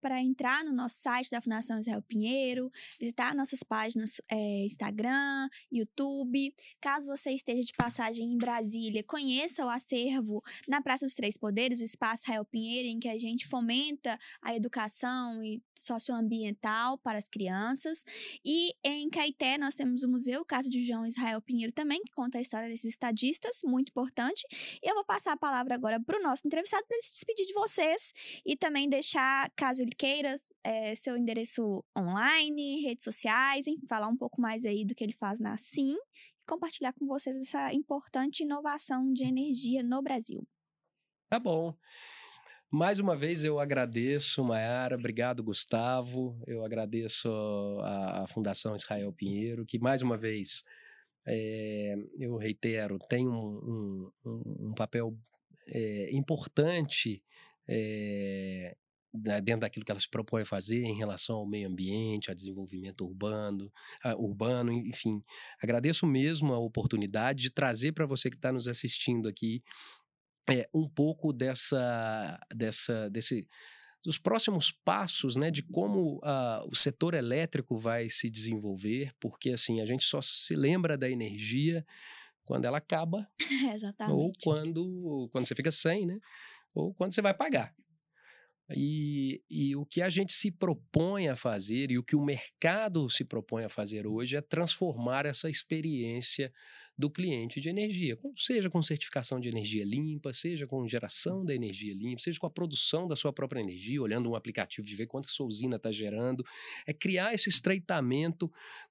para 0.00 0.20
entrar 0.20 0.64
no 0.64 0.72
nosso 0.72 0.96
site 0.96 1.30
da 1.30 1.40
Fundação 1.40 1.78
Israel 1.78 2.02
Pinheiro, 2.02 2.70
visitar 2.98 3.34
nossas 3.34 3.62
páginas 3.62 4.20
é, 4.30 4.64
Instagram, 4.64 5.48
YouTube. 5.70 6.54
Caso 6.80 7.06
você 7.06 7.32
esteja 7.32 7.62
de 7.62 7.72
passagem 7.74 8.32
em 8.32 8.38
Brasília, 8.38 9.04
conheça 9.04 9.64
o 9.64 9.68
acervo 9.68 10.42
na 10.66 10.80
Praça 10.80 11.04
dos 11.04 11.14
Três 11.14 11.36
Poderes, 11.36 11.80
o 11.80 11.84
Espaço 11.84 12.22
Israel 12.24 12.44
Pinheiro, 12.44 12.88
em 12.88 12.98
que 12.98 13.08
a 13.08 13.18
gente 13.18 13.46
fomenta 13.46 14.18
a 14.40 14.54
educação 14.54 15.44
e 15.44 15.62
socioambiental 15.76 16.96
para 16.98 17.18
as 17.18 17.28
crianças. 17.28 18.04
E 18.44 18.72
em 18.82 19.10
Caeté 19.10 19.58
nós 19.58 19.74
temos 19.74 20.02
o 20.02 20.08
Museu 20.08 20.44
Casa 20.44 20.70
de 20.70 20.82
João 20.82 21.06
Israel 21.06 21.42
Pinheiro 21.42 21.72
também, 21.72 22.00
que 22.02 22.12
conta 22.12 22.38
a 22.38 22.40
história 22.40 22.68
desses 22.68 22.92
estadistas, 22.92 23.60
muito 23.64 23.90
importante. 23.90 24.46
E 24.82 24.88
eu 24.88 24.94
vou 24.94 25.04
passar 25.04 25.32
a 25.32 25.36
palavra 25.36 25.74
agora 25.74 26.00
para 26.00 26.18
o 26.18 26.22
nosso 26.22 26.46
entrevistado 26.46 26.86
para 26.86 26.96
ele 26.96 27.04
se 27.04 27.12
despedir 27.12 27.46
de 27.46 27.52
vocês 27.52 28.13
e 28.44 28.56
também 28.56 28.88
deixar, 28.88 29.50
caso 29.56 29.82
ele 29.82 29.92
queira, 29.96 30.34
é, 30.62 30.94
seu 30.94 31.16
endereço 31.16 31.84
online, 31.98 32.82
redes 32.82 33.04
sociais, 33.04 33.66
enfim, 33.66 33.86
falar 33.86 34.08
um 34.08 34.16
pouco 34.16 34.40
mais 34.40 34.64
aí 34.64 34.84
do 34.84 34.94
que 34.94 35.04
ele 35.04 35.12
faz 35.14 35.40
na 35.40 35.56
Sim 35.56 35.96
e 36.40 36.46
compartilhar 36.46 36.92
com 36.92 37.06
vocês 37.06 37.36
essa 37.36 37.72
importante 37.72 38.42
inovação 38.42 39.12
de 39.12 39.24
energia 39.24 39.82
no 39.82 40.02
Brasil. 40.02 40.46
Tá 41.28 41.38
bom. 41.38 41.74
Mais 42.70 42.98
uma 42.98 43.16
vez 43.16 43.44
eu 43.44 43.60
agradeço, 43.60 44.42
Mayara, 44.42 44.96
obrigado, 44.96 45.44
Gustavo. 45.44 46.36
Eu 46.44 46.64
agradeço 46.64 47.28
a, 47.82 48.24
a 48.24 48.26
Fundação 48.26 48.74
Israel 48.74 49.12
Pinheiro, 49.12 49.64
que 49.64 49.78
mais 49.78 50.02
uma 50.02 50.16
vez, 50.16 50.64
é, 51.24 51.94
eu 52.18 52.36
reitero, 52.36 52.98
tem 53.08 53.28
um, 53.28 54.10
um, 54.24 54.42
um 54.70 54.74
papel 54.74 55.16
é, 55.68 56.10
importante 56.12 57.22
é, 57.68 58.76
dentro 59.42 59.60
daquilo 59.60 59.84
que 59.84 59.92
ela 59.92 60.00
se 60.00 60.08
propõe 60.08 60.42
a 60.42 60.46
fazer 60.46 60.82
em 60.82 60.96
relação 60.96 61.36
ao 61.36 61.46
meio 61.46 61.68
ambiente, 61.68 62.30
ao 62.30 62.34
desenvolvimento 62.34 63.04
urbano, 63.04 63.72
urbano, 64.16 64.72
enfim. 64.72 65.22
Agradeço 65.62 66.06
mesmo 66.06 66.52
a 66.52 66.58
oportunidade 66.58 67.42
de 67.42 67.50
trazer 67.50 67.92
para 67.92 68.06
você 68.06 68.28
que 68.28 68.36
está 68.36 68.52
nos 68.52 68.66
assistindo 68.66 69.28
aqui 69.28 69.62
é, 70.50 70.68
um 70.74 70.88
pouco 70.88 71.32
dessa, 71.32 72.38
dessa, 72.54 73.08
desse, 73.08 73.46
dos 74.02 74.18
próximos 74.18 74.70
passos, 74.70 75.36
né, 75.36 75.50
de 75.50 75.62
como 75.62 76.16
uh, 76.16 76.68
o 76.70 76.74
setor 76.74 77.14
elétrico 77.14 77.78
vai 77.78 78.10
se 78.10 78.28
desenvolver, 78.28 79.12
porque 79.18 79.50
assim 79.50 79.80
a 79.80 79.86
gente 79.86 80.04
só 80.04 80.20
se 80.20 80.54
lembra 80.54 80.98
da 80.98 81.08
energia 81.08 81.84
quando 82.44 82.66
ela 82.66 82.76
acaba, 82.76 83.26
ou 84.10 84.30
quando 84.42 85.30
quando 85.32 85.46
você 85.46 85.54
fica 85.54 85.70
sem, 85.70 86.04
né? 86.04 86.18
Ou 86.74 86.94
quando 86.94 87.14
você 87.14 87.22
vai 87.22 87.32
pagar. 87.32 87.74
E, 88.70 89.42
e, 89.50 89.76
o 89.76 89.84
que 89.84 90.00
a 90.00 90.08
gente 90.08 90.32
se 90.32 90.50
propõe 90.50 91.28
a 91.28 91.36
fazer 91.36 91.90
e 91.90 91.98
o 91.98 92.02
que 92.02 92.16
o 92.16 92.24
mercado 92.24 93.10
se 93.10 93.22
propõe 93.22 93.64
a 93.64 93.68
fazer 93.68 94.06
hoje 94.06 94.36
é 94.36 94.40
transformar 94.40 95.26
essa 95.26 95.50
experiência 95.50 96.50
do 96.96 97.10
cliente 97.10 97.60
de 97.60 97.68
energia, 97.68 98.16
seja 98.36 98.70
com 98.70 98.82
certificação 98.82 99.40
de 99.40 99.48
energia 99.48 99.84
limpa, 99.84 100.32
seja 100.32 100.66
com 100.66 100.86
geração 100.86 101.44
da 101.44 101.54
energia 101.54 101.92
limpa, 101.92 102.22
seja 102.22 102.38
com 102.38 102.46
a 102.46 102.50
produção 102.50 103.08
da 103.08 103.16
sua 103.16 103.32
própria 103.32 103.60
energia, 103.60 104.00
olhando 104.00 104.30
um 104.30 104.36
aplicativo 104.36 104.86
de 104.86 104.94
ver 104.94 105.06
quanto 105.06 105.30
sua 105.30 105.46
usina 105.46 105.76
está 105.76 105.90
gerando, 105.90 106.44
é 106.86 106.92
criar 106.92 107.34
esse 107.34 107.48
estreitamento 107.48 108.50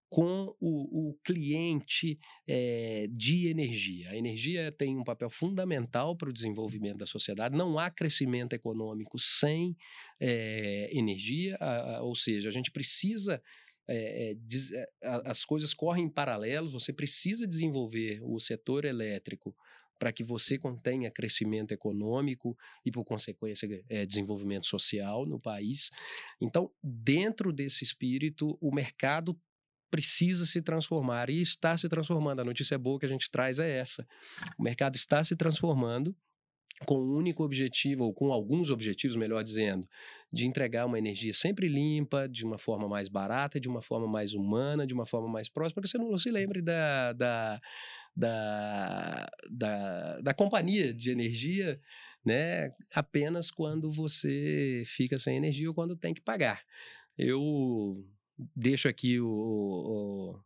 com 0.09 0.53
o, 0.59 1.09
o 1.09 1.17
cliente 1.23 2.19
é, 2.47 3.07
de 3.09 3.47
energia. 3.47 4.11
A 4.11 4.15
energia 4.15 4.71
tem 4.71 4.95
um 4.95 5.03
papel 5.03 5.27
fundamental 5.27 6.15
para 6.15 6.29
o 6.29 6.33
desenvolvimento 6.33 6.97
da 6.97 7.07
sociedade. 7.07 7.57
Não 7.57 7.79
há 7.79 7.89
crescimento 7.89 8.53
econômico 8.53 9.17
sem 9.17 9.75
é, 10.19 10.87
energia, 10.95 11.57
a, 11.59 11.97
a, 11.97 12.03
ou 12.03 12.15
seja, 12.15 12.49
a 12.49 12.51
gente 12.51 12.69
precisa 12.69 13.41
é, 13.87 14.31
é, 14.31 15.21
as 15.25 15.43
coisas 15.43 15.73
correm 15.73 16.05
em 16.05 16.09
paralelo, 16.09 16.69
você 16.69 16.93
precisa 16.93 17.47
desenvolver 17.47 18.21
o 18.23 18.39
setor 18.39 18.85
elétrico 18.85 19.55
para 19.99 20.11
que 20.11 20.23
você 20.23 20.57
contenha 20.57 21.11
crescimento 21.11 21.71
econômico 21.71 22.57
e, 22.85 22.91
por 22.91 23.05
consequência, 23.05 23.67
é, 23.89 24.05
desenvolvimento 24.05 24.67
social 24.67 25.25
no 25.25 25.39
país. 25.39 25.91
Então, 26.41 26.71
dentro 26.83 27.53
desse 27.53 27.83
espírito, 27.83 28.57
o 28.59 28.73
mercado 28.73 29.39
precisa 29.89 30.45
se 30.45 30.61
transformar 30.61 31.29
e 31.29 31.41
está 31.41 31.77
se 31.77 31.87
transformando. 31.87 32.41
A 32.41 32.45
notícia 32.45 32.77
boa 32.77 32.99
que 32.99 33.05
a 33.05 33.09
gente 33.09 33.29
traz 33.29 33.59
é 33.59 33.77
essa. 33.77 34.05
O 34.57 34.63
mercado 34.63 34.95
está 34.95 35.23
se 35.23 35.35
transformando 35.35 36.15
com 36.85 36.95
o 36.95 37.13
um 37.13 37.17
único 37.17 37.43
objetivo, 37.43 38.03
ou 38.03 38.13
com 38.13 38.31
alguns 38.31 38.69
objetivos, 38.69 39.15
melhor 39.15 39.43
dizendo, 39.43 39.87
de 40.31 40.45
entregar 40.45 40.85
uma 40.85 40.97
energia 40.97 41.33
sempre 41.33 41.67
limpa, 41.67 42.27
de 42.27 42.43
uma 42.45 42.57
forma 42.57 42.87
mais 42.87 43.07
barata, 43.07 43.59
de 43.59 43.69
uma 43.69 43.81
forma 43.81 44.07
mais 44.07 44.33
humana, 44.33 44.85
de 44.85 44.93
uma 44.93 45.05
forma 45.05 45.27
mais 45.27 45.47
próxima, 45.47 45.81
que 45.81 45.87
você 45.87 45.97
não 45.97 46.17
se 46.17 46.29
lembre 46.29 46.61
da, 46.61 47.13
da, 47.13 47.61
da, 48.15 49.31
da, 49.49 50.21
da 50.21 50.33
companhia 50.33 50.93
de 50.93 51.11
energia 51.11 51.79
né, 52.25 52.71
apenas 52.93 53.51
quando 53.51 53.91
você 53.91 54.83
fica 54.85 55.19
sem 55.19 55.35
energia 55.35 55.67
ou 55.67 55.75
quando 55.75 55.95
tem 55.95 56.13
que 56.13 56.21
pagar. 56.21 56.63
Eu 57.17 58.03
deixo 58.55 58.87
aqui 58.87 59.19
o, 59.19 59.27
o 59.27 60.39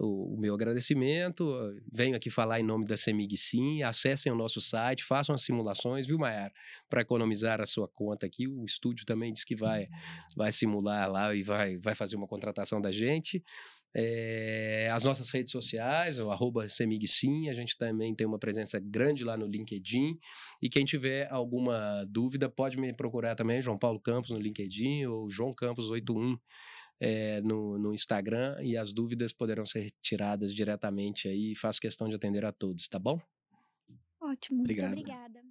o, 0.00 0.36
meu 0.38 0.54
agradecimento. 0.54 1.44
Venho 1.92 2.16
aqui 2.16 2.30
falar 2.30 2.58
em 2.58 2.62
nome 2.62 2.84
da 2.86 2.96
Semig 2.96 3.36
Sim. 3.36 3.82
Acessem 3.82 4.32
o 4.32 4.34
nosso 4.34 4.60
site, 4.60 5.04
façam 5.04 5.34
as 5.34 5.42
simulações, 5.42 6.06
viu, 6.06 6.18
Mayara? 6.18 6.52
Para 6.88 7.02
economizar 7.02 7.60
a 7.60 7.66
sua 7.66 7.86
conta 7.86 8.26
aqui. 8.26 8.48
O 8.48 8.64
estúdio 8.64 9.04
também 9.04 9.32
diz 9.32 9.44
que 9.44 9.54
vai, 9.54 9.88
vai 10.36 10.50
simular 10.50 11.10
lá 11.10 11.34
e 11.34 11.42
vai, 11.42 11.76
vai 11.76 11.94
fazer 11.94 12.16
uma 12.16 12.26
contratação 12.26 12.80
da 12.80 12.90
gente. 12.90 13.42
É, 13.92 14.88
as 14.92 15.02
nossas 15.02 15.30
redes 15.30 15.50
sociais, 15.50 16.18
o 16.18 16.30
arroba 16.30 16.68
Semigsim, 16.68 17.48
a 17.48 17.54
gente 17.54 17.76
também 17.76 18.14
tem 18.14 18.26
uma 18.26 18.38
presença 18.38 18.78
grande 18.78 19.24
lá 19.24 19.36
no 19.36 19.46
LinkedIn. 19.46 20.16
E 20.62 20.68
quem 20.68 20.84
tiver 20.84 21.30
alguma 21.30 22.04
dúvida, 22.08 22.48
pode 22.48 22.78
me 22.78 22.92
procurar 22.94 23.34
também, 23.34 23.60
João 23.60 23.78
Paulo 23.78 24.00
Campos 24.00 24.30
no 24.30 24.38
LinkedIn 24.38 25.06
ou 25.06 25.28
João 25.28 25.52
Campos 25.52 25.90
81 25.90 26.38
é, 27.00 27.40
no, 27.40 27.78
no 27.78 27.94
Instagram 27.94 28.56
e 28.62 28.76
as 28.76 28.92
dúvidas 28.92 29.32
poderão 29.32 29.64
ser 29.64 29.90
tiradas 30.02 30.54
diretamente 30.54 31.26
aí. 31.28 31.54
Faço 31.56 31.80
questão 31.80 32.08
de 32.08 32.14
atender 32.14 32.44
a 32.44 32.52
todos, 32.52 32.86
tá 32.88 32.98
bom? 32.98 33.18
Ótimo, 34.20 34.60
Obrigado. 34.60 34.94
muito 34.94 35.10
obrigada. 35.10 35.49